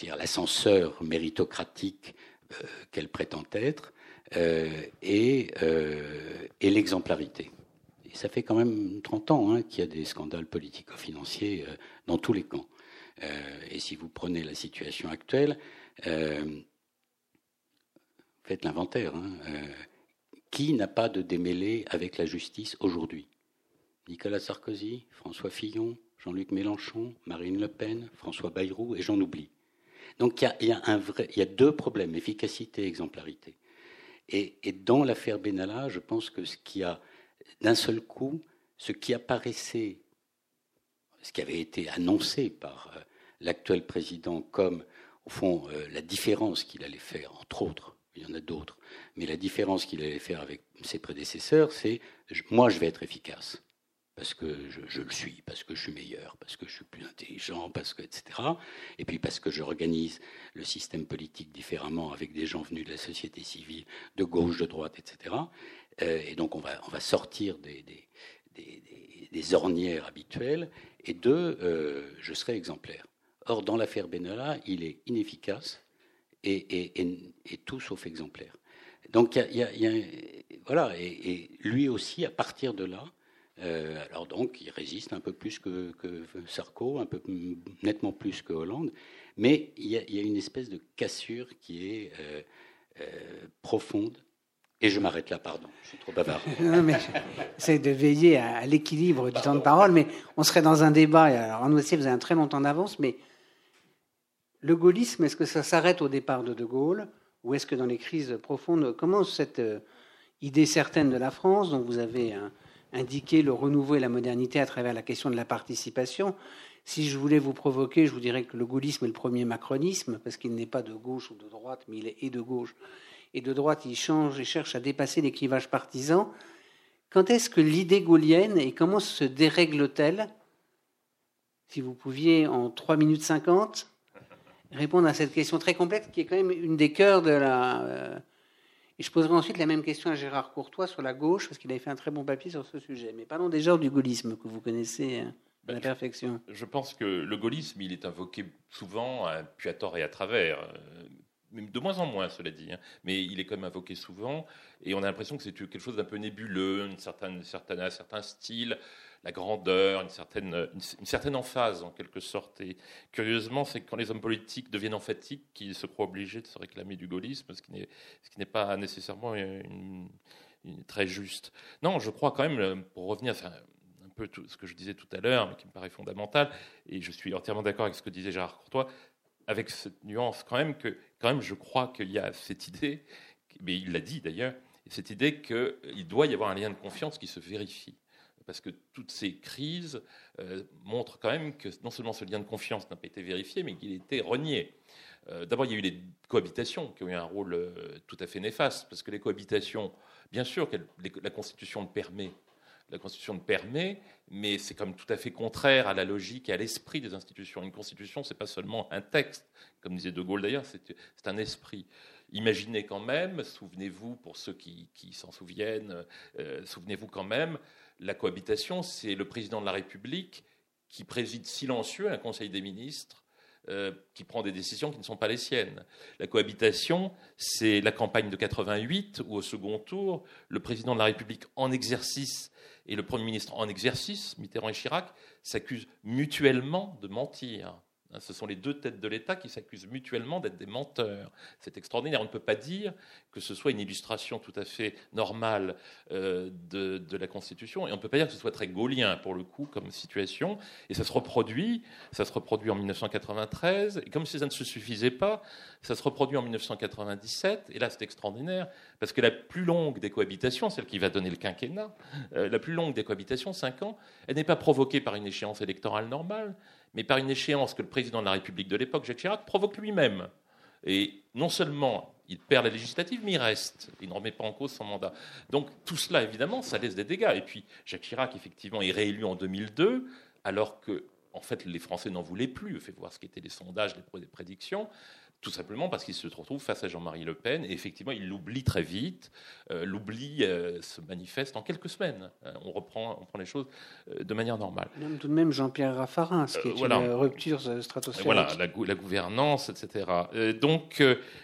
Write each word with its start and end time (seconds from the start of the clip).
je 0.00 0.06
l'ascenseur 0.06 1.02
méritocratique 1.02 2.14
euh, 2.52 2.66
qu'elle 2.90 3.08
prétend 3.08 3.44
être, 3.52 3.92
et, 5.02 5.52
et 6.60 6.70
l'exemplarité. 6.70 7.52
Ça 8.16 8.28
fait 8.28 8.42
quand 8.42 8.56
même 8.56 9.02
30 9.02 9.30
ans 9.30 9.52
hein, 9.52 9.62
qu'il 9.62 9.80
y 9.80 9.82
a 9.82 9.86
des 9.86 10.04
scandales 10.04 10.46
politico-financiers 10.46 11.66
dans 12.06 12.18
tous 12.18 12.32
les 12.32 12.42
camps. 12.42 12.66
et 13.70 13.78
si 13.78 13.94
vous 13.94 14.08
prenez 14.08 14.42
la 14.42 14.54
situation 14.54 15.08
actuelle, 15.08 15.58
faites 18.46 18.64
l'inventaire. 18.64 19.14
Hein. 19.14 19.36
Euh, 19.48 19.66
qui 20.50 20.72
n'a 20.72 20.88
pas 20.88 21.08
de 21.08 21.20
démêlé 21.20 21.84
avec 21.88 22.16
la 22.16 22.24
justice 22.24 22.76
aujourd'hui? 22.80 23.26
Nicolas 24.08 24.40
Sarkozy, 24.40 25.04
François 25.10 25.50
Fillon, 25.50 25.98
Jean-Luc 26.18 26.52
Mélenchon, 26.52 27.14
Marine 27.26 27.60
Le 27.60 27.68
Pen, 27.68 28.08
François 28.14 28.50
Bayrou, 28.50 28.94
et 28.94 29.02
j'en 29.02 29.20
oublie. 29.20 29.50
Donc 30.18 30.40
il 30.60 30.68
y 30.68 31.42
a 31.42 31.44
deux 31.44 31.74
problèmes, 31.74 32.14
efficacité 32.14 32.84
et 32.84 32.86
exemplarité. 32.86 33.56
Et, 34.28 34.56
dans 34.72 35.04
l'affaire 35.04 35.38
Benalla, 35.38 35.88
je 35.88 36.00
pense 36.00 36.30
que 36.30 36.44
ce 36.44 36.56
qui 36.56 36.82
a, 36.82 37.00
d'un 37.60 37.74
seul 37.74 38.00
coup, 38.00 38.42
ce 38.76 38.92
qui 38.92 39.14
apparaissait, 39.14 39.98
ce 41.22 41.32
qui 41.32 41.40
avait 41.40 41.60
été 41.60 41.88
annoncé 41.88 42.50
par 42.50 42.92
euh, 42.96 43.00
l'actuel 43.40 43.86
président 43.86 44.42
comme, 44.42 44.84
au 45.24 45.30
fond, 45.30 45.68
euh, 45.70 45.86
la 45.90 46.02
différence 46.02 46.64
qu'il 46.64 46.84
allait 46.84 46.98
faire, 46.98 47.32
entre 47.40 47.62
autres, 47.62 47.96
il 48.14 48.22
y 48.22 48.26
en 48.26 48.34
a 48.34 48.40
d'autres. 48.40 48.78
Mais 49.16 49.26
la 49.26 49.36
différence 49.36 49.84
qu'il 49.84 50.02
allait 50.02 50.18
faire 50.18 50.40
avec 50.40 50.62
ses 50.82 50.98
prédécesseurs, 50.98 51.72
c'est 51.72 52.00
moi, 52.50 52.68
je 52.68 52.78
vais 52.78 52.86
être 52.86 53.02
efficace. 53.02 53.62
Parce 54.14 54.32
que 54.32 54.70
je, 54.70 55.02
le 55.02 55.10
suis, 55.10 55.42
parce 55.44 55.62
que 55.62 55.74
je 55.74 55.82
suis 55.82 55.92
meilleur, 55.92 56.38
parce 56.38 56.56
que 56.56 56.66
je 56.66 56.72
suis 56.72 56.86
plus 56.86 57.04
intelligent, 57.04 57.68
parce 57.68 57.92
que, 57.92 58.00
etc. 58.00 58.40
Et 58.98 59.04
puis 59.04 59.18
parce 59.18 59.40
que 59.40 59.50
j'organise 59.50 60.20
le 60.54 60.64
système 60.64 61.04
politique 61.04 61.52
différemment 61.52 62.14
avec 62.14 62.32
des 62.32 62.46
gens 62.46 62.62
venus 62.62 62.86
de 62.86 62.92
la 62.92 62.96
société 62.96 63.42
civile, 63.42 63.84
de 64.16 64.24
gauche, 64.24 64.58
de 64.58 64.64
droite, 64.64 64.98
etc. 64.98 65.34
Euh, 66.02 66.20
et 66.26 66.34
donc 66.34 66.54
on 66.54 66.60
va, 66.60 67.00
sortir 67.00 67.58
des, 67.58 67.84
ornières 69.54 70.06
habituelles. 70.06 70.70
Et 71.04 71.14
deux, 71.14 71.58
euh, 71.62 72.10
je 72.18 72.34
serai 72.34 72.56
exemplaire. 72.56 73.06
Or, 73.46 73.62
dans 73.62 73.76
l'affaire 73.76 74.08
Benalla, 74.08 74.58
il 74.66 74.82
est 74.82 74.98
inefficace 75.06 75.84
et, 76.42 76.92
tout 77.64 77.80
sauf 77.80 78.06
exemplaire. 78.06 78.56
Donc, 79.10 79.36
il 79.36 79.56
y 79.56 79.62
a, 79.62 79.92
voilà, 80.66 80.98
et, 80.98 81.50
lui 81.60 81.88
aussi, 81.88 82.24
à 82.24 82.30
partir 82.30 82.74
de 82.74 82.84
là, 82.84 83.04
euh, 83.60 84.04
alors 84.06 84.26
donc, 84.26 84.60
il 84.60 84.70
résiste 84.70 85.12
un 85.12 85.20
peu 85.20 85.32
plus 85.32 85.60
que, 85.60 85.92
Sarko, 86.46 86.98
un 86.98 87.06
peu 87.06 87.22
nettement 87.82 88.12
plus 88.12 88.42
que 88.42 88.52
Hollande, 88.52 88.92
mais 89.36 89.72
il 89.76 89.86
y 89.86 89.96
a, 89.96 90.20
une 90.20 90.36
espèce 90.36 90.68
de 90.68 90.80
cassure 90.96 91.48
qui 91.60 91.86
est 91.88 92.12
profonde. 93.62 94.18
Et 94.80 94.90
je 94.90 95.00
m'arrête 95.00 95.30
là, 95.30 95.38
pardon, 95.38 95.68
je 95.82 95.88
suis 95.88 95.98
trop 95.98 96.12
bavard. 96.12 96.40
non, 96.60 96.82
mais 96.82 96.98
j'essaie 97.58 97.78
de 97.78 97.90
veiller 97.90 98.36
à, 98.36 98.66
l'équilibre 98.66 99.30
du 99.30 99.40
temps 99.40 99.54
de 99.54 99.60
parole, 99.60 99.92
mais 99.92 100.06
on 100.36 100.42
serait 100.42 100.62
dans 100.62 100.82
un 100.82 100.90
débat. 100.90 101.24
Alors, 101.24 101.68
nous 101.68 101.78
aussi, 101.78 101.96
vous 101.96 102.06
avez 102.06 102.14
un 102.14 102.18
très 102.18 102.34
long 102.34 102.46
temps 102.46 102.60
d'avance, 102.60 102.98
mais 102.98 103.16
le 104.60 104.76
gaullisme, 104.76 105.24
est-ce 105.24 105.36
que 105.36 105.46
ça 105.46 105.62
s'arrête 105.62 106.02
au 106.02 106.08
départ 106.08 106.42
de 106.42 106.52
De 106.52 106.64
Gaulle 106.64 107.08
ou 107.44 107.54
est-ce 107.54 107.66
que 107.66 107.76
dans 107.76 107.86
les 107.86 107.96
crises 107.96 108.38
profondes, 108.42 108.96
comment 108.96 109.22
cette 109.22 109.60
euh, 109.60 109.78
idée 110.42 110.66
certaine 110.66 111.10
de 111.10 111.16
la 111.16 111.30
France, 111.30 111.70
dont 111.70 111.80
vous 111.80 111.98
avez 111.98 112.32
hein, 112.32 112.50
indiqué 112.92 113.40
le 113.40 113.52
renouveau 113.52 113.94
et 113.94 114.00
la 114.00 114.08
modernité 114.08 114.58
à 114.58 114.66
travers 114.66 114.92
la 114.92 115.02
question 115.02 115.30
de 115.30 115.36
la 115.36 115.44
participation, 115.44 116.34
si 116.84 117.08
je 117.08 117.16
voulais 117.16 117.38
vous 117.38 117.52
provoquer, 117.52 118.06
je 118.06 118.12
vous 118.12 118.20
dirais 118.20 118.42
que 118.42 118.56
le 118.56 118.66
gaullisme 118.66 119.04
est 119.04 119.08
le 119.08 119.14
premier 119.14 119.44
macronisme, 119.44 120.18
parce 120.22 120.36
qu'il 120.36 120.54
n'est 120.56 120.66
pas 120.66 120.82
de 120.82 120.92
gauche 120.92 121.30
ou 121.30 121.34
de 121.34 121.48
droite, 121.48 121.84
mais 121.88 121.98
il 121.98 122.08
est 122.08 122.30
de 122.30 122.40
gauche. 122.40 122.74
Et 123.36 123.42
de 123.42 123.52
droite, 123.52 123.84
il 123.84 123.94
change 123.94 124.40
et 124.40 124.44
cherche 124.44 124.74
à 124.76 124.80
dépasser 124.80 125.20
les 125.20 125.30
clivages 125.30 125.68
partisans. 125.68 126.28
Quand 127.10 127.28
est-ce 127.28 127.50
que 127.50 127.60
l'idée 127.60 128.00
gaulienne 128.00 128.56
et 128.56 128.72
comment 128.72 128.98
se 128.98 129.24
dérègle-t-elle? 129.24 130.30
Si 131.68 131.82
vous 131.82 131.92
pouviez, 131.92 132.46
en 132.46 132.70
3 132.70 132.96
minutes 132.96 133.22
50, 133.22 133.92
répondre 134.72 135.06
à 135.06 135.12
cette 135.12 135.34
question 135.34 135.58
très 135.58 135.74
complexe 135.74 136.08
qui 136.10 136.22
est 136.22 136.24
quand 136.24 136.36
même 136.36 136.50
une 136.50 136.78
des 136.78 136.94
cœurs 136.94 137.20
de 137.20 137.30
la. 137.30 137.84
Euh, 137.84 138.18
et 138.98 139.02
je 139.02 139.10
poserai 139.10 139.34
ensuite 139.34 139.58
la 139.58 139.66
même 139.66 139.82
question 139.82 140.10
à 140.10 140.14
Gérard 140.14 140.54
Courtois 140.54 140.86
sur 140.86 141.02
la 141.02 141.12
gauche, 141.12 141.46
parce 141.46 141.58
qu'il 141.58 141.70
avait 141.70 141.78
fait 141.78 141.90
un 141.90 141.96
très 141.96 142.10
bon 142.10 142.24
papier 142.24 142.50
sur 142.50 142.64
ce 142.64 142.78
sujet. 142.78 143.12
Mais 143.14 143.26
parlons 143.26 143.50
déjà 143.50 143.76
du 143.76 143.90
gaullisme 143.90 144.38
que 144.38 144.48
vous 144.48 144.62
connaissez 144.62 145.18
hein, 145.18 145.34
à 145.68 145.72
la 145.72 145.80
perfection. 145.80 146.40
Je 146.48 146.64
pense 146.64 146.94
que 146.94 147.04
le 147.04 147.36
gaullisme, 147.36 147.82
il 147.82 147.92
est 147.92 148.06
invoqué 148.06 148.46
souvent, 148.70 149.26
puis 149.58 149.68
à 149.68 149.74
tort 149.74 149.98
et 149.98 150.02
à 150.02 150.08
travers. 150.08 150.72
De 151.56 151.80
moins 151.80 151.98
en 151.98 152.06
moins, 152.06 152.28
cela 152.28 152.50
dit, 152.50 152.72
hein. 152.72 152.78
mais 153.04 153.22
il 153.22 153.40
est 153.40 153.46
quand 153.46 153.56
même 153.56 153.64
invoqué 153.64 153.94
souvent, 153.94 154.46
et 154.82 154.94
on 154.94 154.98
a 154.98 155.06
l'impression 155.06 155.36
que 155.36 155.42
c'est 155.42 155.52
quelque 155.52 155.78
chose 155.78 155.96
d'un 155.96 156.04
peu 156.04 156.16
nébuleux, 156.16 156.86
une 156.86 156.98
certaine, 156.98 157.42
certaine, 157.42 157.80
un 157.80 157.90
certain 157.90 158.22
style, 158.22 158.78
la 159.24 159.32
grandeur, 159.32 160.02
une 160.02 160.08
certaine, 160.08 160.68
une, 160.72 161.06
certaine 161.06 161.34
emphase 161.34 161.82
en 161.82 161.90
quelque 161.90 162.20
sorte. 162.20 162.60
Et 162.60 162.76
curieusement, 163.10 163.64
c'est 163.64 163.80
quand 163.80 163.96
les 163.96 164.10
hommes 164.10 164.20
politiques 164.20 164.70
deviennent 164.70 164.94
emphatiques 164.94 165.42
qu'ils 165.52 165.74
se 165.74 165.86
croient 165.86 166.06
obligés 166.06 166.40
de 166.40 166.46
se 166.46 166.58
réclamer 166.58 166.94
du 166.96 167.08
gaullisme, 167.08 167.52
ce 167.52 167.60
qui 167.62 167.72
n'est 168.38 168.44
pas 168.46 168.76
nécessairement 168.76 169.34
une, 169.34 170.08
très 170.86 171.06
juste. 171.06 171.52
Non, 171.82 171.98
je 171.98 172.10
crois 172.10 172.32
quand 172.32 172.48
même, 172.48 172.84
pour 172.84 173.06
revenir 173.06 173.34
à 173.44 173.48
un 173.48 174.08
peu 174.14 174.28
tout 174.28 174.46
ce 174.48 174.56
que 174.56 174.66
je 174.66 174.74
disais 174.74 174.94
tout 174.94 175.08
à 175.12 175.20
l'heure, 175.20 175.48
mais 175.48 175.56
qui 175.56 175.66
me 175.66 175.72
paraît 175.72 175.90
fondamental, 175.90 176.50
et 176.88 177.00
je 177.00 177.10
suis 177.10 177.34
entièrement 177.34 177.62
d'accord 177.62 177.86
avec 177.86 177.96
ce 177.96 178.02
que 178.02 178.10
disait 178.10 178.30
Gérard 178.30 178.58
Courtois, 178.58 178.88
avec 179.46 179.70
cette 179.70 180.02
nuance 180.04 180.42
quand 180.42 180.56
même 180.56 180.76
que 180.76 180.96
quand 181.20 181.28
même 181.28 181.40
je 181.40 181.54
crois 181.54 181.92
qu'il 181.94 182.10
y 182.10 182.18
a 182.18 182.32
cette 182.32 182.68
idée, 182.68 183.04
mais 183.60 183.76
il 183.76 183.92
l'a 183.92 184.00
dit 184.00 184.20
d'ailleurs, 184.20 184.54
cette 184.88 185.10
idée 185.10 185.40
qu'il 185.40 186.06
doit 186.06 186.26
y 186.26 186.34
avoir 186.34 186.50
un 186.50 186.54
lien 186.54 186.70
de 186.70 186.74
confiance 186.74 187.18
qui 187.18 187.26
se 187.26 187.40
vérifie. 187.40 187.96
Parce 188.46 188.60
que 188.60 188.70
toutes 188.92 189.10
ces 189.10 189.38
crises 189.38 190.00
euh, 190.38 190.62
montrent 190.84 191.18
quand 191.18 191.30
même 191.30 191.56
que 191.56 191.68
non 191.82 191.90
seulement 191.90 192.12
ce 192.12 192.24
lien 192.24 192.38
de 192.38 192.44
confiance 192.44 192.88
n'a 192.90 192.94
pas 192.94 193.08
été 193.08 193.20
vérifié, 193.20 193.64
mais 193.64 193.74
qu'il 193.74 193.92
été 193.92 194.20
renié. 194.20 194.72
Euh, 195.28 195.44
d'abord, 195.46 195.64
il 195.64 195.72
y 195.72 195.74
a 195.74 195.78
eu 195.78 195.80
les 195.80 196.00
cohabitations 196.28 196.92
qui 196.92 197.02
ont 197.02 197.08
eu 197.08 197.14
un 197.14 197.24
rôle 197.24 197.54
euh, 197.54 197.98
tout 198.06 198.16
à 198.20 198.28
fait 198.28 198.38
néfaste, 198.38 198.88
parce 198.88 199.02
que 199.02 199.10
les 199.10 199.18
cohabitations, 199.18 199.92
bien 200.30 200.44
sûr 200.44 200.70
la 201.22 201.30
Constitution 201.30 201.82
le 201.82 201.88
permet, 201.88 202.30
la 202.90 202.98
Constitution 202.98 203.34
le 203.34 203.40
permet, 203.40 204.00
mais 204.30 204.58
c'est 204.58 204.74
comme 204.74 204.94
tout 204.94 205.12
à 205.12 205.16
fait 205.16 205.30
contraire 205.30 205.88
à 205.88 205.94
la 205.94 206.04
logique 206.04 206.48
et 206.48 206.52
à 206.52 206.56
l'esprit 206.56 207.00
des 207.00 207.14
institutions. 207.14 207.62
Une 207.62 207.72
Constitution, 207.72 208.22
c'est 208.22 208.34
pas 208.34 208.46
seulement 208.46 208.92
un 208.92 209.00
texte, 209.00 209.50
comme 209.80 209.96
disait 209.96 210.12
De 210.12 210.22
Gaulle 210.22 210.42
d'ailleurs, 210.42 210.64
c'est 210.64 211.28
un 211.28 211.36
esprit. 211.36 211.86
Imaginez 212.32 212.86
quand 212.86 213.00
même, 213.00 213.42
souvenez-vous, 213.42 214.16
pour 214.16 214.36
ceux 214.36 214.52
qui, 214.52 214.88
s'en 215.12 215.32
souviennent, 215.32 216.04
euh, 216.38 216.64
souvenez-vous 216.64 217.06
quand 217.06 217.24
même, 217.24 217.58
la 217.98 218.14
cohabitation, 218.14 218.82
c'est 218.82 219.14
le 219.14 219.26
président 219.26 219.60
de 219.60 219.66
la 219.66 219.72
République 219.72 220.44
qui 220.88 221.04
préside 221.04 221.46
silencieux 221.46 222.10
un 222.10 222.18
Conseil 222.18 222.50
des 222.50 222.60
ministres 222.60 223.25
euh, 223.68 223.92
qui 224.14 224.24
prend 224.24 224.42
des 224.42 224.52
décisions 224.52 224.90
qui 224.90 224.98
ne 224.98 225.04
sont 225.04 225.16
pas 225.16 225.28
les 225.28 225.36
siennes. 225.36 225.84
La 226.18 226.26
cohabitation, 226.26 227.12
c'est 227.36 227.80
la 227.80 227.92
campagne 227.92 228.30
de 228.30 228.36
88 228.36 229.22
où 229.26 229.36
au 229.36 229.42
second 229.42 229.78
tour, 229.78 230.24
le 230.48 230.60
président 230.60 230.94
de 230.94 230.98
la 230.98 231.06
République 231.06 231.44
en 231.56 231.72
exercice 231.72 232.50
et 232.86 232.96
le 232.96 233.02
Premier 233.02 233.24
ministre 233.24 233.54
en 233.54 233.68
exercice, 233.68 234.38
Mitterrand 234.38 234.68
et 234.68 234.72
Chirac, 234.72 235.12
s'accusent 235.42 235.88
mutuellement 236.04 236.98
de 237.02 237.08
mentir. 237.08 237.74
Hein, 238.12 238.20
ce 238.20 238.32
sont 238.32 238.46
les 238.46 238.56
deux 238.56 238.78
têtes 238.78 239.00
de 239.00 239.08
l'État 239.08 239.36
qui 239.36 239.48
s'accusent 239.48 239.86
mutuellement 239.86 240.40
d'être 240.40 240.56
des 240.56 240.66
menteurs. 240.66 241.30
C'est 241.60 241.76
extraordinaire. 241.76 242.20
On 242.20 242.24
ne 242.24 242.28
peut 242.28 242.38
pas 242.38 242.54
dire 242.54 242.92
que 243.32 243.40
ce 243.40 243.54
soit 243.54 243.70
une 243.70 243.80
illustration 243.80 244.38
tout 244.38 244.52
à 244.56 244.64
fait 244.64 244.94
normale 245.12 245.76
euh, 246.12 246.50
de, 246.70 247.16
la 247.16 247.26
Constitution, 247.26 247.86
et 247.86 247.92
on 247.92 247.96
ne 247.96 248.00
peut 248.00 248.08
pas 248.08 248.18
dire 248.18 248.26
que 248.26 248.32
ce 248.32 248.38
soit 248.38 248.50
très 248.50 248.68
gaulien 248.68 249.16
pour 249.16 249.34
le 249.34 249.42
coup 249.42 249.66
comme 249.66 249.90
situation. 249.90 250.58
Et 250.88 250.94
ça 250.94 251.04
se 251.04 251.12
reproduit. 251.12 251.82
Ça 252.12 252.24
se 252.24 252.32
reproduit 252.32 252.70
en 252.70 252.74
1993. 252.74 254.02
Et 254.04 254.10
comme 254.10 254.26
si 254.26 254.38
ça 254.38 254.46
ne 254.46 254.50
se 254.50 254.64
suffisait 254.64 255.10
pas, 255.10 255.42
ça 255.82 255.94
se 255.94 256.02
reproduit 256.02 256.36
en 256.36 256.42
1997. 256.42 257.70
Et 257.70 257.78
là, 257.78 257.90
c'est 257.90 258.02
extraordinaire 258.02 258.68
parce 259.00 259.12
que 259.12 259.20
la 259.20 259.30
plus 259.30 259.64
longue 259.64 259.98
des 259.98 260.10
cohabitations, 260.10 260.70
celle 260.70 260.86
qui 260.86 260.98
va 260.98 261.10
donner 261.10 261.30
le 261.30 261.36
quinquennat, 261.36 261.94
euh, 262.34 262.48
la 262.48 262.58
plus 262.58 262.74
longue 262.74 262.94
des 262.94 263.04
cohabitations, 263.04 263.52
5 263.52 263.82
ans, 263.82 263.96
elle 264.26 264.36
n'est 264.36 264.44
pas 264.44 264.56
provoquée 264.56 265.00
par 265.00 265.14
une 265.14 265.26
échéance 265.26 265.60
électorale 265.60 266.08
normale 266.08 266.54
mais 266.96 267.04
par 267.04 267.18
une 267.18 267.30
échéance 267.30 267.74
que 267.74 267.82
le 267.82 267.88
président 267.88 268.20
de 268.20 268.24
la 268.24 268.32
République 268.32 268.68
de 268.68 268.76
l'époque, 268.76 269.04
Jacques 269.04 269.18
Chirac, 269.18 269.44
provoque 269.44 269.76
lui-même. 269.76 270.28
Et 270.84 271.22
non 271.34 271.50
seulement 271.50 272.14
il 272.28 272.38
perd 272.38 272.64
la 272.64 272.70
législative, 272.70 273.20
mais 273.22 273.32
il 273.32 273.38
reste. 273.38 273.90
Il 274.00 274.08
ne 274.08 274.14
remet 274.14 274.32
pas 274.32 274.44
en 274.44 274.52
cause 274.52 274.72
son 274.72 274.84
mandat. 274.84 275.12
Donc 275.50 275.68
tout 275.84 275.96
cela, 275.96 276.22
évidemment, 276.22 276.62
ça 276.62 276.78
laisse 276.78 276.94
des 276.94 277.04
dégâts. 277.04 277.32
Et 277.36 277.42
puis 277.42 277.64
Jacques 277.84 278.00
Chirac, 278.00 278.34
effectivement, 278.34 278.82
est 278.82 278.90
réélu 278.90 279.24
en 279.24 279.36
2002, 279.36 280.08
alors 280.42 280.80
que, 280.80 281.04
en 281.34 281.40
fait, 281.42 281.66
les 281.66 281.78
Français 281.78 282.10
n'en 282.10 282.22
voulaient 282.22 282.48
plus. 282.48 282.80
Fait 282.80 282.92
voir 282.92 283.12
ce 283.12 283.18
qu'étaient 283.18 283.40
les 283.40 283.50
sondages, 283.50 283.94
les 284.14 284.26
prédictions 284.26 284.88
tout 285.40 285.50
simplement 285.50 285.88
parce 285.88 286.04
qu'il 286.04 286.14
se 286.14 286.26
retrouve 286.26 286.60
face 286.60 286.82
à 286.82 286.88
Jean-Marie 286.88 287.24
Le 287.24 287.34
Pen 287.34 287.64
et 287.64 287.72
effectivement 287.72 288.12
il 288.12 288.26
l'oublie 288.28 288.64
très 288.64 288.82
vite. 288.82 289.30
Euh, 289.70 289.84
l'oubli 289.84 290.42
euh, 290.42 290.80
se 290.82 291.00
manifeste 291.00 291.56
en 291.56 291.62
quelques 291.62 291.88
semaines. 291.88 292.30
Euh, 292.44 292.52
on 292.62 292.72
reprend, 292.72 293.18
on 293.20 293.24
prend 293.26 293.38
les 293.38 293.44
choses 293.44 293.66
de 294.08 294.34
manière 294.34 294.58
normale. 294.58 294.88
Même 294.98 295.18
tout 295.18 295.28
de 295.28 295.32
même 295.32 295.52
Jean-Pierre 295.52 295.94
Raffarin, 295.96 296.46
ce 296.46 296.58
qui 296.58 296.68
est 296.68 296.80
une 296.80 297.12
rupture 297.12 297.60
stratosphérique. 297.82 298.24
Voilà, 298.24 298.48
la, 298.58 298.66
la 298.66 298.94
gouvernance, 298.94 299.68
etc. 299.68 300.06
donc 300.60 301.02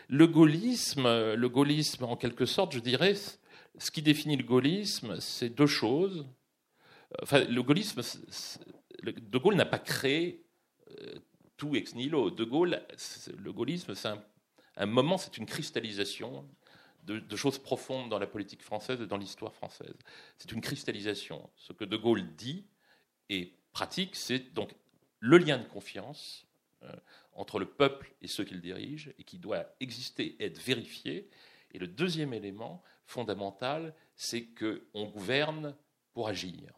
le 0.08 0.26
gaullisme, 0.26 1.34
le 1.34 1.48
gaullisme 1.48 2.04
en 2.04 2.16
quelque 2.16 2.46
sorte, 2.46 2.74
je 2.74 2.80
dirais, 2.80 3.14
ce 3.14 3.90
qui 3.90 4.02
définit 4.02 4.36
le 4.36 4.44
gaullisme, 4.44 5.20
c'est 5.20 5.50
deux 5.50 5.66
choses. 5.66 6.26
Enfin, 7.22 7.44
le 7.44 7.62
gaullisme, 7.62 8.00
De 9.04 9.38
Gaulle 9.38 9.56
n'a 9.56 9.66
pas 9.66 9.78
créé 9.78 10.44
ex 11.74 11.94
nihilo. 11.94 12.30
De 12.30 12.44
Gaulle, 12.44 12.82
le 13.36 13.52
gaullisme, 13.52 13.94
c'est 13.94 14.08
un, 14.76 14.86
moment, 14.86 15.18
c'est 15.18 15.38
une 15.38 15.46
cristallisation 15.46 16.48
de, 17.04 17.36
choses 17.36 17.58
profondes 17.58 18.08
dans 18.08 18.18
la 18.18 18.26
politique 18.26 18.62
française 18.62 19.00
et 19.00 19.06
dans 19.06 19.16
l'histoire 19.16 19.54
française. 19.54 19.94
C'est 20.38 20.52
une 20.52 20.60
cristallisation. 20.60 21.50
Ce 21.56 21.72
que 21.72 21.84
De 21.84 21.96
Gaulle 21.96 22.34
dit 22.36 22.66
et 23.28 23.54
pratique, 23.72 24.16
c'est 24.16 24.52
donc 24.52 24.74
le 25.18 25.38
lien 25.38 25.58
de 25.58 25.64
confiance 25.64 26.46
euh, 26.82 26.92
entre 27.34 27.58
le 27.58 27.66
peuple 27.66 28.12
et 28.20 28.28
ceux 28.28 28.44
qu'il 28.44 28.60
dirige 28.60 29.12
et 29.18 29.24
qui 29.24 29.38
doit 29.38 29.64
exister 29.80 30.36
être 30.40 30.58
vérifié. 30.58 31.28
Et 31.72 31.78
le 31.78 31.86
deuxième 31.86 32.34
élément 32.34 32.82
fondamental, 33.06 33.94
c'est 34.14 34.46
qu'on 34.46 35.06
gouverne 35.06 35.74
pour 36.12 36.28
agir. 36.28 36.72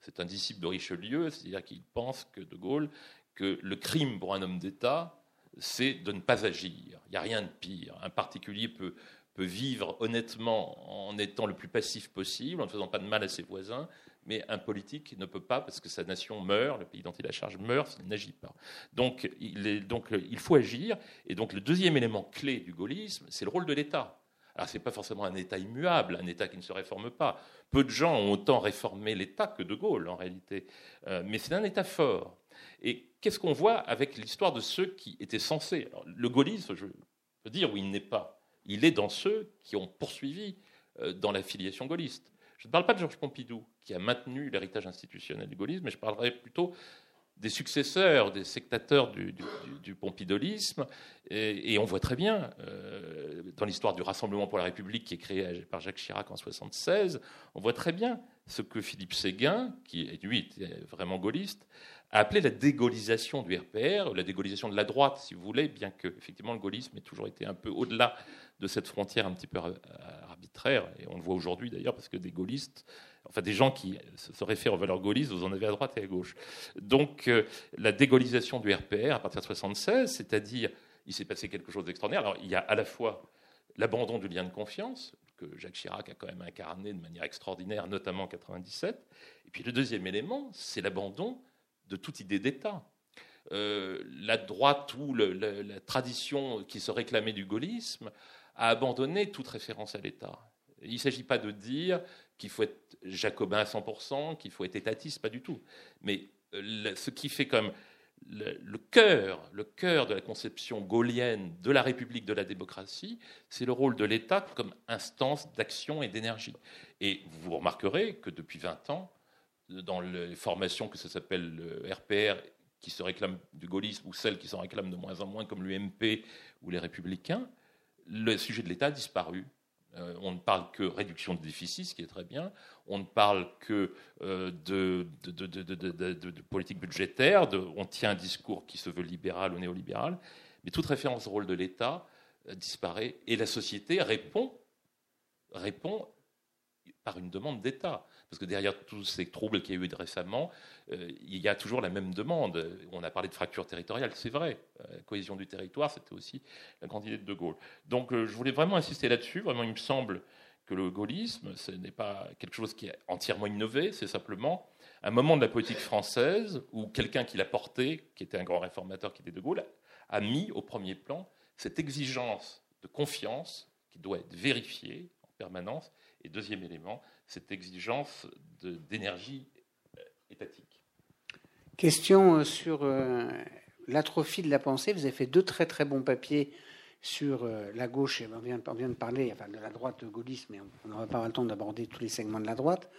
C'est 0.00 0.20
un 0.20 0.24
disciple 0.24 0.60
de 0.60 0.66
Richelieu, 0.66 1.30
c'est-à-dire 1.30 1.64
qu'il 1.64 1.82
pense 1.82 2.24
que 2.32 2.40
De 2.40 2.56
Gaulle 2.56 2.90
que 3.38 3.56
le 3.62 3.76
crime 3.76 4.18
pour 4.18 4.34
un 4.34 4.42
homme 4.42 4.58
d'État, 4.58 5.22
c'est 5.58 5.94
de 5.94 6.10
ne 6.10 6.18
pas 6.18 6.44
agir. 6.44 7.00
Il 7.06 7.10
n'y 7.12 7.16
a 7.16 7.20
rien 7.20 7.42
de 7.42 7.48
pire. 7.60 7.96
Un 8.02 8.10
particulier 8.10 8.66
peut, 8.66 8.96
peut 9.34 9.44
vivre 9.44 9.96
honnêtement 10.00 11.06
en 11.08 11.16
étant 11.18 11.46
le 11.46 11.54
plus 11.54 11.68
passif 11.68 12.08
possible, 12.08 12.60
en 12.60 12.64
ne 12.64 12.70
faisant 12.70 12.88
pas 12.88 12.98
de 12.98 13.06
mal 13.06 13.22
à 13.22 13.28
ses 13.28 13.44
voisins, 13.44 13.88
mais 14.26 14.44
un 14.48 14.58
politique 14.58 15.16
ne 15.16 15.24
peut 15.24 15.40
pas 15.40 15.60
parce 15.60 15.78
que 15.78 15.88
sa 15.88 16.02
nation 16.02 16.40
meurt, 16.40 16.80
le 16.80 16.84
pays 16.84 17.02
dont 17.02 17.12
il 17.12 17.28
a 17.28 17.30
charge 17.30 17.58
meurt 17.58 17.92
s'il 17.92 18.08
n'agit 18.08 18.32
pas. 18.32 18.52
Donc 18.92 19.30
il, 19.38 19.68
est, 19.68 19.80
donc 19.80 20.08
il 20.10 20.38
faut 20.40 20.56
agir. 20.56 20.96
Et 21.28 21.36
donc 21.36 21.52
le 21.52 21.60
deuxième 21.60 21.96
élément 21.96 22.24
clé 22.24 22.58
du 22.58 22.74
gaullisme, 22.74 23.26
c'est 23.30 23.44
le 23.44 23.52
rôle 23.52 23.66
de 23.66 23.72
l'État. 23.72 24.20
Alors 24.56 24.68
ce 24.68 24.76
n'est 24.76 24.82
pas 24.82 24.90
forcément 24.90 25.22
un 25.22 25.36
État 25.36 25.58
immuable, 25.58 26.18
un 26.20 26.26
État 26.26 26.48
qui 26.48 26.56
ne 26.56 26.62
se 26.62 26.72
réforme 26.72 27.12
pas. 27.12 27.40
Peu 27.70 27.84
de 27.84 27.90
gens 27.90 28.16
ont 28.16 28.32
autant 28.32 28.58
réformé 28.58 29.14
l'État 29.14 29.46
que 29.46 29.62
De 29.62 29.76
Gaulle 29.76 30.08
en 30.08 30.16
réalité. 30.16 30.66
Euh, 31.06 31.22
mais 31.24 31.38
c'est 31.38 31.54
un 31.54 31.62
État 31.62 31.84
fort. 31.84 32.36
Et 32.82 33.07
qu'est-ce 33.20 33.38
qu'on 33.38 33.52
voit 33.52 33.78
avec 33.78 34.16
l'histoire 34.16 34.52
de 34.52 34.60
ceux 34.60 34.86
qui 34.86 35.16
étaient 35.20 35.38
censés 35.38 35.88
Le 36.06 36.28
gaullisme, 36.28 36.74
je 36.74 36.86
veux 36.86 37.50
dire 37.50 37.72
où 37.72 37.76
il 37.76 37.90
n'est 37.90 38.00
pas. 38.00 38.42
Il 38.64 38.84
est 38.84 38.90
dans 38.90 39.08
ceux 39.08 39.52
qui 39.64 39.76
ont 39.76 39.88
poursuivi 39.88 40.58
euh, 41.00 41.12
dans 41.12 41.32
la 41.32 41.42
filiation 41.42 41.86
gaulliste. 41.86 42.32
Je 42.58 42.68
ne 42.68 42.72
parle 42.72 42.86
pas 42.86 42.94
de 42.94 42.98
Georges 42.98 43.16
Pompidou, 43.16 43.64
qui 43.82 43.94
a 43.94 43.98
maintenu 43.98 44.50
l'héritage 44.50 44.86
institutionnel 44.86 45.48
du 45.48 45.56
gaullisme, 45.56 45.84
mais 45.84 45.90
je 45.90 45.98
parlerai 45.98 46.32
plutôt 46.32 46.74
des 47.36 47.50
successeurs, 47.50 48.32
des 48.32 48.42
sectateurs 48.42 49.12
du, 49.12 49.94
pompidolisme. 49.94 50.86
Et, 51.30 51.78
on 51.78 51.84
voit 51.84 52.00
très 52.00 52.16
bien, 52.16 52.50
euh, 52.60 53.42
dans 53.56 53.64
l'histoire 53.64 53.94
du 53.94 54.02
Rassemblement 54.02 54.48
pour 54.48 54.58
la 54.58 54.64
République 54.64 55.04
qui 55.04 55.14
est 55.14 55.18
créé 55.18 55.62
par 55.70 55.80
Jacques 55.80 55.96
Chirac 55.96 56.28
en 56.30 56.34
1976, 56.34 57.20
on 57.54 57.60
voit 57.60 57.72
très 57.72 57.92
bien 57.92 58.20
ce 58.46 58.62
que 58.62 58.80
Philippe 58.80 59.14
Séguin, 59.14 59.74
qui 59.84 60.06
lui 60.22 60.40
était 60.40 60.80
vraiment 60.90 61.18
gaulliste, 61.18 61.68
a 62.10 62.20
appelé 62.20 62.40
la 62.40 62.50
dégaullisation 62.50 63.42
du 63.42 63.56
RPR, 63.56 64.14
la 64.14 64.22
dégaullisation 64.22 64.68
de 64.68 64.76
la 64.76 64.84
droite, 64.84 65.18
si 65.18 65.34
vous 65.34 65.42
voulez, 65.42 65.68
bien 65.68 65.90
que 65.90 66.08
effectivement 66.08 66.54
le 66.54 66.58
gaullisme 66.58 66.96
ait 66.96 67.02
toujours 67.02 67.26
été 67.26 67.44
un 67.44 67.54
peu 67.54 67.68
au-delà 67.68 68.16
de 68.60 68.66
cette 68.66 68.88
frontière 68.88 69.26
un 69.26 69.32
petit 69.32 69.46
peu 69.46 69.60
arbitraire, 70.28 70.88
et 70.98 71.06
on 71.08 71.16
le 71.16 71.22
voit 71.22 71.34
aujourd'hui 71.34 71.70
d'ailleurs, 71.70 71.94
parce 71.94 72.08
que 72.08 72.16
des 72.16 72.30
gaullistes, 72.30 72.86
enfin 73.28 73.42
des 73.42 73.52
gens 73.52 73.70
qui 73.70 73.98
se 74.16 74.42
réfèrent 74.42 74.74
aux 74.74 74.78
valeurs 74.78 75.00
gaullistes, 75.00 75.32
vous 75.32 75.44
en 75.44 75.52
avez 75.52 75.66
à 75.66 75.70
droite 75.70 75.92
et 75.96 76.02
à 76.02 76.06
gauche. 76.06 76.34
Donc 76.80 77.28
euh, 77.28 77.44
la 77.76 77.92
dégaullisation 77.92 78.58
du 78.58 78.72
RPR 78.72 79.12
à 79.12 79.20
partir 79.20 79.42
de 79.42 79.46
1976, 79.46 80.10
c'est-à-dire 80.10 80.70
il 81.06 81.12
s'est 81.12 81.26
passé 81.26 81.48
quelque 81.48 81.70
chose 81.70 81.84
d'extraordinaire. 81.84 82.26
Alors 82.26 82.38
il 82.42 82.48
y 82.48 82.54
a 82.54 82.60
à 82.60 82.74
la 82.74 82.84
fois 82.84 83.22
l'abandon 83.76 84.18
du 84.18 84.28
lien 84.28 84.44
de 84.44 84.50
confiance, 84.50 85.14
que 85.36 85.46
Jacques 85.56 85.74
Chirac 85.74 86.08
a 86.08 86.14
quand 86.14 86.26
même 86.26 86.42
incarné 86.42 86.92
de 86.92 87.00
manière 87.00 87.22
extraordinaire, 87.22 87.86
notamment 87.86 88.24
en 88.24 88.28
97. 88.28 89.06
Et 89.46 89.50
puis 89.50 89.62
le 89.62 89.72
deuxième 89.72 90.06
élément, 90.06 90.50
c'est 90.52 90.80
l'abandon 90.80 91.38
de 91.88 91.96
toute 91.96 92.20
idée 92.20 92.38
d'État. 92.38 92.84
Euh, 93.52 94.02
la 94.20 94.36
droite 94.36 94.94
ou 94.94 95.14
la, 95.14 95.80
tradition 95.80 96.64
qui 96.64 96.80
se 96.80 96.90
réclamait 96.90 97.32
du 97.32 97.46
gaullisme 97.46 98.10
a 98.56 98.68
abandonné 98.68 99.30
toute 99.30 99.48
référence 99.48 99.94
à 99.94 99.98
l'État. 99.98 100.38
Il 100.82 100.92
ne 100.92 100.98
s'agit 100.98 101.22
pas 101.22 101.38
de 101.38 101.50
dire 101.50 102.02
qu'il 102.36 102.50
faut 102.50 102.62
être 102.62 102.96
jacobin 103.02 103.58
à 103.58 103.64
100%, 103.64 104.36
qu'il 104.36 104.50
faut 104.50 104.64
être 104.64 104.76
étatiste, 104.76 105.20
pas 105.20 105.28
du 105.28 105.40
tout. 105.40 105.62
Mais 106.02 106.28
ce 106.52 107.10
qui 107.10 107.28
fait 107.28 107.48
comme 107.48 107.72
le, 108.26 108.78
cœur, 108.78 109.42
le 109.52 109.64
cœur 109.64 110.06
de 110.06 110.14
la 110.14 110.20
conception 110.20 110.80
gaulienne 110.80 111.54
de 111.62 111.70
la 111.70 111.82
République 111.82 112.24
de 112.24 112.32
la 112.32 112.44
démocratie, 112.44 113.18
c'est 113.48 113.64
le 113.64 113.72
rôle 113.72 113.96
de 113.96 114.04
l'État 114.04 114.44
comme 114.54 114.74
instance 114.88 115.52
d'action 115.54 116.02
et 116.02 116.08
d'énergie. 116.08 116.54
Et 117.00 117.22
vous 117.40 117.56
remarquerez 117.56 118.16
que 118.16 118.30
depuis 118.30 118.58
20 118.58 118.90
ans, 118.90 119.10
dans 119.68 120.00
les 120.00 120.34
formations 120.36 120.88
que 120.88 120.98
ça 120.98 121.08
s'appelle 121.08 121.54
le 121.54 121.92
RPR, 121.92 122.40
qui 122.80 122.90
se 122.90 123.02
réclament 123.02 123.38
du 123.52 123.66
gaullisme, 123.66 124.08
ou 124.08 124.12
celles 124.12 124.38
qui 124.38 124.48
s'en 124.48 124.60
réclament 124.60 124.90
de 124.90 124.96
moins 124.96 125.20
en 125.20 125.26
moins, 125.26 125.44
comme 125.44 125.62
l'UMP 125.62 126.24
ou 126.62 126.70
les 126.70 126.78
Républicains, 126.78 127.48
le 128.06 128.36
sujet 128.36 128.62
de 128.62 128.68
l'État 128.68 128.86
a 128.86 128.90
disparu. 128.90 129.46
Euh, 129.96 130.14
on 130.20 130.32
ne 130.32 130.38
parle 130.38 130.70
que 130.72 130.82
réduction 130.82 131.34
de 131.34 131.40
déficit, 131.40 131.86
ce 131.86 131.94
qui 131.94 132.02
est 132.02 132.06
très 132.06 132.24
bien. 132.24 132.52
On 132.86 132.98
ne 132.98 133.04
parle 133.04 133.48
que 133.60 133.94
euh, 134.22 134.50
de, 134.64 135.06
politique 136.50 136.78
budgétaire. 136.78 137.48
on 137.76 137.84
tient 137.84 138.10
un 138.10 138.14
discours 138.14 138.66
qui 138.66 138.78
se 138.78 138.90
veut 138.90 139.02
libéral 139.02 139.54
ou 139.54 139.58
néolibéral. 139.58 140.18
Mais 140.64 140.70
toute 140.70 140.86
référence 140.86 141.26
au 141.26 141.30
rôle 141.30 141.46
de 141.46 141.54
l'État 141.54 142.06
euh, 142.48 142.54
disparaît. 142.54 143.16
Et 143.26 143.36
la 143.36 143.46
société 143.46 144.02
répond, 144.02 144.52
répond 145.52 146.06
par 147.04 147.18
une 147.18 147.30
demande 147.30 147.60
d'État. 147.60 148.06
Parce 148.30 148.38
que 148.38 148.44
derrière 148.44 148.84
tous 148.84 149.04
ces 149.04 149.30
troubles 149.30 149.62
qu'il 149.62 149.74
y 149.74 149.78
a 149.78 149.86
eu 149.86 149.88
récemment, 149.94 150.50
euh, 150.92 151.10
il 151.22 151.38
y 151.38 151.48
a 151.48 151.54
toujours 151.54 151.80
la 151.80 151.88
même 151.88 152.12
demande. 152.12 152.78
On 152.92 153.02
a 153.02 153.10
parlé 153.10 153.28
de 153.28 153.34
fracture 153.34 153.66
territoriale, 153.66 154.10
c'est 154.14 154.30
vrai. 154.30 154.58
La 154.78 154.96
euh, 154.96 155.00
cohésion 155.06 155.36
du 155.36 155.46
territoire, 155.46 155.90
c'était 155.90 156.12
aussi 156.12 156.42
la 156.82 156.88
grande 156.88 157.06
idée 157.06 157.18
de 157.18 157.24
De 157.24 157.32
Gaulle. 157.34 157.56
Donc 157.86 158.12
euh, 158.12 158.26
je 158.26 158.34
voulais 158.34 158.52
vraiment 158.52 158.76
insister 158.76 159.08
là-dessus. 159.08 159.40
Vraiment, 159.40 159.62
il 159.62 159.72
me 159.72 159.76
semble 159.76 160.22
que 160.66 160.74
le 160.74 160.90
gaullisme, 160.90 161.56
ce 161.56 161.72
n'est 161.72 161.90
pas 161.90 162.28
quelque 162.38 162.54
chose 162.54 162.74
qui 162.74 162.88
est 162.88 162.98
entièrement 163.08 163.46
innové, 163.46 163.90
c'est 163.92 164.06
simplement 164.06 164.68
un 165.02 165.10
moment 165.10 165.36
de 165.36 165.42
la 165.42 165.48
politique 165.48 165.78
française 165.78 166.62
où 166.72 166.88
quelqu'un 166.88 167.24
qui 167.24 167.38
l'a 167.38 167.46
porté, 167.46 168.10
qui 168.14 168.24
était 168.24 168.36
un 168.36 168.44
grand 168.44 168.58
réformateur, 168.58 169.14
qui 169.14 169.22
était 169.22 169.30
De 169.30 169.40
Gaulle, 169.40 169.64
a 170.10 170.20
mis 170.20 170.50
au 170.50 170.60
premier 170.60 170.94
plan 170.94 171.26
cette 171.56 171.78
exigence 171.78 172.62
de 172.82 172.86
confiance 172.86 173.70
qui 173.90 173.98
doit 173.98 174.18
être 174.18 174.32
vérifiée 174.32 175.10
en 175.22 175.28
permanence. 175.38 175.92
Et 176.24 176.28
deuxième 176.28 176.62
élément, 176.62 177.02
cette 177.26 177.52
exigence 177.52 178.26
d'énergie 178.60 179.46
euh, 179.96 180.02
étatique. 180.30 180.80
Question 181.76 182.36
euh, 182.36 182.44
sur 182.44 182.82
euh, 182.82 183.28
l'atrophie 183.86 184.42
de 184.42 184.50
la 184.50 184.58
pensée. 184.58 184.92
Vous 184.92 185.04
avez 185.04 185.12
fait 185.12 185.26
deux 185.26 185.44
très 185.44 185.66
très 185.66 185.84
bons 185.84 186.02
papiers 186.02 186.52
sur 187.00 187.48
la 187.74 187.86
gauche, 187.86 188.24
on 188.34 188.40
vient, 188.40 188.58
de 188.58 188.94
parler 188.94 189.32
de 189.32 189.58
la 189.60 189.70
droite 189.70 190.04
gaulliste, 190.04 190.50
mais 190.50 190.58
on 190.84 190.88
n'aura 190.88 191.06
pas 191.06 191.24
le 191.24 191.32
temps 191.32 191.44
d'aborder 191.44 191.86
tous 191.86 192.00
les 192.00 192.08
segments 192.08 192.40
de 192.40 192.46
la 192.46 192.56
droite. 192.56 192.90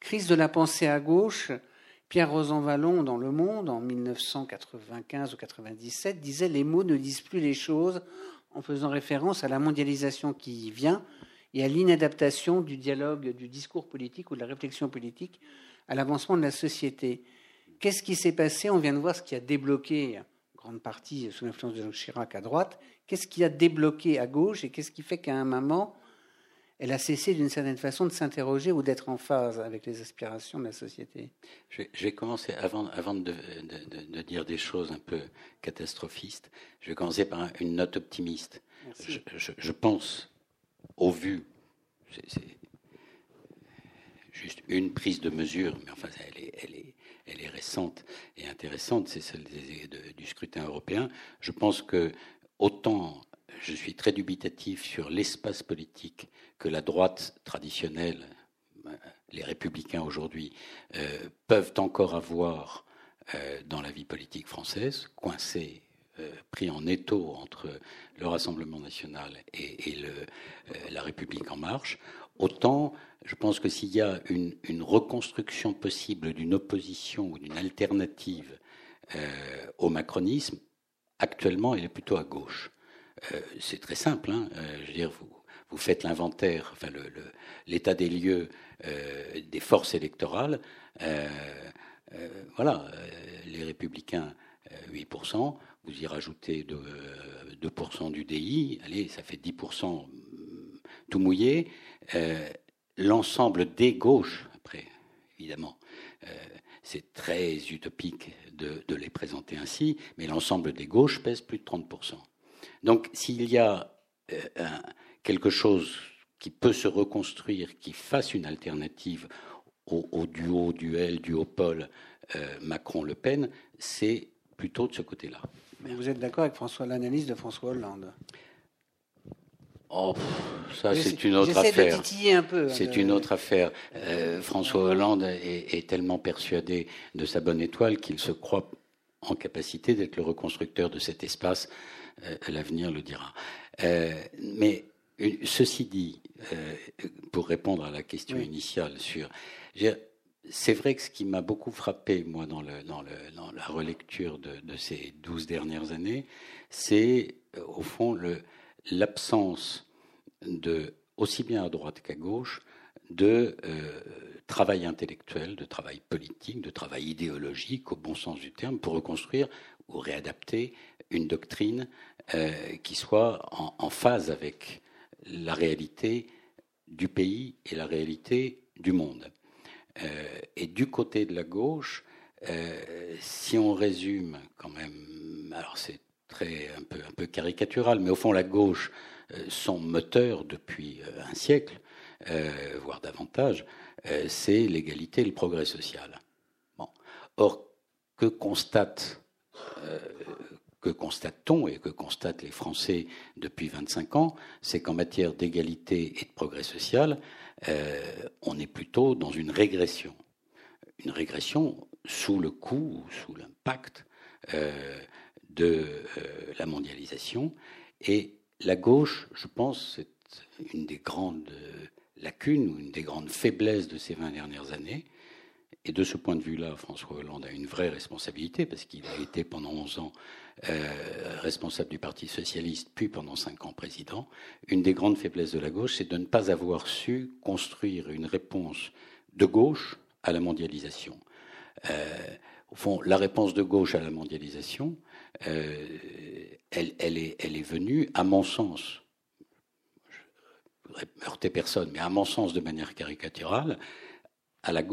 Crise 0.00 0.26
de 0.26 0.34
la 0.34 0.48
pensée 0.48 0.86
à 0.86 1.00
gauche. 1.00 1.52
Pierre 2.08 2.30
Rosanvallon, 2.30 3.02
dans 3.02 3.18
Le 3.18 3.30
Monde, 3.30 3.68
en 3.68 3.80
1995 3.80 5.34
ou 5.34 5.36
97, 5.36 6.18
disait 6.18 6.48
Les 6.48 6.64
mots 6.64 6.82
ne 6.82 6.96
disent 6.96 7.20
plus 7.20 7.40
les 7.40 7.52
choses 7.52 8.00
en 8.54 8.62
faisant 8.62 8.88
référence 8.88 9.44
à 9.44 9.48
la 9.48 9.58
mondialisation 9.58 10.32
qui 10.32 10.70
vient 10.70 11.04
et 11.56 11.64
à 11.64 11.68
l'inadaptation 11.68 12.60
du 12.60 12.76
dialogue, 12.76 13.34
du 13.34 13.48
discours 13.48 13.88
politique 13.88 14.30
ou 14.30 14.34
de 14.34 14.40
la 14.40 14.46
réflexion 14.46 14.90
politique 14.90 15.40
à 15.88 15.94
l'avancement 15.94 16.36
de 16.36 16.42
la 16.42 16.50
société. 16.50 17.24
Qu'est-ce 17.80 18.02
qui 18.02 18.14
s'est 18.14 18.32
passé? 18.32 18.68
On 18.68 18.76
vient 18.78 18.92
de 18.92 18.98
voir 18.98 19.16
ce 19.16 19.22
qui 19.22 19.34
a 19.34 19.40
débloqué, 19.40 20.20
grande 20.54 20.82
partie 20.82 21.32
sous 21.32 21.46
l'influence 21.46 21.72
de 21.72 21.80
Jacques 21.80 21.92
Chirac 21.94 22.34
à 22.34 22.42
droite. 22.42 22.78
Qu'est-ce 23.06 23.26
qui 23.26 23.42
a 23.42 23.48
débloqué 23.48 24.18
à 24.18 24.26
gauche 24.26 24.64
et 24.64 24.70
qu'est-ce 24.70 24.90
qui 24.90 25.02
fait 25.02 25.16
qu'à 25.16 25.34
un 25.34 25.46
moment, 25.46 25.96
elle 26.78 26.92
a 26.92 26.98
cessé 26.98 27.32
d'une 27.32 27.48
certaine 27.48 27.78
façon 27.78 28.04
de 28.04 28.12
s'interroger 28.12 28.70
ou 28.70 28.82
d'être 28.82 29.08
en 29.08 29.16
phase 29.16 29.58
avec 29.58 29.86
les 29.86 30.02
aspirations 30.02 30.58
de 30.58 30.64
la 30.64 30.72
société? 30.72 31.30
Je 31.70 31.84
vais, 32.02 32.12
commencer, 32.12 32.52
avant, 32.52 32.88
avant 32.88 33.14
de, 33.14 33.32
de, 33.32 34.20
dire 34.20 34.44
des 34.44 34.58
choses 34.58 34.92
un 34.92 34.98
peu 34.98 35.22
catastrophistes, 35.62 36.50
je 36.80 36.90
vais 36.90 36.94
commencer 36.94 37.24
par 37.24 37.48
une 37.60 37.76
note 37.76 37.96
optimiste. 37.96 38.60
Je, 39.00 39.18
je, 39.36 39.52
je, 39.56 39.72
pense 39.72 40.30
au 40.96 41.10
vu, 41.10 41.44
c'est 42.28 42.56
juste 44.32 44.62
une 44.68 44.92
prise 44.92 45.20
de 45.20 45.30
mesure, 45.30 45.76
mais 45.84 45.90
enfin, 45.90 46.08
elle 46.26 46.44
est, 46.44 46.52
elle 47.26 47.40
est, 47.40 47.48
récente 47.48 48.04
et 48.36 48.46
intéressante, 48.46 49.08
c'est 49.08 49.20
celle 49.20 49.44
du 50.16 50.26
scrutin 50.26 50.64
européen. 50.64 51.08
Je 51.40 51.52
pense 51.52 51.80
que 51.80 52.12
autant 52.58 53.22
je 53.60 53.72
suis 53.72 53.94
très 53.94 54.12
dubitatif 54.12 54.84
sur 54.84 55.08
l'espace 55.10 55.62
politique 55.62 56.28
que 56.58 56.68
la 56.68 56.82
droite 56.82 57.40
traditionnelle, 57.44 58.26
les 59.32 59.42
républicains 59.42 60.02
aujourd'hui, 60.02 60.54
euh, 60.96 61.28
peuvent 61.46 61.72
encore 61.78 62.14
avoir 62.14 62.86
euh, 63.34 63.60
dans 63.66 63.80
la 63.80 63.90
vie 63.90 64.04
politique 64.04 64.46
française, 64.46 65.08
coincés 65.16 65.82
euh, 65.82 65.85
pris 66.50 66.70
en 66.70 66.86
étau 66.86 67.34
entre 67.34 67.68
le 68.18 68.26
Rassemblement 68.26 68.80
national 68.80 69.32
et, 69.52 70.04
euh, 70.04 70.24
la 70.90 71.02
République 71.02 71.50
en 71.50 71.56
marche, 71.56 71.98
autant 72.38 72.94
je 73.24 73.34
pense 73.34 73.58
que 73.58 73.68
s'il 73.68 73.88
y 73.88 74.00
a 74.00 74.20
une, 74.28 74.82
reconstruction 74.82 75.74
possible 75.74 76.32
d'une 76.32 76.54
opposition 76.54 77.26
ou 77.32 77.38
d'une 77.38 77.58
alternative 77.58 78.58
euh, 79.16 79.66
au 79.78 79.88
macronisme, 79.88 80.58
actuellement, 81.18 81.74
elle 81.74 81.84
est 81.84 81.88
plutôt 81.88 82.16
à 82.16 82.24
gauche. 82.24 82.70
c'est 83.58 83.80
très 83.80 83.96
simple. 83.96 84.30
Hein, 84.30 84.48
je 84.82 84.86
veux 84.86 84.92
dire, 84.92 85.10
vous, 85.10 85.28
vous 85.70 85.76
faites 85.76 86.04
l'inventaire, 86.04 86.70
enfin 86.72 86.88
l'état 87.66 87.94
des 87.94 88.08
lieux 88.08 88.48
des 88.84 89.60
forces 89.60 89.94
électorales. 89.94 90.60
voilà, 92.56 92.86
les 93.46 93.64
républicains 93.64 94.36
8%, 94.92 95.56
vous 95.86 96.02
y 96.02 96.06
rajoutez 96.06 96.64
2%, 96.64 98.06
euh, 98.06 98.10
du 98.10 98.24
DI, 98.24 98.80
allez, 98.84 99.08
ça 99.08 99.22
fait 99.22 99.36
10% 99.36 100.06
mm, 100.06 100.78
tout 101.10 101.18
mouillé. 101.18 101.68
Euh, 102.14 102.48
l'ensemble 102.96 103.74
des 103.74 103.94
gauches, 103.94 104.46
après, 104.54 104.84
évidemment, 105.38 105.78
euh, 106.24 106.28
c'est 106.82 107.12
très 107.12 107.56
utopique 107.56 108.32
de, 108.52 108.94
les 108.94 109.10
présenter 109.10 109.56
ainsi, 109.56 109.96
mais 110.18 110.26
l'ensemble 110.26 110.72
des 110.72 110.86
gauches 110.86 111.22
pèse 111.22 111.40
plus 111.40 111.58
de 111.58 111.64
30%. 111.64 112.14
Donc 112.82 113.08
s'il 113.12 113.48
y 113.50 113.58
a 113.58 113.92
quelque 115.22 115.50
chose 115.50 115.96
qui 116.38 116.50
peut 116.50 116.72
se 116.72 116.88
reconstruire, 116.88 117.78
qui 117.78 117.92
fasse 117.92 118.34
une 118.34 118.46
alternative 118.46 119.28
au, 119.86 120.26
duo, 120.26 120.72
duel, 120.72 121.20
duopole 121.20 121.90
Macron-Le 122.60 123.14
Pen, 123.14 123.50
c'est 123.78 124.30
plutôt 124.56 124.88
de 124.88 124.94
ce 124.94 125.02
côté-là. 125.02 125.40
Mais 125.80 125.94
vous 125.94 126.08
êtes 126.08 126.18
d'accord 126.18 126.44
avec 126.44 126.54
François, 126.54 126.86
l'analyse 126.86 127.26
de 127.26 127.34
François 127.34 127.70
Hollande? 127.70 128.12
Oh, 129.88 130.14
ça 130.74 130.94
c'est 130.94 131.22
une 131.24 131.36
autre 131.36 131.56
affaire. 131.56 132.00
un 132.32 132.42
peu. 132.42 132.64
Hein, 132.64 132.68
c'est 132.68 132.96
une 132.96 133.10
autre 133.12 133.32
affaire. 133.32 133.70
Euh, 133.94 134.42
François 134.42 134.82
Hollande 134.82 135.22
est, 135.22 135.88
tellement 135.88 136.18
persuadé 136.18 136.88
de 137.14 137.24
sa 137.24 137.40
bonne 137.40 137.60
étoile 137.60 137.98
qu'il 137.98 138.18
se 138.18 138.32
croit 138.32 138.70
en 139.20 139.34
capacité 139.34 139.94
d'être 139.94 140.16
le 140.16 140.22
reconstructeur 140.22 140.90
de 140.90 140.98
cet 140.98 141.22
espace. 141.22 141.68
Euh, 142.24 142.36
l'avenir 142.48 142.90
le 142.90 143.02
dira. 143.02 143.32
Euh, 143.84 144.12
mais 144.40 144.86
ceci 145.44 145.84
dit, 145.84 146.20
pour 147.32 147.48
répondre 147.48 147.84
à 147.84 147.90
la 147.90 148.02
question 148.02 148.38
initiale 148.38 148.98
sur, 148.98 149.30
c'est 150.50 150.74
vrai 150.74 150.94
que 150.94 151.02
ce 151.02 151.10
qui 151.10 151.24
m'a 151.24 151.40
beaucoup 151.40 151.70
frappé, 151.70 152.24
moi, 152.24 152.46
dans, 152.46 152.62
la 152.62 153.66
relecture 153.66 154.38
de, 154.38 154.76
ces 154.76 155.14
douze 155.22 155.46
dernières 155.46 155.92
années, 155.92 156.26
c'est, 156.70 157.36
euh, 157.56 157.64
au 157.66 157.82
fond, 157.82 158.18
l'absence 158.90 159.86
de, 160.42 160.94
aussi 161.16 161.42
bien 161.42 161.64
à 161.64 161.68
droite 161.68 162.00
qu'à 162.00 162.14
gauche, 162.14 162.62
de 163.10 163.56
euh, 163.64 164.00
travail 164.46 164.84
intellectuel, 164.84 165.56
de 165.56 165.64
travail 165.64 166.00
politique, 166.08 166.60
de 166.60 166.70
travail 166.70 167.04
idéologique, 167.04 167.92
au 167.92 167.96
bon 167.96 168.14
sens 168.14 168.38
du 168.40 168.52
terme, 168.52 168.78
pour 168.78 168.94
reconstruire 168.94 169.48
ou 169.88 169.98
réadapter 169.98 170.74
une 171.10 171.28
doctrine 171.28 171.88
euh, 172.34 172.76
qui 172.82 172.94
soit 172.94 173.40
en, 173.52 173.90
phase 173.90 174.30
avec 174.30 174.82
la 175.24 175.54
réalité 175.54 176.26
du 176.88 177.08
pays 177.08 177.54
et 177.64 177.74
la 177.76 177.86
réalité 177.86 178.60
du 178.78 178.92
monde. 178.92 179.30
Euh, 180.02 180.40
et 180.56 180.66
du 180.66 180.90
côté 180.90 181.24
de 181.24 181.34
la 181.34 181.42
gauche, 181.42 182.04
euh, 182.48 183.16
si 183.20 183.58
on 183.58 183.74
résume 183.74 184.38
quand 184.56 184.68
même, 184.68 185.52
alors 185.54 185.78
c'est 185.78 186.00
très 186.28 186.70
un 186.76 186.82
peu, 186.82 186.98
un 186.98 187.12
peu 187.16 187.26
caricatural, 187.26 188.00
mais 188.00 188.10
au 188.10 188.14
fond 188.14 188.32
la 188.32 188.42
gauche, 188.42 188.90
euh, 189.32 189.44
son 189.48 189.78
moteur 189.78 190.44
depuis 190.44 191.00
un 191.30 191.34
siècle, 191.34 191.80
voire 192.82 193.00
davantage, 193.02 193.66
c'est 194.26 194.66
l'égalité 194.66 195.20
et 195.20 195.24
le 195.26 195.34
progrès 195.34 195.66
social. 195.66 196.18
Bon. 196.78 196.88
Or, 197.36 197.62
que 198.16 198.26
constate 198.26 199.20
que 200.86 200.90
constate-t-on 200.90 201.66
et 201.66 201.78
que 201.78 201.88
constatent 201.88 202.42
les 202.42 202.52
Français 202.52 203.08
depuis 203.36 203.68
25 203.68 204.14
ans, 204.14 204.36
c'est 204.62 204.80
qu'en 204.80 204.94
matière 204.94 205.34
d'égalité 205.34 206.14
et 206.20 206.24
de 206.24 206.30
progrès 206.32 206.62
social, 206.62 207.18
euh, 207.68 208.28
on 208.42 208.58
est 208.58 208.66
plutôt 208.66 209.14
dans 209.14 209.30
une 209.30 209.50
régression. 209.50 210.14
une 211.04 211.10
régression 211.10 211.86
sous 212.04 212.38
le 212.38 212.50
coup, 212.50 213.04
sous 213.10 213.34
l'impact 213.34 214.04
de 215.50 215.84
la 216.58 216.66
mondialisation. 216.66 217.52
Et 218.00 218.34
la 218.60 218.76
gauche, 218.76 219.26
je 219.34 219.48
pense, 219.48 219.96
c'est 219.96 220.72
une 220.72 220.86
des 220.86 220.98
grandes 220.98 221.50
lacunes 222.18 222.68
ou 222.68 222.78
une 222.78 222.92
des 222.92 223.02
grandes 223.02 223.30
faiblesses 223.30 223.88
de 223.88 223.98
ces 223.98 224.14
20 224.14 224.30
dernières 224.30 224.72
années. 224.72 225.04
Et 225.84 225.92
de 225.92 226.04
ce 226.04 226.16
point 226.16 226.36
de 226.36 226.42
vue-là, 226.42 226.76
François 226.76 227.16
Hollande 227.16 227.46
a 227.46 227.52
une 227.52 227.66
vraie 227.66 227.88
responsabilité, 227.88 228.66
parce 228.66 228.84
qu'il 228.84 229.06
a 229.06 229.20
été 229.20 229.44
pendant 229.44 229.70
11 229.70 229.98
ans 230.00 230.12
euh, 230.70 231.38
responsable 231.42 231.90
du 231.90 231.98
Parti 231.98 232.28
socialiste, 232.28 232.88
puis 232.94 233.08
pendant 233.08 233.36
5 233.36 233.66
ans 233.66 233.74
président. 233.74 234.26
Une 234.68 234.80
des 234.80 234.94
grandes 234.94 235.18
faiblesses 235.18 235.52
de 235.52 235.58
la 235.58 235.68
gauche, 235.68 235.96
c'est 235.96 236.08
de 236.08 236.16
ne 236.16 236.24
pas 236.24 236.50
avoir 236.50 236.86
su 236.86 237.32
construire 237.42 238.08
une 238.08 238.24
réponse 238.24 238.90
de 239.34 239.44
gauche 239.44 239.98
à 240.22 240.32
la 240.32 240.40
mondialisation. 240.40 241.20
Euh, 241.90 242.06
au 242.70 242.74
fond, 242.74 243.02
la 243.02 243.18
réponse 243.18 243.52
de 243.52 243.62
gauche 243.62 243.94
à 243.94 244.00
la 244.00 244.10
mondialisation, 244.10 244.96
euh, 245.46 245.86
elle, 246.70 247.18
est, 247.18 247.62
venue, 247.62 248.08
à 248.14 248.24
mon 248.24 248.42
sens, 248.42 249.02
heurter 251.26 251.50
personne, 251.50 251.90
mais 251.92 251.98
à 251.98 252.08
mon 252.08 252.24
sens 252.24 252.54
de 252.54 252.60
manière 252.60 252.94
caricaturale, 252.94 253.78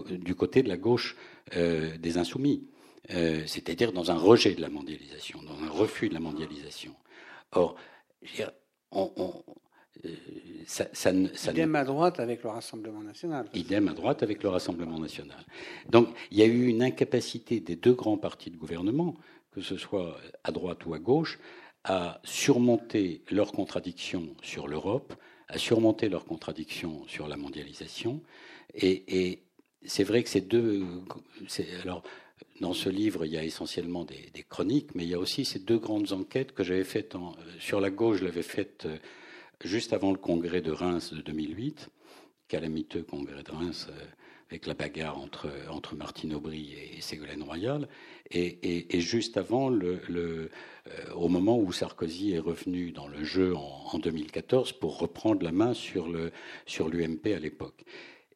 du 0.09 0.35
côté 0.35 0.61
de 0.61 0.67
la 0.67 0.77
gauche 0.77 1.15
des 1.55 2.17
insoumis, 2.17 2.67
euh, 3.11 3.43
c'est-à-dire 3.45 3.91
dans 3.91 4.11
un 4.11 4.17
rejet 4.17 4.53
de 4.55 4.61
la 4.61 4.69
mondialisation, 4.69 5.41
dans 5.43 5.61
un 5.63 5.69
refus 5.69 6.09
de 6.09 6.13
la 6.13 6.19
mondialisation. 6.19 6.95
Or, 7.51 7.75
on, 8.91 9.11
on, 9.17 9.43
euh, 10.05 10.09
ça, 10.65 10.87
ça, 10.93 11.11
ça, 11.33 11.51
idem 11.51 11.75
à 11.75 11.83
droite 11.83 12.19
avec 12.19 12.43
le 12.43 12.49
Rassemblement 12.49 13.03
national. 13.03 13.47
Idem 13.53 13.87
à 13.87 13.93
droite 13.93 14.23
avec 14.23 14.41
le 14.43 14.49
Rassemblement 14.49 14.99
national. 14.99 15.45
Donc, 15.89 16.09
il 16.31 16.37
y 16.39 16.41
a 16.41 16.45
eu 16.45 16.67
une 16.67 16.81
incapacité 16.81 17.59
des 17.59 17.75
deux 17.75 17.93
grands 17.93 18.17
partis 18.17 18.49
de 18.49 18.57
gouvernement, 18.57 19.15
que 19.51 19.61
ce 19.61 19.77
soit 19.77 20.17
à 20.43 20.51
droite 20.51 20.85
ou 20.85 20.93
à 20.93 20.99
gauche, 20.99 21.39
à 21.83 22.21
surmonter 22.23 23.23
leurs 23.29 23.51
contradictions 23.51 24.35
sur 24.41 24.67
l'Europe, 24.67 25.13
à 25.47 25.57
surmonter 25.57 26.09
leurs 26.09 26.25
contradictions 26.25 27.05
sur 27.07 27.27
la 27.27 27.37
mondialisation. 27.37 28.21
Et, 28.73 29.39
c'est 29.85 30.05
vrai 30.05 30.23
que 30.23 30.29
ces 30.29 30.39
deux. 30.39 30.85
Alors, 31.83 32.03
dans 32.61 32.73
ce 32.73 32.89
livre, 32.89 33.25
il 33.25 33.31
y 33.31 33.37
a 33.37 33.43
essentiellement 33.43 34.05
des, 34.05 34.43
chroniques, 34.47 34.93
mais 34.95 35.03
il 35.03 35.09
y 35.09 35.13
a 35.13 35.19
aussi 35.19 35.45
ces 35.45 35.59
deux 35.59 35.79
grandes 35.79 36.11
enquêtes 36.11 36.53
que 36.53 36.63
j'avais 36.63 36.83
faites 36.83 37.15
en, 37.15 37.35
sur 37.59 37.81
la 37.81 37.89
gauche. 37.89 38.19
Je 38.19 38.25
l'avais 38.25 38.43
faite 38.43 38.85
euh, 38.85 38.97
juste 39.63 39.93
avant 39.93 40.11
le 40.11 40.17
congrès 40.17 40.61
de 40.61 40.71
Reims 40.71 41.13
de 41.13 41.21
2008, 41.21 41.89
calamiteux 42.47 43.03
congrès 43.03 43.43
de 43.43 43.51
Reims 43.51 43.87
euh, 43.89 44.05
avec 44.49 44.67
la 44.67 44.75
bagarre 44.75 45.17
entre, 45.17 45.49
entre 45.71 45.95
Martine 45.95 46.35
Aubry 46.35 46.75
et 46.95 47.01
Ségolène 47.01 47.41
Royal, 47.41 47.87
et, 48.29 48.99
juste 48.99 49.37
avant, 49.37 49.69
le, 49.69 49.99
euh, 50.09 50.49
au 51.15 51.27
moment 51.27 51.57
où 51.57 51.71
Sarkozy 51.71 52.33
est 52.33 52.39
revenu 52.39 52.91
dans 52.91 53.07
le 53.07 53.23
jeu 53.23 53.55
en, 53.55 53.97
2014 53.97 54.73
pour 54.73 54.99
reprendre 54.99 55.43
la 55.43 55.51
main 55.51 55.73
sur 55.73 56.07
l'UMP 56.07 56.29
sur 56.65 56.87
à 56.87 57.39
l'époque. 57.39 57.83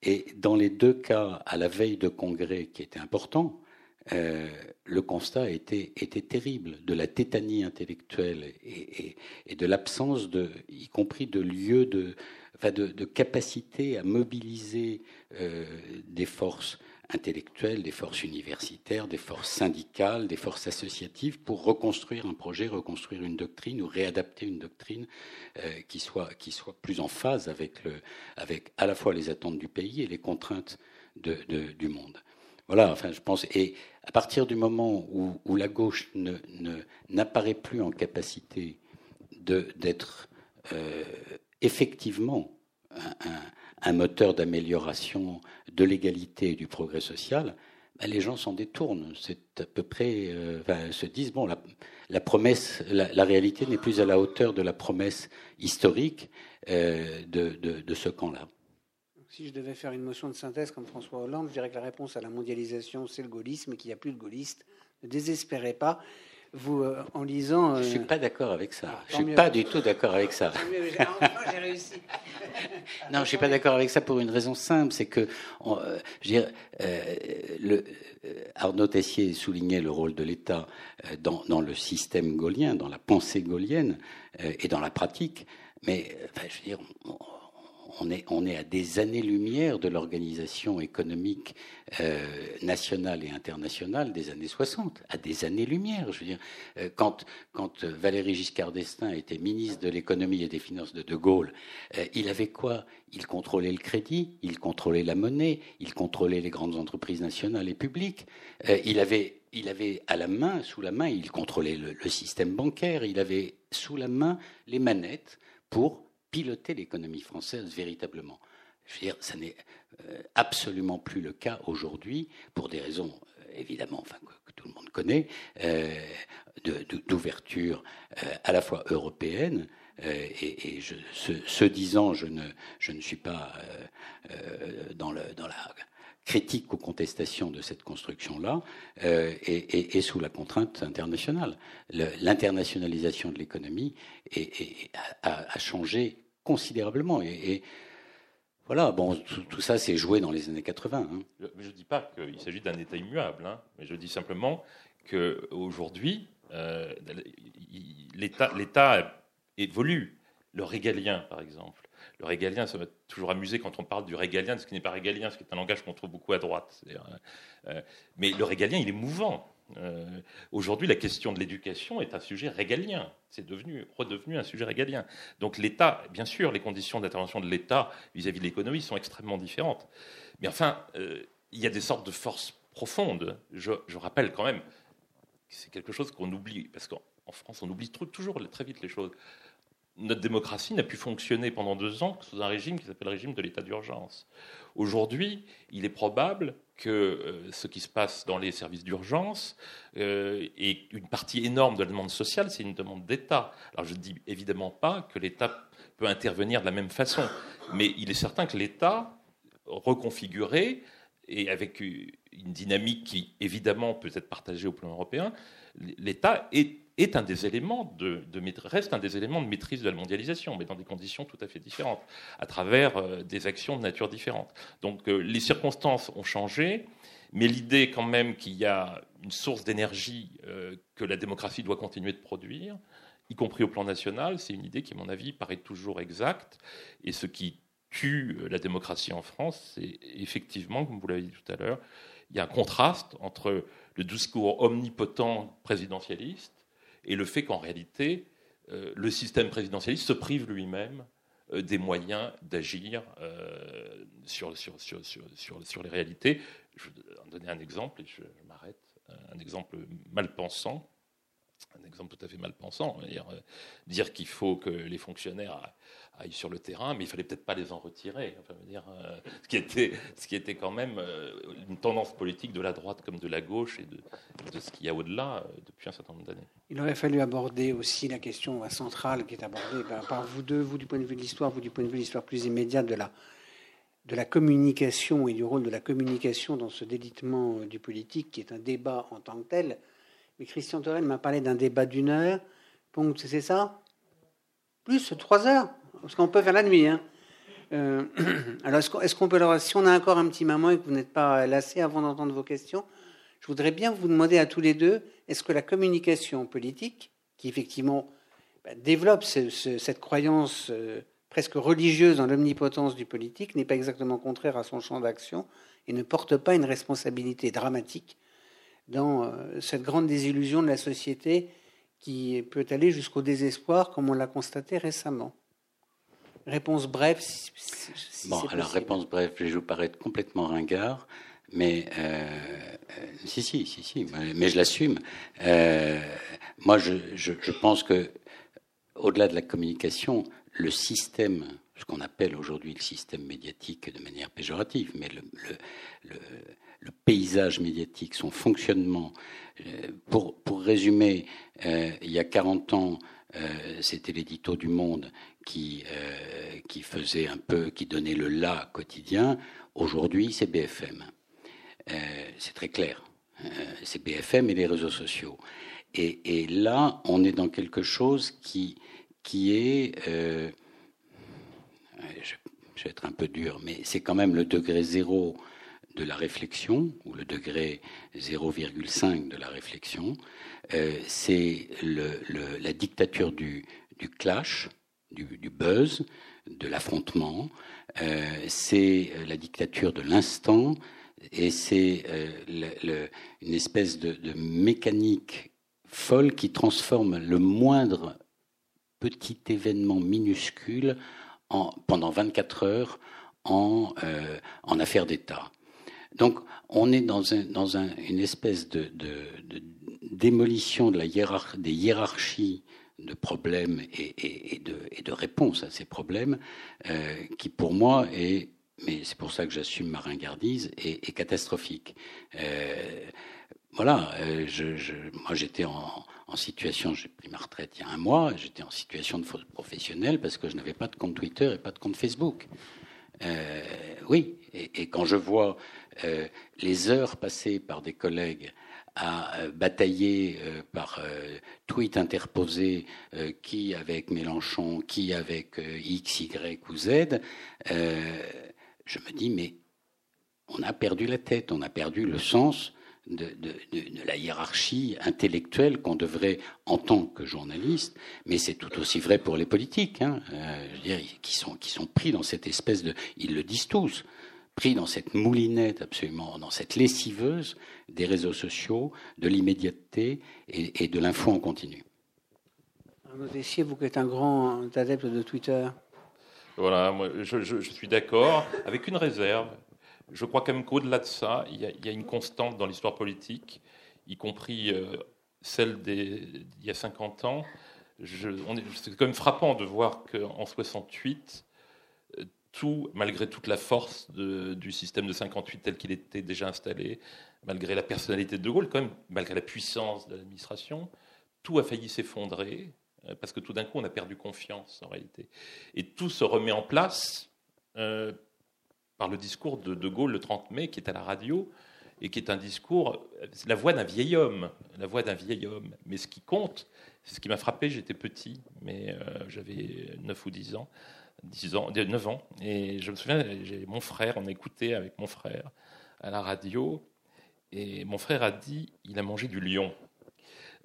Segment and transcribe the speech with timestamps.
[0.02, 3.60] Et dans les deux cas, à la veille de congrès qui était important,
[4.14, 4.48] euh,
[4.86, 10.30] le constat était, était, terrible de la tétanie intellectuelle et, de l'absence,
[10.70, 12.16] y compris de lieux de,
[12.64, 15.02] de, capacité à mobiliser
[15.40, 15.66] euh,
[16.08, 16.80] des forces
[17.10, 23.24] intellectuelles, des forces universitaires, des forces syndicales, des forces associatives pour reconstruire un projet, reconstruire
[23.24, 25.08] une doctrine ou réadapter une doctrine
[25.60, 26.30] euh, qui, soit,
[26.82, 27.82] plus en phase avec,
[28.78, 30.78] à la fois les attentes du pays et les contraintes
[31.18, 31.36] de,
[31.74, 32.18] du monde.
[32.68, 33.46] Voilà, enfin, je pense.
[33.56, 33.76] Et
[34.08, 36.12] à partir du moment où, la gauche
[37.10, 38.80] n'apparaît plus en capacité
[39.32, 40.30] d'être
[40.72, 41.04] euh,
[41.62, 42.58] effectivement
[43.82, 45.42] un, moteur d'amélioration
[45.74, 47.56] de l'égalité et du progrès social,
[48.00, 49.14] ben, les gens s'en détournent.
[49.20, 51.46] C'est à peu près, euh, se disent bon,
[52.10, 55.30] la, promesse, la, réalité n'est plus à la hauteur de la promesse
[55.60, 56.30] historique
[56.70, 58.48] euh, de, ce camp-là.
[59.30, 61.82] Si je devais faire une motion de synthèse comme François Hollande, je dirais que la
[61.82, 64.66] réponse à la mondialisation, c'est le gaullisme et qu'il n'y a plus de gaullistes.
[65.04, 66.00] Ne désespérez pas
[66.54, 67.76] vous, euh, en lisant.
[67.76, 68.88] Je ne suis pas d'accord avec ça.
[68.94, 70.54] Ah, je ne suis pas du tout d'accord avec ça.
[71.52, 71.96] j'ai réussi.
[73.12, 75.28] non, je ne suis pas d'accord avec ça pour une raison simple, c'est que,
[75.66, 76.36] euh, je
[76.82, 77.16] euh,
[77.60, 77.84] le,
[78.56, 80.68] Arnaud Tessier soulignait le rôle de l'État
[81.20, 83.98] dans, dans, le système gaulien, dans la pensée gaulienne
[84.40, 85.48] et dans la pratique.
[85.86, 87.18] Mais, enfin, je veux dire, on
[88.00, 91.56] on est à des années-lumière de l'organisation économique
[92.00, 92.26] euh,
[92.62, 96.12] nationale et internationale des années 60, à des années-lumière.
[96.12, 96.40] Je veux dire,
[96.78, 101.16] euh, quand, quand Valéry Giscard d'Estaing était ministre de l'économie et des finances de De
[101.16, 101.54] Gaulle,
[101.98, 102.86] euh, il avait quoi?
[103.14, 107.74] Il contrôlait le crédit, il contrôlait la monnaie, il contrôlait les grandes entreprises nationales et
[107.74, 108.26] publiques.
[108.84, 113.04] il avait il avait à la main, sous la main, il contrôlait le, système bancaire,
[113.04, 116.04] il avait sous la main les manettes pour
[116.38, 118.40] piloter l'économie française véritablement.
[118.86, 119.56] Je veux dire, ça n'est
[120.06, 124.04] euh, absolument plus le cas aujourd'hui, pour des raisons euh, évidemment
[124.46, 125.28] que, tout le monde connaît,
[125.64, 126.00] euh,
[127.08, 127.84] d'ouverture
[128.44, 129.68] à la fois européenne,
[130.00, 130.80] et,
[131.14, 133.54] ce, disant, je ne, suis pas
[134.96, 135.24] dans, la
[136.26, 138.62] critique ou contestation de cette construction-là
[139.02, 141.58] et, sous la contrainte internationale.
[141.92, 143.94] L'internationalisation de l'économie
[145.24, 147.22] a, changé considérablement.
[147.22, 147.62] Et,
[148.66, 149.16] voilà, bon,
[149.50, 151.10] tout, ça s'est joué dans les années 80.
[151.12, 151.20] Hein.
[151.60, 154.64] Je ne dis pas qu'il s'agit d'un État immuable, hein, mais je dis simplement
[155.10, 156.94] qu'aujourd'hui, euh,
[158.16, 159.22] l'État
[159.58, 160.14] évolue.
[160.54, 161.88] Le régalien, par exemple,
[162.20, 164.82] le régalien, ça m'a toujours amusé quand on parle du régalien, de ce qui n'est
[164.82, 166.84] pas régalien, ce qui est un langage qu'on trouve beaucoup à droite.
[166.88, 166.98] Euh,
[167.68, 167.82] euh,
[168.18, 169.54] mais le régalien, il est mouvant.
[169.76, 170.06] Euh,
[170.52, 173.12] aujourd'hui, la question de l'éducation est un sujet régalien.
[173.30, 175.06] C'est devenu, redevenu un sujet régalien.
[175.40, 179.88] Donc l'État, bien sûr, les conditions d'intervention de l'État vis-à-vis de l'économie sont extrêmement différentes.
[180.40, 183.38] Mais enfin, il y a des sortes de forces profondes.
[183.52, 184.66] Je, rappelle quand même que
[185.50, 187.02] c'est quelque chose qu'on oublie, parce qu'en
[187.32, 189.12] France, on oublie toujours très vite les choses
[189.98, 193.34] notre démocratie n'a pu fonctionner pendant deux ans sous un régime qui s'appelle le régime
[193.34, 194.28] de l'état d'urgence.
[194.76, 199.58] Aujourd'hui, il est probable que euh, ce qui se passe dans les services d'urgence
[199.98, 203.52] euh, est une partie énorme de la demande sociale, c'est une demande d'État.
[203.74, 205.68] Alors je ne dis évidemment pas que l'État
[205.98, 207.28] peut intervenir de la même façon,
[207.74, 209.18] mais il est certain que l'État
[209.66, 210.84] reconfiguré
[211.28, 215.34] et avec une dynamique qui évidemment peut être partagée au plan européen,
[215.98, 218.24] l'État est est un des éléments de,
[218.66, 221.48] reste un des éléments de maîtrise de la mondialisation, mais dans des conditions tout à
[221.48, 222.02] fait différentes,
[222.40, 224.54] à travers euh, des actions de nature différente.
[224.82, 226.86] Donc euh, les circonstances ont changé,
[227.34, 231.78] mais l'idée quand même qu'il y a une source d'énergie euh, que la démocratie doit
[231.78, 232.78] continuer de produire,
[233.30, 236.58] y compris au plan national, c'est une idée qui, à mon avis, paraît toujours exacte.
[237.04, 241.52] Et ce qui tue la démocratie en France, c'est effectivement, comme vous l'avez dit tout
[241.52, 241.80] à l'heure,
[242.32, 246.57] il y a un contraste entre le discours omnipotent présidentialiste
[247.08, 248.28] et le fait qu'en réalité,
[248.70, 251.06] euh, le système présidentialiste se prive lui-même
[251.54, 256.42] euh, des moyens d'agir euh, sur, sur, sur, sur, les réalités.
[256.76, 258.78] Je vais en donner un exemple et je, m'arrête.
[259.34, 259.78] Un exemple
[260.12, 260.92] mal pensant
[261.82, 263.00] un exemple tout à fait mal pensant.
[263.08, 263.26] Dire,
[263.88, 265.74] dire qu'il faut que les fonctionnaires
[266.20, 268.36] aillent sur le terrain, mais il fallait peut-être pas les en retirer.
[268.40, 271.32] Enfin, dire, euh, ce, qui était, ce qui était quand même euh,
[271.70, 274.90] une tendance politique de la droite comme de la gauche et de, ce qu'il y
[274.90, 276.48] a au-delà euh, depuis un certain nombre d'années.
[276.70, 280.78] Il aurait fallu aborder aussi la question centrale qui est abordée par, vous deux, vous
[280.78, 282.86] du point de vue de l'histoire, vous du point de vue de l'histoire plus immédiate
[282.86, 283.12] de la,
[284.06, 288.42] de la communication et du rôle de la communication dans ce délitement du politique qui
[288.42, 289.78] est un débat en tant que tel.
[290.40, 292.40] Mais Christian Torel m'a parlé d'un débat d'une heure.
[293.16, 293.80] C'est ça?
[294.84, 295.70] Plus, trois heures?
[296.02, 296.88] Parce qu'on peut faire la nuit.
[296.88, 297.02] Hein.
[297.74, 298.04] Euh,
[298.64, 300.94] alors, est-ce qu'on peut leur, si on a encore un petit moment et que vous
[300.94, 302.84] n'êtes pas lassé avant d'entendre vos questions,
[303.40, 307.50] je voudrais bien vous demander à tous les deux, est-ce que la communication politique, qui
[307.50, 308.10] effectivement
[308.64, 314.58] bah, développe cette croyance euh, presque religieuse dans l'omnipotence du politique, n'est pas exactement contraire
[314.58, 315.46] à son champ d'action
[315.88, 318.18] et ne porte pas une responsabilité dramatique
[318.88, 321.50] dans euh, cette grande désillusion de la société
[322.00, 325.36] qui peut aller jusqu'au désespoir, comme on l'a constaté récemment?
[326.48, 327.22] Réponse brève.
[328.30, 331.06] bon, alors réponse brève, je vais vous paraître complètement ringard,
[331.52, 332.26] mais euh,
[332.98, 334.98] euh, si, si, si, si, mais je l'assume.
[335.42, 336.00] Euh,
[336.60, 338.10] moi, je, je, je, pense que,
[338.96, 340.24] au-delà de la communication,
[340.54, 341.46] le système,
[341.76, 345.58] ce qu'on appelle aujourd'hui le système médiatique de manière péjorative, mais le, le,
[346.10, 346.20] le,
[346.80, 349.12] le paysage médiatique, son fonctionnement,
[350.10, 351.26] pour, pour résumer,
[351.66, 353.00] il y a 40 ans,
[353.82, 355.12] c'était l'édito du Monde
[355.48, 359.38] qui, euh, qui faisait un peu, qui donnait le là quotidien.
[359.76, 361.06] Aujourd'hui, c'est BFM.
[361.90, 361.94] Euh,
[362.38, 363.04] c'est très clair.
[363.46, 363.48] Euh,
[363.84, 365.38] c'est BFM et les réseaux sociaux.
[365.94, 368.76] Et, là, on est dans quelque chose qui,
[369.24, 370.44] qui est, je,
[372.84, 375.38] vais être un peu dur, mais c'est quand même le degré zéro
[375.98, 377.82] de la réflexion, ou le degré
[378.16, 380.14] 0,5 de la réflexion.
[381.08, 383.66] c'est le, le, la dictature du,
[384.20, 384.70] clash,
[385.12, 386.06] du, buzz,
[386.50, 387.50] de l'affrontement.
[388.02, 390.76] Euh, c'est euh, la dictature de l'instant
[391.32, 393.08] et c'est euh,
[393.42, 395.52] une espèce de, mécanique
[395.86, 398.18] folle qui transforme le moindre
[399.00, 400.98] petit événement minuscule
[401.50, 403.00] en, pendant 24 heures
[403.46, 403.94] en,
[404.64, 405.50] en affaire d'État.
[406.16, 406.40] Donc
[406.70, 408.92] on est dans, un, dans un, une espèce de,
[410.02, 412.64] démolition des hiérarchies
[413.00, 416.38] de problèmes et, de, réponses à ces problèmes,
[416.90, 418.50] euh, qui pour moi est,
[418.86, 421.96] mais c'est pour ça que j'assume ma ringardise, est, catastrophique.
[422.36, 423.06] Euh,
[423.74, 424.46] voilà, euh,
[425.24, 426.04] moi j'étais en,
[426.36, 429.46] situation, j'ai pris ma retraite il y a un mois, j'étais en situation de faute
[429.46, 432.48] professionnelle parce que je n'avais pas de compte Twitter et pas de compte Facebook.
[434.10, 435.58] Oui, et, quand je vois
[436.62, 438.54] les heures passées par des collègues
[438.98, 441.38] à euh, batailler euh, par euh,
[441.68, 442.86] tweet interposé
[443.42, 447.20] qui avec Mélenchon, qui avec X, Y ou Z,
[447.70, 449.56] je me dis mais
[450.48, 452.74] on a perdu la tête, on a perdu le sens
[453.08, 453.28] de,
[454.06, 459.38] la hiérarchie intellectuelle qu'on devrait, en tant que journaliste, mais c'est tout aussi vrai pour
[459.38, 460.22] les politiques, hein,
[461.22, 464.04] qui sont pris dans cette espèce de, ils le disent tous,
[464.58, 467.58] pris dans cette moulinette absolument, dans cette lessiveuse
[467.90, 471.84] des réseaux sociaux, de l'immédiateté et, de l'info en continu.
[473.08, 475.70] Arnaud Dessier, vous qui êtes un grand adepte de Twitter.
[476.58, 479.48] Voilà, moi, je, suis d'accord, avec une réserve.
[480.12, 483.62] Je crois quand même qu'au-delà de ça, il y, a, une constante dans l'histoire politique,
[484.08, 484.98] y compris euh,
[485.44, 487.46] celle d'il y a 50 ans,
[488.04, 491.46] c'est quand même frappant de voir qu'en 68,
[492.52, 497.00] tout, malgré toute la force du système de 58 tel qu'il était déjà installé,
[497.46, 500.90] malgré la personnalité de De Gaulle, quand même, malgré la puissance de l'administration,
[501.44, 502.74] tout a failli s'effondrer
[503.08, 505.28] euh, parce que tout d'un coup, on a perdu confiance en réalité.
[505.76, 507.30] Et tout se remet en place
[507.78, 508.12] euh,
[508.98, 511.50] par le discours de De Gaulle le 30 mai, qui est à la radio,
[512.02, 513.08] et qui est un discours,
[513.48, 515.76] la voix d'un vieil homme, la voix d'un vieil homme.
[515.86, 516.68] Mais ce qui compte,
[517.04, 520.70] c'est ce qui m'a frappé, j'étais petit, mais euh, j'avais 9 ou 10 ans,
[521.28, 523.24] 10 ans, 9 ans, et je me souviens,
[523.68, 525.52] mon frère, on écoutait avec mon frère
[526.02, 526.84] à la radio,
[527.52, 529.74] et mon frère a dit, il a mangé du lion.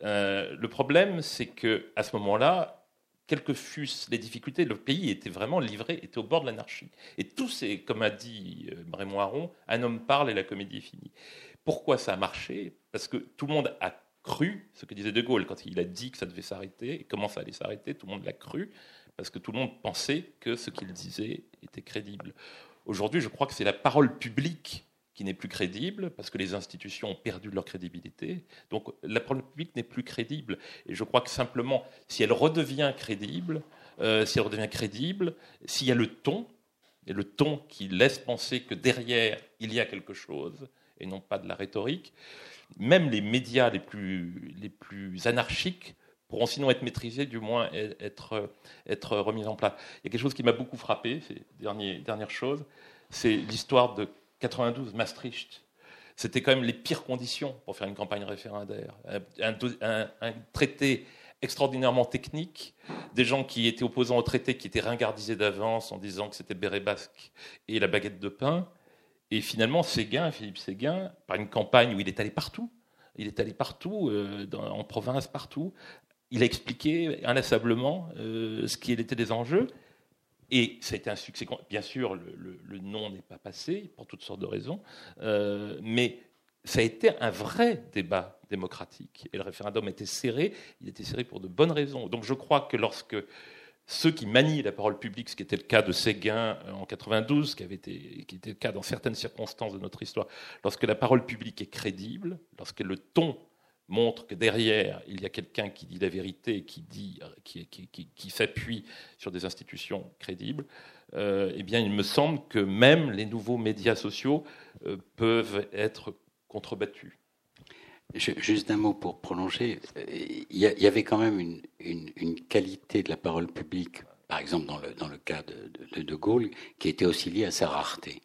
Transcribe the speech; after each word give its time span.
Euh, 0.02 0.56
le 0.58 0.68
problème, 0.68 1.22
c'est 1.22 1.46
que 1.46 1.92
à 1.96 2.02
ce 2.02 2.16
moment-là, 2.16 2.84
quelles 3.26 3.44
que 3.44 3.54
fussent 3.54 4.08
les 4.10 4.18
difficultés, 4.18 4.64
le 4.64 4.76
pays 4.76 5.10
était 5.10 5.30
vraiment 5.30 5.60
livré, 5.60 6.00
était 6.02 6.18
au 6.18 6.24
bord 6.24 6.42
de 6.42 6.46
l'anarchie. 6.46 6.90
Et 7.18 7.24
tout 7.24 7.48
c'est, 7.48 7.78
comme 7.80 8.02
a 8.02 8.10
dit 8.10 8.68
euh, 8.72 8.84
Raymond 8.92 9.20
Aron, 9.20 9.50
un 9.68 9.82
homme 9.82 10.00
parle 10.00 10.30
et 10.30 10.34
la 10.34 10.42
comédie 10.42 10.78
est 10.78 10.80
finie. 10.80 11.12
Pourquoi 11.64 11.98
ça 11.98 12.14
a 12.14 12.16
marché? 12.16 12.76
Parce 12.90 13.06
que 13.06 13.16
tout 13.16 13.46
le 13.46 13.54
monde 13.54 13.76
a 13.80 13.94
cru 14.22 14.70
ce 14.74 14.86
que 14.86 14.94
disait 14.94 15.12
De 15.12 15.20
Gaulle 15.20 15.46
quand 15.46 15.66
il 15.66 15.78
a 15.78 15.84
dit 15.84 16.10
que 16.10 16.18
ça 16.18 16.26
devait 16.26 16.42
s'arrêter 16.42 17.00
et 17.00 17.04
comment 17.04 17.28
ça 17.28 17.40
allait 17.40 17.52
s'arrêter. 17.52 17.94
Tout 17.94 18.06
le 18.06 18.12
monde 18.12 18.24
l'a 18.24 18.32
cru 18.32 18.70
parce 19.16 19.30
que 19.30 19.38
tout 19.38 19.52
le 19.52 19.58
monde 19.58 19.80
pensait 19.82 20.32
que 20.40 20.56
ce 20.56 20.70
qu'il 20.70 20.92
disait 20.92 21.44
était 21.62 21.82
crédible. 21.82 22.34
Aujourd'hui, 22.86 23.20
je 23.20 23.28
crois 23.28 23.46
que 23.46 23.54
c'est 23.54 23.64
la 23.64 23.72
parole 23.72 24.18
publique 24.18 24.84
qui 25.14 25.24
n'est 25.24 25.34
plus 25.34 25.48
crédible 25.48 26.10
parce 26.10 26.30
que 26.30 26.38
les 26.38 26.54
institutions 26.54 27.10
ont 27.10 27.14
perdu 27.14 27.50
leur 27.50 27.64
crédibilité. 27.64 28.44
Donc 28.70 28.88
la 29.02 29.20
parole 29.20 29.42
publique 29.42 29.76
n'est 29.76 29.82
plus 29.82 30.02
crédible. 30.02 30.58
Et 30.86 30.94
je 30.94 31.04
crois 31.04 31.20
que 31.20 31.30
simplement, 31.30 31.84
si 32.08 32.22
elle 32.22 32.32
redevient 32.32 32.92
crédible, 32.96 33.62
euh, 34.00 34.24
si 34.24 34.38
elle 34.38 34.46
redevient 34.46 34.70
crédible, 34.70 35.34
s'il 35.66 35.86
y 35.86 35.92
a 35.92 35.94
le 35.94 36.06
ton, 36.06 36.46
et 37.06 37.12
le 37.12 37.24
ton 37.24 37.58
qui 37.68 37.88
laisse 37.88 38.18
penser 38.18 38.62
que 38.62 38.74
derrière 38.74 39.38
il 39.60 39.74
y 39.74 39.80
a 39.80 39.86
quelque 39.86 40.14
chose 40.14 40.68
et 40.98 41.06
non 41.06 41.20
pas 41.20 41.38
de 41.38 41.48
la 41.48 41.56
rhétorique, 41.56 42.12
même 42.78 43.10
les 43.10 43.20
médias 43.20 43.70
les 43.70 43.80
plus, 43.80 44.54
les 44.60 44.68
plus 44.68 45.26
anarchiques 45.26 45.96
pourront 46.33 46.47
sinon 46.47 46.70
être 46.70 46.80
maîtrisés, 46.80 47.26
du 47.26 47.41
moins 47.41 47.68
être, 47.72 48.51
être 48.87 49.18
remis 49.18 49.47
en 49.47 49.55
place. 49.55 49.74
Il 49.97 50.07
y 50.07 50.09
a 50.09 50.11
quelque 50.12 50.22
chose 50.22 50.33
qui 50.33 50.43
m'a 50.43 50.53
beaucoup 50.53 50.78
frappé, 50.78 51.20
c'est 51.28 51.43
dernière, 51.61 52.01
dernière 52.01 52.30
chose, 52.30 52.64
c'est 53.11 53.37
l'histoire 53.37 53.95
de 53.95 54.09
92, 54.41 54.95
Maastricht, 54.95 55.62
c'était 56.16 56.41
quand 56.41 56.55
même 56.55 56.64
les 56.64 56.72
pires 56.72 57.05
conditions 57.05 57.55
pour 57.66 57.76
faire 57.76 57.87
une 57.87 57.95
campagne 57.95 58.24
référendaire. 58.24 58.97
Un, 59.43 60.33
traité 60.55 61.05
extraordinairement 61.43 62.07
technique, 62.07 62.74
des 63.14 63.26
gens 63.26 63.45
qui 63.45 63.66
étaient 63.66 63.83
opposants 63.83 64.16
au 64.16 64.22
traité, 64.22 64.57
qui 64.57 64.68
étaient 64.68 64.80
ringardisés 64.80 65.37
d'avance 65.37 65.93
en 65.93 65.99
disant 65.99 66.30
que 66.30 66.37
c'était 66.37 66.55
le 66.55 66.61
béret 66.61 66.80
basque 66.80 67.30
et 67.68 67.78
la 67.78 67.89
baguette 67.89 68.20
de 68.20 68.30
pain. 68.30 68.66
Et 69.30 69.43
finalement, 69.43 69.83
Séguin, 69.83 70.30
Philippe 70.30 70.57
Séguin, 70.57 71.12
par 71.26 71.37
une 71.37 71.51
campagne 71.51 71.95
où 71.95 72.01
il 72.01 72.09
est 72.09 72.18
allé 72.20 72.30
partout, 72.30 72.72
il 73.16 73.26
est 73.26 73.41
allé 73.41 73.53
partout, 73.53 74.09
euh, 74.09 74.47
en 74.55 74.85
province, 74.85 75.26
partout, 75.26 75.74
il 76.33 76.43
a 76.43 76.47
expliqué 76.47 77.24
inlassablement 77.24 78.09
euh, 78.16 78.66
ce 78.66 78.78
qui 78.78 78.93
était 78.93 79.14
des 79.14 79.30
enjeux. 79.30 79.68
Et 80.51 80.78
ça 80.80 80.95
a 80.95 80.99
été 80.99 81.09
un 81.09 81.16
succès. 81.16 81.47
Bien 81.70 81.83
sûr, 81.83 82.14
le, 82.14 82.78
nom 82.78 83.11
n'est 83.11 83.22
pas 83.22 83.39
passé 83.39 83.93
pour 83.97 84.07
toutes 84.07 84.22
sortes 84.22 84.41
de 84.41 84.47
raisons, 84.47 84.83
euh, 85.20 85.78
mais 85.83 86.18
ça 86.64 86.80
a 86.80 86.83
été 86.83 87.11
un 87.20 87.30
vrai 87.30 87.85
débat 87.93 88.41
démocratique. 88.51 89.28
Et 89.33 89.37
le 89.37 89.43
référendum 89.43 89.89
était 89.89 90.07
serré, 90.07 90.53
il 90.80 90.89
était 90.89 91.05
serré 91.05 91.24
pour 91.24 91.41
de 91.41 91.49
bonnes 91.49 91.72
raisons. 91.72 92.09
Donc 92.09 92.24
je 92.24 92.35
crois 92.35 92.62
que 92.62 92.76
lorsque 92.76 93.16
ceux 93.87 94.11
qui 94.11 94.26
manient 94.26 94.62
la 94.62 94.72
parole 94.72 94.99
publique, 94.99 95.28
ce 95.28 95.37
qui 95.37 95.43
était 95.43 95.57
le 95.57 95.62
cas 95.62 95.83
de 95.83 95.93
Séguin 95.93 96.59
euh, 96.66 96.72
en 96.72 96.87
92, 96.87 97.55
qui, 97.55 97.62
avait 97.62 97.74
été, 97.74 98.24
qui 98.26 98.37
était 98.37 98.51
le 98.51 98.57
cas 98.57 98.72
dans 98.72 98.83
certaines 98.83 99.14
circonstances 99.14 99.74
de 99.74 99.78
notre 99.78 100.03
histoire, 100.03 100.28
lorsque 100.64 100.85
la 100.85 100.95
parole 100.95 101.26
publique 101.26 101.61
est 101.61 101.66
crédible, 101.70 102.39
lorsque 102.59 102.80
le 102.80 102.97
ton 102.97 103.39
montre 103.93 104.26
que 104.26 104.34
derrière, 104.34 105.03
il 105.07 105.20
y 105.20 105.26
a 105.26 105.28
quelqu'un 105.28 105.68
qui 105.68 105.86
dit 105.86 105.99
la 105.99 106.09
vérité, 106.09 106.64
qui, 106.64 108.30
s'appuie 108.30 108.84
sur 109.18 109.30
des 109.30 109.45
institutions 109.45 110.11
crédibles, 110.18 110.64
euh, 111.14 111.53
eh 111.55 111.62
bien, 111.62 111.78
il 111.78 111.90
me 111.90 112.03
semble 112.03 112.40
que 112.49 112.59
même 112.59 113.11
les 113.11 113.26
nouveaux 113.26 113.59
médias 113.59 113.95
sociaux 113.95 114.45
euh, 114.86 114.97
peuvent 115.16 115.68
être 115.72 116.14
contrebattus. 116.49 117.12
Juste 118.14 118.70
un 118.70 118.76
mot 118.76 118.93
pour 118.93 119.20
prolonger. 119.20 119.80
Il 120.51 120.59
y, 120.59 120.86
avait 120.86 121.03
quand 121.03 121.16
même 121.16 121.62
une, 121.80 122.40
qualité 122.49 123.03
de 123.03 123.09
la 123.09 123.16
parole 123.16 123.47
publique, 123.47 124.03
par 124.28 124.38
exemple 124.38 124.66
dans 124.66 125.09
le, 125.09 125.16
cas 125.16 125.43
de, 125.43 126.03
de, 126.03 126.14
Gaulle, 126.14 126.51
qui 126.78 126.90
était 126.90 127.07
aussi 127.07 127.30
liée 127.30 127.47
à 127.47 127.51
sa 127.51 127.68
rareté. 127.68 128.20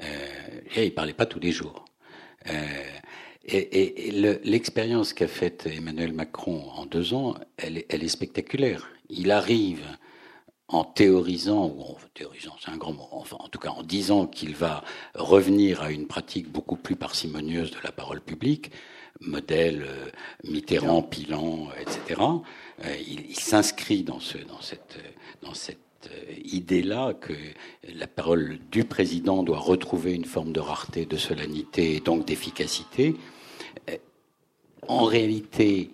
Euh, 0.00 0.60
il 0.76 0.86
ne 0.86 0.90
parlait 0.90 1.12
pas 1.12 1.26
tous 1.26 1.38
les 1.38 1.52
jours. 1.52 1.84
Et, 3.44 4.10
l'expérience 4.44 5.12
qu'a 5.12 5.28
faite 5.28 5.66
Emmanuel 5.66 6.12
Macron 6.12 6.70
en 6.76 6.86
deux 6.86 7.14
ans, 7.14 7.34
elle, 7.56 7.78
est 7.88 8.08
spectaculaire. 8.08 8.88
Il 9.08 9.30
arrive 9.30 9.84
en 10.68 10.84
théorisant, 10.84 11.66
ou 11.66 11.82
en 11.82 11.96
théorisant, 12.14 12.56
c'est 12.60 12.70
un 12.70 12.76
grand 12.76 12.92
mot, 12.92 13.08
enfin, 13.12 13.36
en 13.40 13.48
tout 13.48 13.58
cas 13.58 13.70
en 13.70 13.82
disant 13.82 14.26
qu'il 14.26 14.54
va 14.54 14.82
revenir 15.14 15.82
à 15.82 15.90
une 15.90 16.06
pratique 16.06 16.50
beaucoup 16.50 16.76
plus 16.76 16.96
parcimonieuse 16.96 17.72
de 17.72 17.76
la 17.84 17.92
parole 17.92 18.20
publique, 18.20 18.70
modèle 19.20 19.84
euh, 19.86 20.08
Mitterrand, 20.44 21.02
Pilan, 21.02 21.68
etc. 21.78 22.20
Euh, 22.84 22.96
il, 23.06 23.36
s'inscrit 23.36 24.02
dans, 24.02 24.20
ce, 24.20 24.38
dans 24.38 24.60
cette, 24.60 24.98
dans 25.42 25.54
cette 25.54 25.78
euh, 26.10 26.32
idée-là 26.44 27.14
que 27.14 27.32
la 27.94 28.06
parole 28.06 28.58
du 28.70 28.84
président 28.84 29.42
doit 29.42 29.58
retrouver 29.58 30.14
une 30.14 30.24
forme 30.24 30.52
de 30.52 30.60
rareté, 30.60 31.06
de 31.06 31.16
solennité 31.16 31.96
et 31.96 32.00
donc 32.00 32.26
d'efficacité. 32.26 33.16
Euh, 33.90 33.96
en 34.88 35.04
réalité, 35.04 35.90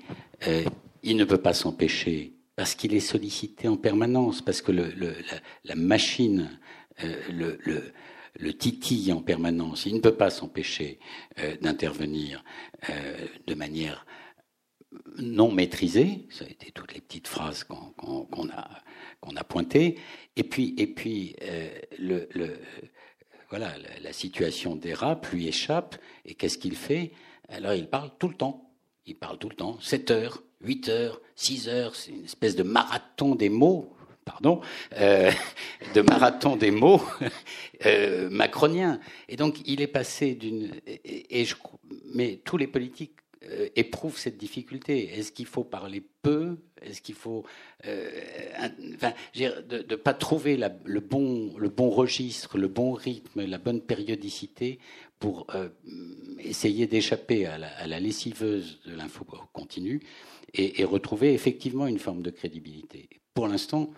euh, 0.47 0.65
il 1.03 1.17
ne 1.17 1.25
peut 1.25 1.39
pas 1.39 1.53
s'empêcher 1.53 2.33
parce 2.57 2.75
qu'il 2.75 2.95
est 2.95 3.01
sollicité 3.01 3.69
en 3.69 3.77
permanence, 3.77 4.43
parce 4.43 4.63
que 4.63 4.73
la, 4.73 5.75
machine 5.77 6.59
le, 7.31 7.57
le, 8.35 8.53
titille 8.53 9.13
en 9.13 9.23
permanence. 9.23 9.87
Il 9.87 9.95
ne 9.95 10.01
peut 10.01 10.17
pas 10.17 10.31
s'empêcher 10.31 10.99
d'intervenir 11.61 12.43
de 13.47 13.55
manière 13.55 14.05
non 15.18 15.53
maîtrisée. 15.53 16.26
Ça 16.30 16.45
a 16.45 16.49
été 16.49 16.70
toutes 16.70 16.95
les 16.95 17.01
petites 17.01 17.28
phrases 17.28 17.64
qu'on 17.64 18.49
a 18.51 18.82
a 19.36 19.45
pointé. 19.45 19.99
Et 20.36 20.45
puis, 20.45 20.74
et 20.78 20.86
puis 20.86 21.36
euh, 21.43 21.68
le, 21.99 22.28
voilà, 23.51 23.72
la, 24.03 24.12
situation 24.12 24.76
dérape, 24.76 25.26
lui 25.32 25.49
échappe. 25.49 25.97
Et 26.24 26.34
qu'est-ce 26.34 26.59
qu'il 26.59 26.76
fait? 26.76 27.12
Alors, 27.49 27.74
il 27.74 27.89
parle 27.89 28.11
tout 28.18 28.28
le 28.28 28.34
temps. 28.34 28.70
Il 29.07 29.16
parle 29.16 29.39
tout 29.39 29.49
le 29.49 29.57
temps. 29.57 29.78
7 29.80 30.11
heures, 30.11 30.43
8 30.62 30.89
heures, 30.89 31.20
6 31.36 31.68
heures. 31.68 31.95
C'est 31.95 32.12
une 32.12 32.24
espèce 32.24 32.57
de 32.57 32.62
marathon 32.62 33.34
des 33.34 33.49
mots. 33.49 33.95
Pardon, 34.24 34.61
euh, 34.99 35.30
de 35.95 36.03
marathon 36.03 36.57
des 36.57 36.70
mots 36.70 37.01
euh, 37.86 38.28
macroniens. 38.28 39.01
Et 39.26 39.36
donc, 39.36 39.57
il 39.64 39.80
est 39.80 39.86
passé 39.86 40.34
d'une. 40.34 40.70
Et, 40.86 41.47
mais 42.12 42.39
tous 42.45 42.59
les 42.59 42.66
politiques 42.66 43.16
euh, 43.45 43.68
éprouve 43.76 44.18
cette 44.18 44.36
difficulté. 44.36 45.16
Est-ce 45.16 45.30
qu'il 45.30 45.47
faut 45.47 45.62
parler 45.62 46.03
peu? 46.22 46.57
Est-ce 46.82 47.01
qu'il 47.01 47.14
faut, 47.14 47.45
euh, 47.86 48.11
enfin, 48.95 49.12
de 49.36 49.84
ne 49.89 49.97
pas 49.97 50.12
trouver 50.12 50.57
le 50.57 51.01
bon 51.01 51.57
le 51.57 51.68
bon 51.68 51.89
registre, 51.89 52.59
le 52.59 52.66
bon 52.66 52.93
rythme, 52.93 53.45
la 53.45 53.59
bonne 53.59 53.80
périodicité 53.80 54.80
pour 55.20 55.47
euh, 55.55 55.68
essayer 56.41 56.89
d'échapper 56.89 57.47
à, 57.47 57.59
la, 57.59 58.01
lessiveuse 58.01 58.80
de 58.86 58.95
l'info 58.95 59.24
continue 59.53 60.01
et, 60.55 60.84
retrouver 60.84 61.32
effectivement 61.32 61.86
une 61.86 61.99
forme 61.99 62.22
de 62.22 62.30
crédibilité. 62.30 63.09
Pour 63.34 63.47
l'instant, 63.47 63.91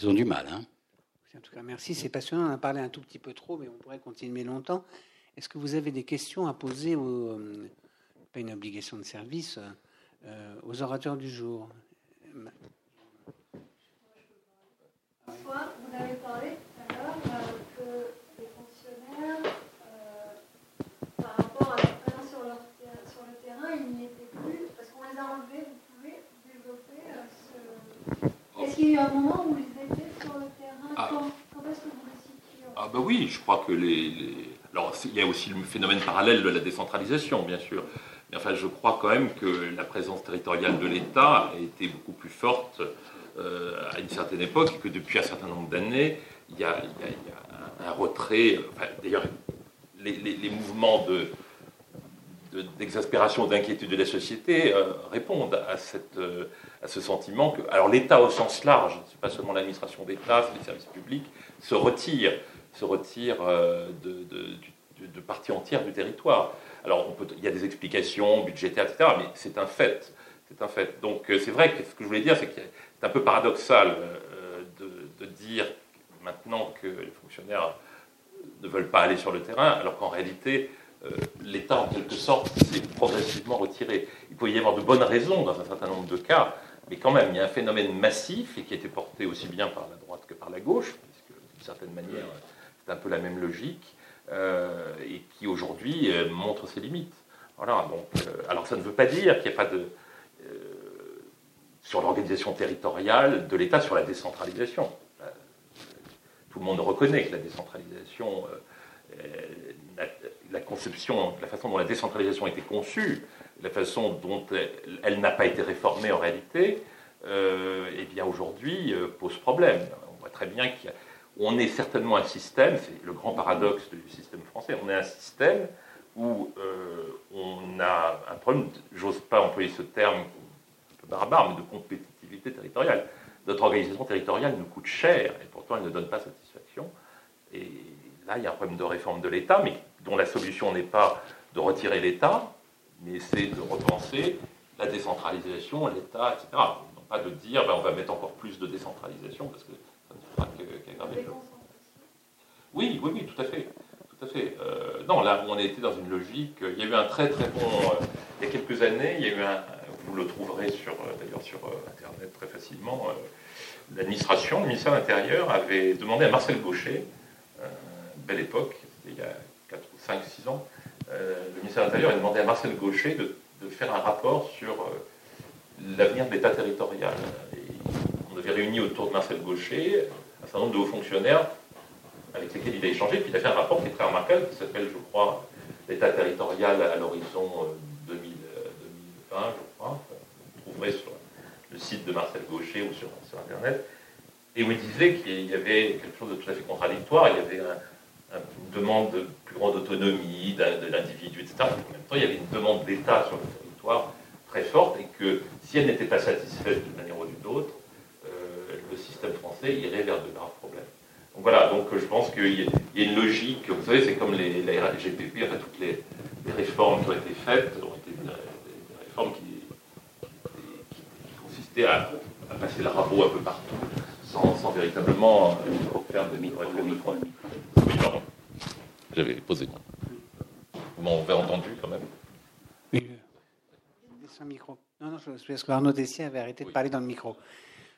ils 0.00 0.08
ont 0.08 0.14
du 0.14 0.24
mal. 0.24 0.46
Hein. 0.50 0.64
En 1.36 1.40
tout 1.40 1.52
cas, 1.52 1.62
merci, 1.62 1.94
c'est 1.94 2.08
passionnant. 2.08 2.48
On 2.48 2.52
a 2.52 2.58
parlé 2.58 2.80
un 2.80 2.88
tout 2.88 3.00
petit 3.00 3.18
peu 3.18 3.34
trop, 3.34 3.58
mais 3.58 3.68
on 3.68 3.76
pourrait 3.76 3.98
continuer 3.98 4.44
longtemps. 4.44 4.84
Est-ce 5.36 5.48
que 5.48 5.58
vous 5.58 5.74
avez 5.74 5.90
des 5.90 6.04
questions 6.04 6.46
à 6.46 6.54
poser 6.54 6.94
aux, 6.94 7.38
pas 8.32 8.40
une 8.40 8.52
obligation 8.52 8.96
de 8.96 9.02
service 9.02 9.58
euh, 10.24 10.54
aux 10.62 10.82
orateurs 10.82 11.16
du 11.16 11.28
jour. 11.28 11.68
vous 15.26 15.98
avez 15.98 16.14
parlé 16.14 16.50
tout 16.50 16.80
à 16.88 16.92
l'heure 16.94 17.16
euh, 17.26 17.52
que 17.76 18.40
les 18.40 18.48
fonctionnaires, 18.56 19.52
euh, 19.86 21.22
par 21.22 21.36
rapport 21.36 21.72
à 21.72 21.76
l'expérience 21.76 22.28
sur, 22.30 22.40
sur, 23.12 23.22
le 23.28 23.34
terrain, 23.44 23.74
ils 23.76 23.96
n'y 23.96 24.04
étaient 24.06 24.30
plus, 24.32 24.68
parce 24.76 24.88
qu'on 24.90 25.02
les 25.12 25.18
a 25.18 25.24
enlevés, 25.24 25.66
vous 25.68 25.80
pouvez 25.94 26.16
développer 26.46 27.00
Est-ce 28.62 28.76
qu'il 28.76 28.90
y 28.92 28.96
a 28.96 29.02
eu 29.02 29.04
un 29.04 29.08
moment 29.10 29.44
où 29.48 29.58
ils 29.58 29.64
étaient 29.84 30.24
sur 30.24 30.34
le 30.38 30.46
terrain 30.58 30.94
Ah. 30.96 31.08
Quand, 31.10 31.30
quand 31.54 31.70
est-ce 31.70 31.80
que 31.80 31.84
vous 31.88 32.06
le 32.06 32.18
situez 32.22 32.64
Ah 32.76 32.88
ben 32.92 33.00
oui, 33.00 33.28
je 33.28 33.40
crois 33.40 33.64
que 33.66 33.72
les, 33.72 34.10
les- 34.10 34.48
Alors 34.72 34.94
il 35.04 35.14
y 35.14 35.20
a 35.20 35.26
aussi 35.26 35.50
le 35.50 35.62
phénomène 35.64 36.00
parallèle 36.00 36.42
de 36.42 36.48
la 36.48 36.60
décentralisation, 36.60 37.42
bien 37.42 37.58
sûr. 37.58 37.84
Mais 38.32 38.38
enfin, 38.38 38.54
je 38.54 38.66
crois 38.66 38.98
quand 39.00 39.10
même 39.10 39.28
que 39.34 39.74
la 39.76 39.84
présence 39.84 40.24
territoriale 40.24 40.78
de 40.78 40.86
l'État 40.86 41.50
a 41.54 41.58
été 41.60 41.86
beaucoup 41.88 42.12
plus 42.12 42.30
forte 42.30 42.80
euh, 43.38 43.74
à 43.92 44.00
une 44.00 44.08
certaine 44.08 44.40
époque 44.40 44.72
et 44.74 44.78
que 44.78 44.88
depuis 44.88 45.18
un 45.18 45.22
certain 45.22 45.48
nombre 45.48 45.68
d'années, 45.68 46.18
il 46.48 46.58
y 46.58 46.64
a, 46.64 46.82
un, 47.86 47.90
retrait. 47.92 48.58
D'ailleurs, 49.02 49.24
les, 50.00 50.50
mouvements 50.50 51.04
de 51.06 51.26
de- 52.52 52.62
d'exaspération, 52.78 53.46
d'inquiétude 53.46 53.90
de 53.90 53.96
la 53.96 54.04
société 54.04 54.74
euh, 54.74 54.92
répondent 55.10 55.58
euh, 56.18 56.44
à 56.82 56.86
ce 56.88 57.00
sentiment 57.00 57.50
que, 57.50 57.62
alors 57.70 57.88
l'État 57.88 58.20
au 58.20 58.28
sens 58.28 58.64
large, 58.64 58.98
c'est 59.08 59.18
pas 59.18 59.30
seulement 59.30 59.52
l'administration 59.54 60.04
d'État, 60.04 60.46
c'est 60.46 60.58
les 60.58 60.64
services 60.64 60.84
publics, 60.86 61.24
se 61.60 61.74
retire, 61.74 62.32
se 62.74 62.84
retire 62.84 63.36
de, 64.04 64.12
du- 64.24 64.71
de 65.06 65.20
parties 65.20 65.52
entières 65.52 65.84
du 65.84 65.92
territoire. 65.92 66.52
Alors 66.84 67.08
on 67.08 67.12
peut, 67.12 67.26
il 67.36 67.44
y 67.44 67.48
a 67.48 67.50
des 67.50 67.64
explications 67.64 68.44
budgétaires, 68.44 68.84
etc., 68.84 69.10
mais 69.18 69.26
c'est 69.34 69.58
un 69.58 69.66
fait. 69.66 70.12
C'est 70.48 70.62
un 70.62 70.68
fait. 70.68 71.00
Donc 71.00 71.30
euh, 71.30 71.38
c'est 71.38 71.50
vrai 71.50 71.72
que 71.72 71.84
ce 71.84 71.94
que 71.94 72.02
je 72.02 72.08
voulais 72.08 72.20
dire, 72.20 72.36
c'est 72.36 72.46
que 72.46 72.54
c'est 72.54 73.06
un 73.06 73.10
peu 73.10 73.22
paradoxal 73.22 73.96
euh, 73.98 74.62
de, 74.78 75.24
de 75.24 75.30
dire 75.30 75.66
maintenant 76.22 76.72
que 76.80 76.86
les 76.86 77.12
fonctionnaires 77.20 77.74
ne 78.62 78.68
veulent 78.68 78.90
pas 78.90 79.00
aller 79.00 79.16
sur 79.16 79.32
le 79.32 79.42
terrain, 79.42 79.70
alors 79.70 79.98
qu'en 79.98 80.08
réalité, 80.08 80.70
euh, 81.04 81.10
l'État, 81.40 81.80
en 81.80 81.88
quelque 81.88 82.14
sorte, 82.14 82.48
s'est 82.64 82.80
progressivement 82.96 83.56
retiré. 83.56 84.08
Il 84.30 84.36
peut 84.36 84.50
y 84.50 84.58
avoir 84.58 84.74
de 84.74 84.82
bonnes 84.82 85.02
raisons 85.02 85.42
dans 85.42 85.60
un 85.60 85.64
certain 85.64 85.88
nombre 85.88 86.06
de 86.06 86.16
cas, 86.16 86.54
mais 86.88 86.96
quand 86.96 87.10
même, 87.10 87.30
il 87.30 87.36
y 87.36 87.40
a 87.40 87.44
un 87.44 87.48
phénomène 87.48 87.98
massif 87.98 88.56
et 88.58 88.62
qui 88.62 88.74
a 88.74 88.76
été 88.76 88.88
porté 88.88 89.26
aussi 89.26 89.48
bien 89.48 89.68
par 89.68 89.88
la 89.90 89.96
droite 89.96 90.22
que 90.26 90.34
par 90.34 90.50
la 90.50 90.60
gauche, 90.60 90.92
puisque 90.92 91.40
d'une 91.54 91.64
certaine 91.64 91.92
manière, 91.92 92.26
c'est 92.84 92.92
un 92.92 92.96
peu 92.96 93.08
la 93.08 93.18
même 93.18 93.40
logique, 93.40 93.96
euh, 93.96 94.01
et 95.04 95.22
qui 95.38 95.46
aujourd'hui 95.46 96.10
euh, 96.10 96.28
montre 96.30 96.66
ses 96.68 96.80
limites. 96.80 97.14
Voilà, 97.56 97.86
donc, 97.90 98.06
euh, 98.26 98.42
alors 98.48 98.66
ça 98.66 98.76
ne 98.76 98.82
veut 98.82 98.92
pas 98.92 99.06
dire 99.06 99.40
qu'il 99.40 99.50
n'y 99.50 99.56
a 99.56 99.64
pas 99.64 99.70
de. 99.70 99.88
euh, 100.46 100.82
sur 101.82 102.00
l'organisation 102.00 102.52
territoriale 102.52 103.48
de 103.48 103.56
l'État, 103.56 103.80
sur 103.80 103.94
la 103.94 104.02
décentralisation. 104.02 104.90
Euh, 105.20 105.24
Tout 106.50 106.60
le 106.60 106.64
monde 106.64 106.80
reconnaît 106.80 107.24
que 107.24 107.32
la 107.32 107.38
décentralisation, 107.38 108.44
euh, 108.46 109.18
euh, 109.20 110.06
la, 110.52 110.60
conception, 110.60 111.34
la 111.40 111.48
façon 111.48 111.68
dont 111.68 111.78
la 111.78 111.84
décentralisation 111.84 112.46
a 112.46 112.48
été 112.48 112.60
conçue, 112.62 113.26
la 113.62 113.70
façon 113.70 114.10
dont 114.14 114.46
elle, 115.02 115.20
n'a 115.20 115.30
pas 115.32 115.46
été 115.46 115.62
réformée 115.62 116.12
en 116.12 116.18
réalité, 116.18 116.82
euh, 117.26 117.90
eh 117.98 118.04
bien 118.04 118.24
aujourd'hui 118.24 118.92
euh, 118.94 119.08
pose 119.08 119.36
problème. 119.38 119.80
On 120.12 120.20
voit 120.20 120.30
très 120.30 120.46
bien 120.46 120.68
qu'on 121.42 121.58
est 121.58 121.66
certainement 121.66 122.16
un 122.16 122.22
système, 122.22 122.76
c'est 122.76 123.04
le 123.04 123.12
grand 123.12 123.32
paradoxe 123.32 123.90
du 123.90 124.08
système 124.08 124.42
français, 124.42 124.78
on 124.80 124.88
est 124.88 124.94
un 124.94 125.02
système 125.02 125.66
où 126.14 126.52
euh, 126.56 127.18
on 127.34 127.80
a 127.80 128.20
un 128.30 128.36
problème, 128.36 128.68
j'ose 128.94 129.18
pas 129.18 129.40
employer 129.40 129.68
ce 129.68 129.82
terme 129.82 130.20
un 130.20 131.00
peu 131.00 131.08
barbare, 131.08 131.50
mais 131.50 131.56
de 131.56 131.62
compétitivité 131.62 132.52
territoriale. 132.52 133.08
Notre 133.48 133.64
organisation 133.64 134.04
territoriale 134.04 134.54
nous 134.56 134.66
coûte 134.66 134.86
cher 134.86 135.32
et 135.42 135.46
pourtant 135.50 135.76
elle 135.78 135.82
ne 135.82 135.90
donne 135.90 136.08
pas 136.08 136.20
satisfaction. 136.20 136.88
Et 137.52 137.68
là, 138.24 138.38
il 138.38 138.44
y 138.44 138.46
a 138.46 138.50
un 138.52 138.54
problème 138.54 138.76
de 138.76 138.84
réforme 138.84 139.20
de 139.20 139.28
l'État, 139.28 139.62
mais 139.64 139.74
dont 140.04 140.16
la 140.16 140.26
solution 140.26 140.72
n'est 140.72 140.82
pas 140.84 141.24
de 141.54 141.58
retirer 141.58 141.98
l'État, 141.98 142.52
mais 143.00 143.18
c'est 143.18 143.46
de 143.46 143.60
repenser 143.60 144.38
la 144.78 144.86
décentralisation, 144.86 145.88
l'État, 145.88 146.34
etc. 146.34 146.46
Non 146.52 147.02
pas 147.08 147.18
de 147.18 147.30
dire 147.30 147.66
ben, 147.66 147.72
on 147.76 147.82
va 147.82 147.90
mettre 147.90 148.12
encore 148.12 148.32
plus 148.34 148.60
de 148.60 148.66
décentralisation 148.68 149.48
parce 149.48 149.64
que 149.64 149.72
ça 150.08 150.14
ne 150.14 150.36
fera 150.36 150.46
que- 150.56 150.62
problème. 151.06 151.24
Oui, 152.74 153.00
oui, 153.02 153.10
oui, 153.14 153.26
tout 153.26 153.40
à 153.40 153.44
fait. 153.44 153.68
Tout 154.18 154.24
à 154.24 154.28
fait. 154.28 154.56
Euh, 154.60 155.02
non, 155.08 155.22
là, 155.22 155.44
on 155.48 155.58
était 155.58 155.80
dans 155.80 155.92
une 155.92 156.08
logique. 156.08 156.56
Il 156.62 156.78
y 156.78 156.82
a 156.82 156.86
eu 156.86 156.94
un 156.94 157.04
très 157.04 157.28
très 157.28 157.48
bon. 157.48 157.60
euh, 157.60 158.04
il 158.40 158.46
y 158.46 158.48
a 158.48 158.52
quelques 158.52 158.82
années, 158.82 159.16
il 159.18 159.26
y 159.26 159.30
a 159.30 159.36
eu 159.36 159.42
un. 159.42 159.62
Vous 160.06 160.16
le 160.16 160.26
trouverez 160.26 160.70
sur, 160.70 160.92
euh, 160.92 161.14
d'ailleurs 161.20 161.42
sur 161.42 161.58
euh, 161.64 161.90
Internet 161.90 162.32
très 162.32 162.46
facilement. 162.46 163.06
euh, 163.08 163.12
L'administration, 163.96 164.60
le 164.60 164.66
ministère 164.68 164.92
de 164.92 164.98
l'Intérieur 164.98 165.50
avait 165.50 165.94
demandé 165.94 166.24
à 166.24 166.30
Marcel 166.30 166.60
Gaucher, 166.60 167.04
euh, 167.60 167.66
belle 168.26 168.40
époque, 168.40 168.74
il 169.06 169.14
y 169.14 169.20
a 169.20 169.34
4 169.68 169.80
ou 169.80 169.98
5, 169.98 170.24
6 170.24 170.48
ans, 170.48 170.66
euh, 171.10 171.34
le 171.54 171.60
ministère 171.60 171.82
de 171.84 171.88
l'Intérieur 171.88 172.12
a 172.12 172.14
demandé 172.14 172.40
à 172.40 172.44
Marcel 172.44 172.74
Gaucher 172.76 173.14
de, 173.14 173.36
faire 173.68 173.94
un 173.94 173.98
rapport 173.98 174.50
sur 174.58 174.72
euh, 174.72 175.94
l'avenir 175.96 176.26
de 176.26 176.32
l'État 176.32 176.50
territorial. 176.50 177.12
On 178.34 178.38
avait 178.38 178.50
réuni 178.50 178.80
autour 178.80 179.06
de 179.08 179.12
Marcel 179.12 179.40
Gaucher 179.40 180.08
certain 180.52 180.66
nombre 180.66 180.72
de 180.72 180.78
hauts 180.78 180.86
fonctionnaires 180.86 181.46
avec 182.34 182.52
lesquels 182.54 182.74
il 182.76 182.84
a 182.84 182.88
échangé, 182.88 183.18
puis 183.18 183.30
il 183.30 183.36
a 183.36 183.40
fait 183.40 183.46
un 183.48 183.52
rapport 183.52 183.80
qui 183.82 183.88
est 183.88 183.92
très 183.92 184.04
remarquable, 184.06 184.48
qui 184.50 184.56
s'appelle, 184.56 184.88
je 184.92 184.98
crois, 185.10 185.46
l'État 185.88 186.10
territorial 186.10 186.80
à 186.82 186.96
l'horizon 186.96 187.50
euh, 188.08 188.14
2000, 188.14 188.30
euh, 188.56 188.60
2020, 189.30 189.46
je 189.50 189.78
crois. 189.78 189.98
Vous 190.56 190.70
trouverez 190.72 190.92
sur 190.92 191.10
le 191.70 191.78
site 191.78 192.04
de 192.06 192.12
Marcel 192.12 192.42
Gaucher 192.50 192.82
ou 192.82 192.92
sur, 192.94 193.08
Internet, 193.48 193.84
et 194.56 194.62
où 194.62 194.70
il 194.70 194.78
disait 194.78 195.14
qu'il 195.14 195.50
y 195.50 195.54
avait 195.54 195.98
quelque 196.02 196.18
chose 196.18 196.30
de 196.30 196.34
tout 196.34 196.50
à 196.50 196.52
fait 196.52 196.60
contradictoire, 196.62 197.28
il 197.30 197.36
y 197.36 197.40
avait 197.40 197.60
un- 197.60 198.36
un- 198.36 198.40
une 198.40 198.80
demande 198.80 199.10
de 199.12 199.26
plus 199.46 199.54
grande 199.56 199.76
autonomie 199.76 200.54
de 200.54 200.86
l'individu, 200.90 201.40
etc. 201.40 201.54
En 201.60 201.66
même 201.66 202.02
temps, 202.08 202.14
il 202.16 202.20
y 202.22 202.24
avait 202.24 202.36
une 202.36 202.48
demande 202.52 202.84
d'État 202.84 203.24
sur 203.28 203.36
le 203.36 203.42
territoire 203.58 204.12
très 204.50 204.62
forte, 204.62 204.98
et 205.00 205.06
que 205.18 205.42
si 205.66 205.78
elle 205.78 205.86
n'était 205.86 206.04
pas 206.04 206.18
satisfaite 206.18 206.84
d'une 206.84 206.96
manière 206.96 207.18
ou 207.18 207.24
d'une 207.24 207.46
autre, 207.56 207.70
euh, 207.70 207.81
système 209.02 209.32
français 209.34 209.74
irait 209.74 210.02
vers 210.02 210.22
de 210.22 210.30
graves 210.30 210.52
problèmes. 210.60 210.84
Donc 211.34 211.42
voilà, 211.42 211.68
donc 211.70 211.86
euh, 211.92 211.98
je 211.98 212.04
pense 212.06 212.30
qu'il 212.30 212.60
y, 212.60 212.66
a- 212.66 212.70
il 212.94 213.02
y 213.02 213.06
a 213.06 213.10
une 213.10 213.16
logique, 213.16 213.68
vous 213.70 213.84
savez, 213.84 214.04
c'est 214.04 214.14
comme 214.16 214.34
les, 214.34 214.62
la 214.62 214.86
RGPP, 214.90 215.44
enfin 215.44 215.56
toutes 215.56 215.80
les, 215.80 216.02
les 216.46 216.52
réformes 216.52 217.02
qui 217.02 217.10
ont 217.10 217.14
été 217.14 217.34
faites 217.34 217.72
ont 217.82 217.94
été 217.96 218.10
des, 218.10 218.24
des 218.24 219.04
réformes 219.06 219.32
qui, 219.34 219.40
qui- 219.40 220.96
qui 220.96 221.32
consistaient 221.42 221.86
à, 221.86 222.10
à 222.50 222.54
passer 222.54 222.82
le 222.82 222.88
rabot 222.88 223.24
un 223.24 223.28
peu 223.30 223.40
partout, 223.40 223.74
sans, 224.24 224.56
sans 224.58 224.72
véritablement 224.72 225.52
euh, 225.66 225.98
faire 226.10 226.30
de 226.30 226.36
micro 226.36 226.62
le 226.76 226.82
micro. 226.82 227.14
Oui, 227.76 227.92
pardon. 228.00 228.22
J'avais 229.16 229.34
posé. 229.34 229.68
Vous 230.96 231.02
m'avez 231.02 231.32
entendu 231.32 231.70
quand 231.80 231.88
même 231.88 232.00
Oui. 232.92 233.06
Sans 234.28 234.44
micro. 234.44 234.78
Non, 235.00 235.10
non, 235.10 235.18
je 235.18 235.30
parce 235.46 235.62
que 235.64 235.72
Arnaud 235.72 235.92
Tessier 235.92 236.24
avait 236.24 236.38
arrêté 236.38 236.64
de 236.64 236.70
parler 236.70 236.88
dans 236.88 237.00
le 237.00 237.06
micro. 237.06 237.36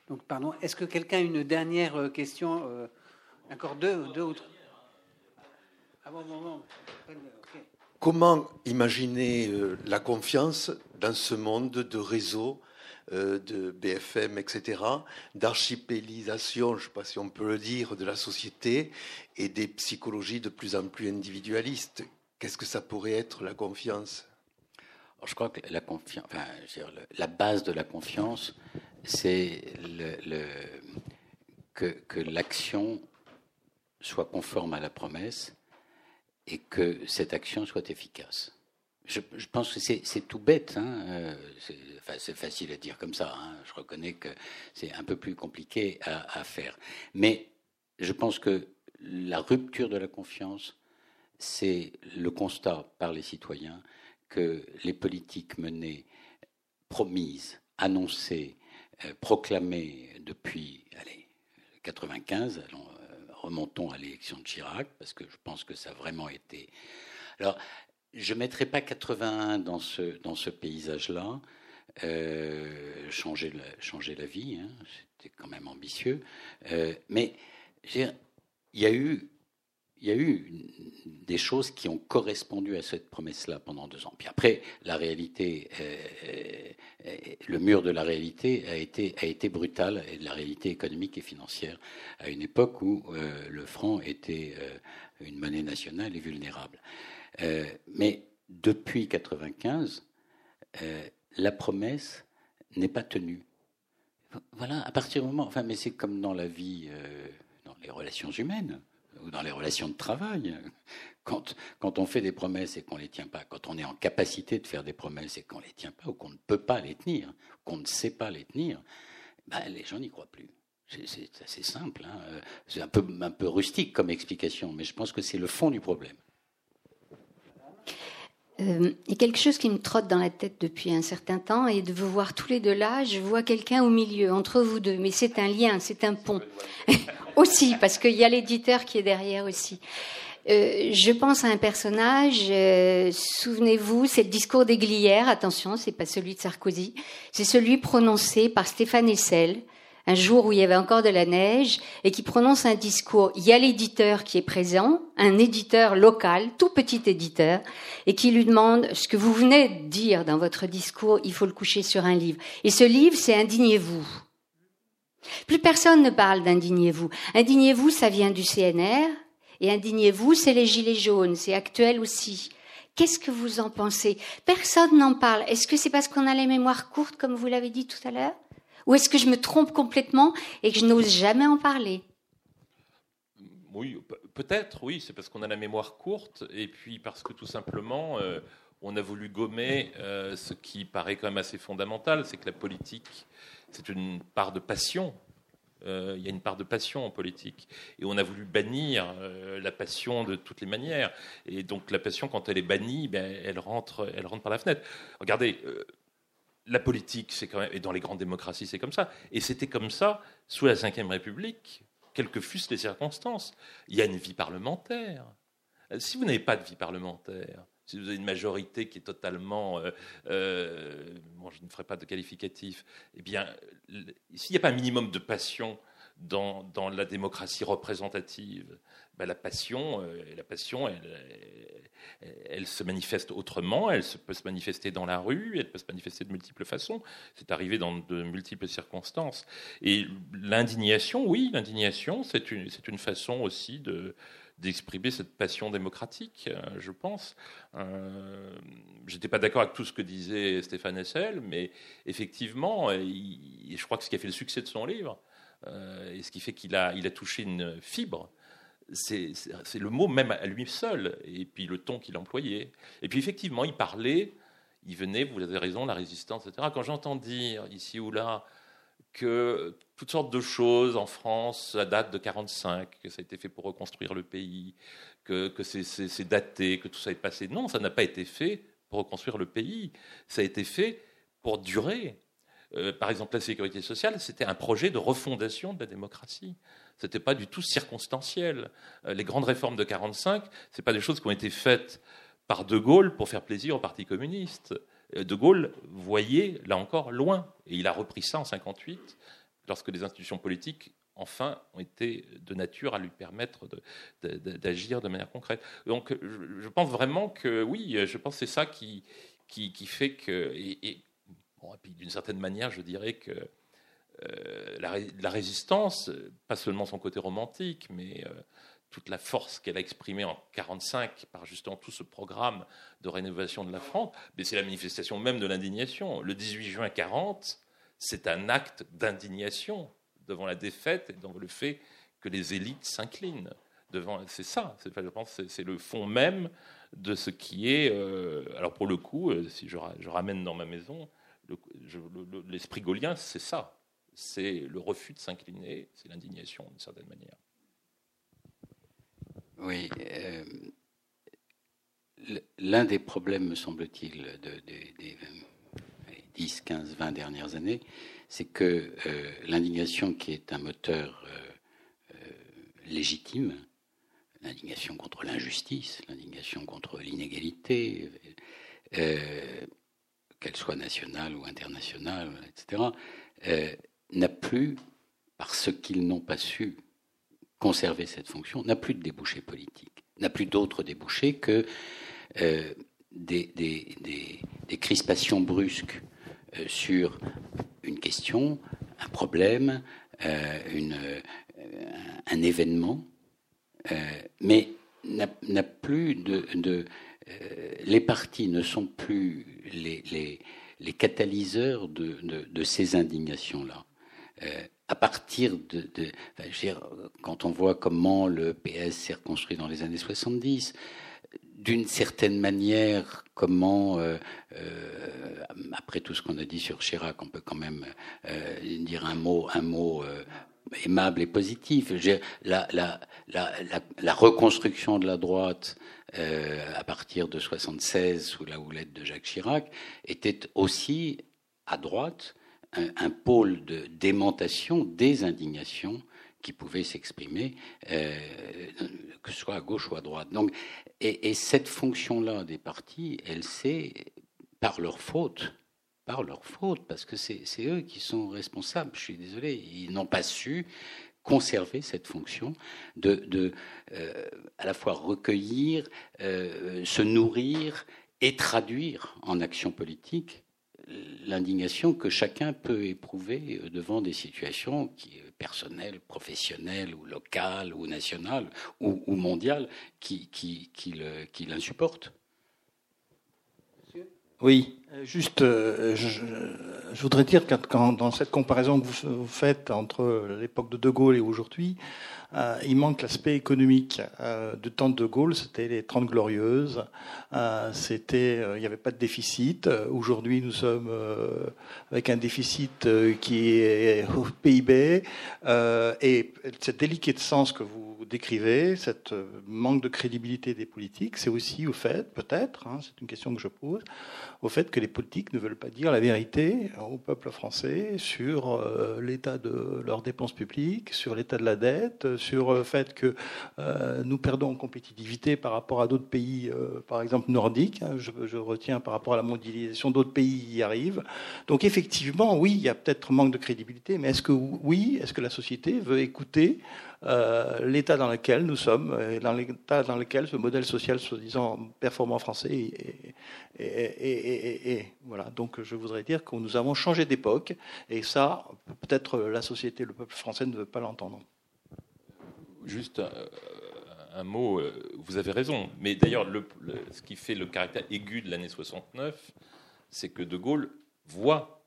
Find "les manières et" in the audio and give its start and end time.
200.61-201.63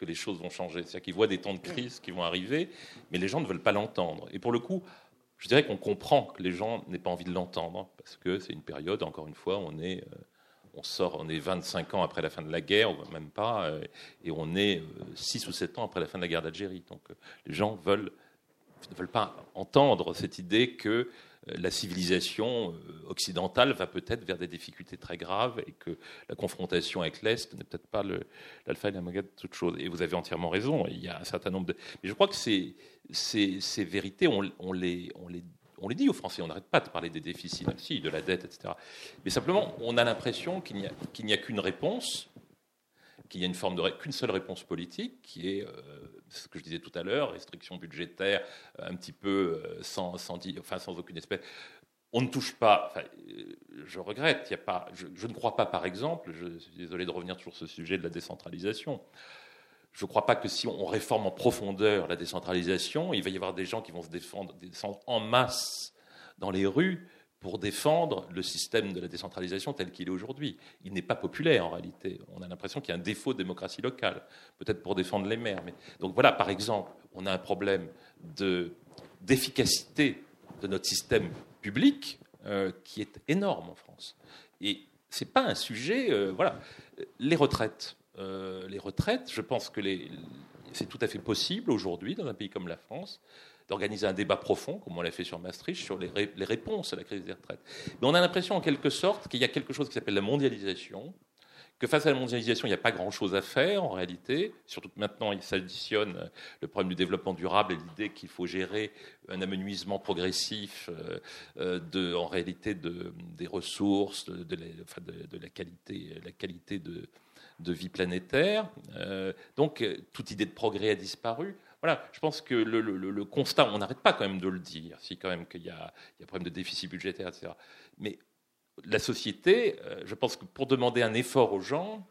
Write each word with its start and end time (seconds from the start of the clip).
que 0.00 0.04
les 0.04 0.14
choses 0.14 0.40
vont 0.40 0.50
changer. 0.50 0.82
C'est-à-dire 0.82 1.02
qu'ils 1.02 1.14
voient 1.14 1.26
des 1.26 1.38
temps 1.38 1.54
de 1.54 1.58
crise 1.58 2.00
qui 2.00 2.10
vont 2.10 2.22
arriver, 2.22 2.70
mais 3.10 3.18
les 3.18 3.28
gens 3.28 3.40
ne 3.40 3.46
veulent 3.46 3.62
pas 3.62 3.72
l'entendre. 3.72 4.28
Et 4.32 4.38
pour 4.38 4.50
le 4.50 4.58
coup, 4.58 4.82
je 5.40 5.48
dirais 5.48 5.64
qu'on 5.64 5.76
comprend 5.76 6.24
que 6.24 6.42
les 6.42 6.52
gens 6.52 6.84
n'aient 6.88 6.98
pas 6.98 7.10
envie 7.10 7.24
de 7.24 7.32
l'entendre, 7.32 7.88
parce 7.96 8.16
que 8.16 8.38
c'est 8.38 8.52
une 8.52 8.62
période, 8.62 9.02
encore 9.02 9.26
une 9.26 9.34
fois, 9.34 9.58
on 9.58 9.78
est, 9.78 10.02
euh, 10.02 10.16
on 10.74 10.82
sort, 10.82 11.16
on 11.18 11.28
est 11.28 11.38
25 11.38 11.94
ans 11.94 12.02
après 12.02 12.22
la 12.22 12.30
fin 12.30 12.42
de 12.42 12.50
la 12.50 12.60
guerre, 12.60 12.90
même 13.10 13.30
pas, 13.30 13.66
euh, 13.66 13.82
et 14.22 14.30
on 14.30 14.54
est 14.54 14.82
6 15.14 15.44
euh, 15.44 15.48
ou 15.48 15.52
7 15.52 15.78
ans 15.78 15.84
après 15.84 16.00
la 16.00 16.06
fin 16.06 16.18
de 16.18 16.22
la 16.22 16.28
guerre 16.28 16.42
d'Algérie. 16.42 16.82
Donc 16.88 17.02
les 17.46 17.54
gens 17.54 17.74
veulent, 17.74 18.12
ne 18.90 18.94
veulent 18.94 19.08
pas 19.08 19.36
entendre 19.54 20.14
cette 20.14 20.38
idée 20.38 20.76
que 20.76 21.10
euh, 21.48 21.54
la 21.58 21.70
civilisation 21.70 22.72
euh, 22.72 23.08
occidentale 23.08 23.72
va 23.72 23.86
peut-être 23.86 24.24
vers 24.24 24.38
des 24.38 24.46
difficultés 24.46 24.96
très 24.96 25.16
graves 25.16 25.62
et 25.66 25.72
que 25.72 25.98
la 26.28 26.34
confrontation 26.34 27.00
avec 27.00 27.22
l'Est 27.22 27.54
n'est 27.54 27.64
peut-être 27.64 27.86
pas 27.86 28.02
l'alpha 28.66 28.88
et 28.88 28.92
l'oméga 28.92 29.22
de 29.22 29.30
toute 29.36 29.54
chose. 29.54 29.74
Et 29.78 29.88
vous 29.88 30.02
avez 30.02 30.14
entièrement 30.14 30.50
raison, 30.50 30.86
il 30.88 30.98
y 30.98 31.08
a 31.08 31.18
un 31.20 31.24
certain 31.24 31.50
nombre 31.50 31.66
de... 31.66 31.76
Mais 32.02 32.08
je 32.08 32.14
crois 32.14 32.28
que 32.28 32.34
ces, 32.34 32.74
vérités, 33.78 34.28
on, 34.28 34.72
les, 34.72 35.12
dit 35.94 36.08
aux 36.08 36.14
Français, 36.14 36.42
on 36.42 36.48
n'arrête 36.48 36.68
pas 36.70 36.80
de 36.80 36.88
parler 36.90 37.10
des 37.10 37.20
déficits, 37.20 37.66
si, 37.78 38.00
de 38.00 38.10
la 38.10 38.20
dette, 38.20 38.44
etc. 38.44 38.74
Mais 39.24 39.30
simplement, 39.30 39.74
on 39.80 39.96
a 39.96 40.04
l'impression 40.04 40.60
qu'il 40.60 40.76
n'y 41.24 41.32
a 41.32 41.36
qu'une 41.38 41.60
réponse, 41.60 42.28
qu'il 43.30 43.40
y 43.40 43.44
a 43.44 43.46
une 43.46 43.54
forme 43.54 43.76
de 43.76 43.88
qu'une 43.90 44.12
seule 44.12 44.32
réponse 44.32 44.64
politique, 44.64 45.22
qui 45.22 45.48
est 45.48 45.64
euh, 45.64 45.70
ce 46.28 46.48
que 46.48 46.58
je 46.58 46.64
disais 46.64 46.80
tout 46.80 46.92
à 46.96 47.02
l'heure, 47.02 47.32
restriction 47.32 47.76
budgétaire, 47.76 48.44
euh, 48.80 48.88
un 48.88 48.96
petit 48.96 49.12
peu 49.12 49.62
euh, 49.64 49.82
sans, 49.82 50.18
sans, 50.18 50.38
enfin, 50.58 50.78
sans 50.78 50.98
aucune 50.98 51.16
espèce. 51.16 51.40
On 52.12 52.20
ne 52.20 52.26
touche 52.26 52.56
pas. 52.56 52.92
je 53.86 54.00
regrette. 54.00 54.50
Y 54.50 54.54
a 54.54 54.58
pas. 54.58 54.88
Je, 54.94 55.26
ne 55.28 55.32
crois 55.32 55.54
pas, 55.54 55.64
par 55.64 55.86
exemple. 55.86 56.32
Je 56.32 56.58
suis 56.58 56.76
désolé 56.76 57.06
de 57.06 57.10
revenir 57.12 57.38
sur 57.38 57.54
ce 57.54 57.66
sujet 57.66 57.98
de 57.98 58.02
la 58.02 58.08
décentralisation. 58.08 59.00
Je 59.92 60.04
ne 60.04 60.08
crois 60.08 60.26
pas 60.26 60.34
que 60.34 60.48
si 60.48 60.66
on 60.66 60.86
réforme 60.86 61.26
en 61.26 61.30
profondeur 61.30 62.08
la 62.08 62.16
décentralisation, 62.16 63.14
il 63.14 63.22
va 63.22 63.30
y 63.30 63.36
avoir 63.36 63.54
des 63.54 63.64
gens 63.64 63.80
qui 63.80 63.92
vont 63.92 64.02
se 64.02 64.10
défendre, 64.10 64.54
descendre 64.54 64.98
en 65.06 65.20
masse 65.20 65.94
dans 66.38 66.50
les 66.50 66.66
rues 66.66 67.08
pour 67.40 67.58
défendre 67.58 68.26
le 68.30 68.42
système 68.42 68.92
de 68.92 69.00
la 69.00 69.08
décentralisation 69.08 69.72
tel 69.72 69.90
qu'il 69.90 70.08
est 70.08 70.10
aujourd'hui. 70.10 70.58
Il 70.84 70.92
n'est 70.92 71.02
pas 71.02 71.14
populaire 71.14 71.66
en 71.66 71.70
réalité. 71.70 72.20
On 72.36 72.42
a 72.42 72.48
l'impression 72.48 72.80
qu'il 72.80 72.90
y 72.90 72.92
a 72.92 72.96
un 72.96 73.02
défaut 73.02 73.32
de 73.32 73.38
démocratie 73.38 73.80
locale, 73.80 74.22
peut-être 74.58 74.82
pour 74.82 74.94
défendre 74.94 75.26
les 75.26 75.38
maires. 75.38 75.62
Donc 76.00 76.12
voilà, 76.14 76.32
par 76.32 76.50
exemple, 76.50 76.92
on 77.14 77.24
a 77.26 77.32
un 77.32 77.38
problème 77.38 77.88
d'efficacité 79.22 80.22
de, 80.60 80.66
notre 80.66 80.84
système 80.84 81.30
public 81.62 82.18
euh, 82.44 82.72
qui 82.84 83.00
est 83.00 83.20
énorme 83.26 83.70
en 83.70 83.74
France. 83.74 84.16
Et 84.60 84.82
ce 85.08 85.24
n'est 85.24 85.30
pas 85.30 85.42
un 85.42 85.54
sujet. 85.54 86.12
Euh, 86.12 86.32
voilà. 86.32 86.60
Les 87.18 87.36
retraites. 87.36 87.96
Euh, 88.18 88.68
les 88.68 88.78
retraites, 88.78 89.32
je 89.32 89.40
pense 89.40 89.70
que 89.70 89.80
c'est 90.72 90.86
tout 90.86 90.98
à 91.00 91.06
fait 91.06 91.18
possible 91.18 91.70
aujourd'hui 91.70 92.14
dans 92.14 92.26
un 92.26 92.34
pays 92.34 92.50
comme 92.50 92.68
la 92.68 92.76
France 92.76 93.20
d'organiser 93.70 94.06
un 94.06 94.12
débat 94.12 94.36
profond, 94.36 94.78
comme 94.78 94.98
on 94.98 95.02
l'a 95.02 95.12
fait 95.12 95.24
sur 95.24 95.38
Maastricht, 95.38 95.82
sur 95.82 95.96
les, 95.96 96.10
réponses 96.44 96.92
à 96.92 96.96
la 96.96 97.04
crise 97.04 97.22
des 97.22 97.32
retraites. 97.32 97.60
Mais 97.86 98.08
on 98.08 98.14
a 98.14 98.20
l'impression, 98.20 98.56
en 98.56 98.60
quelque 98.60 98.90
sorte, 98.90 99.28
qu'il 99.28 99.40
y 99.40 99.44
a 99.44 99.48
quelque 99.48 99.72
chose 99.72 99.88
qui 99.88 99.94
s'appelle 99.94 100.14
la 100.14 100.20
mondialisation, 100.20 101.14
que 101.78 101.86
face 101.86 102.04
à 102.04 102.12
la 102.12 102.18
mondialisation, 102.18 102.66
il 102.66 102.70
n'y 102.70 102.74
a 102.74 102.78
pas 102.78 102.90
grand-chose 102.90 103.34
à 103.34 103.42
faire 103.42 103.84
en 103.84 103.90
réalité, 103.90 104.52
surtout 104.66 104.88
que 104.88 104.98
maintenant 104.98 105.32
il 105.32 105.40
s'additionne 105.40 106.30
le 106.60 106.68
problème 106.68 106.90
du 106.90 106.94
développement 106.96 107.32
durable 107.32 107.72
et 107.72 107.76
l'idée 107.76 108.12
qu'il 108.12 108.28
faut 108.28 108.44
gérer 108.44 108.92
un 109.28 109.40
amenuisement 109.40 109.98
progressif 109.98 110.90
euh, 111.56 111.80
euh, 111.94 112.14
en 112.16 112.26
réalité 112.26 112.74
de, 112.74 113.14
des 113.38 113.46
ressources, 113.46 114.28
de, 114.28 114.56
la, 114.56 115.48
qualité, 115.48 116.78
de, 116.78 117.72
vie 117.72 117.88
planétaire. 117.88 118.68
Euh, 118.96 119.32
donc 119.56 119.82
toute 120.12 120.32
idée 120.32 120.44
de 120.44 120.52
progrès 120.52 120.90
a 120.90 120.96
disparu 120.96 121.56
voilà, 121.82 122.08
je 122.12 122.20
pense 122.20 122.40
que 122.42 122.54
le, 122.54 123.24
constat, 123.24 123.70
on 123.72 123.78
n'arrête 123.78 124.00
pas 124.00 124.12
quand 124.12 124.28
même 124.28 124.40
de 124.40 124.48
le 124.48 124.58
dire, 124.58 124.98
si 125.00 125.16
quand 125.16 125.28
même 125.28 125.46
qu'il 125.46 125.62
y, 125.62 125.70
a 125.70 125.92
un 126.22 126.26
problème 126.26 126.44
de 126.44 126.54
déficit 126.54 126.90
budgétaire, 126.90 127.28
etc. 127.28 127.52
Mais 127.98 128.18
la 128.84 128.98
société, 128.98 129.80
euh, 129.82 130.02
je 130.04 130.14
pense 130.14 130.36
que 130.36 130.44
pour 130.44 130.66
demander 130.66 131.02
un 131.02 131.14
effort 131.14 131.52
aux 131.52 131.60
gens, 131.60 132.06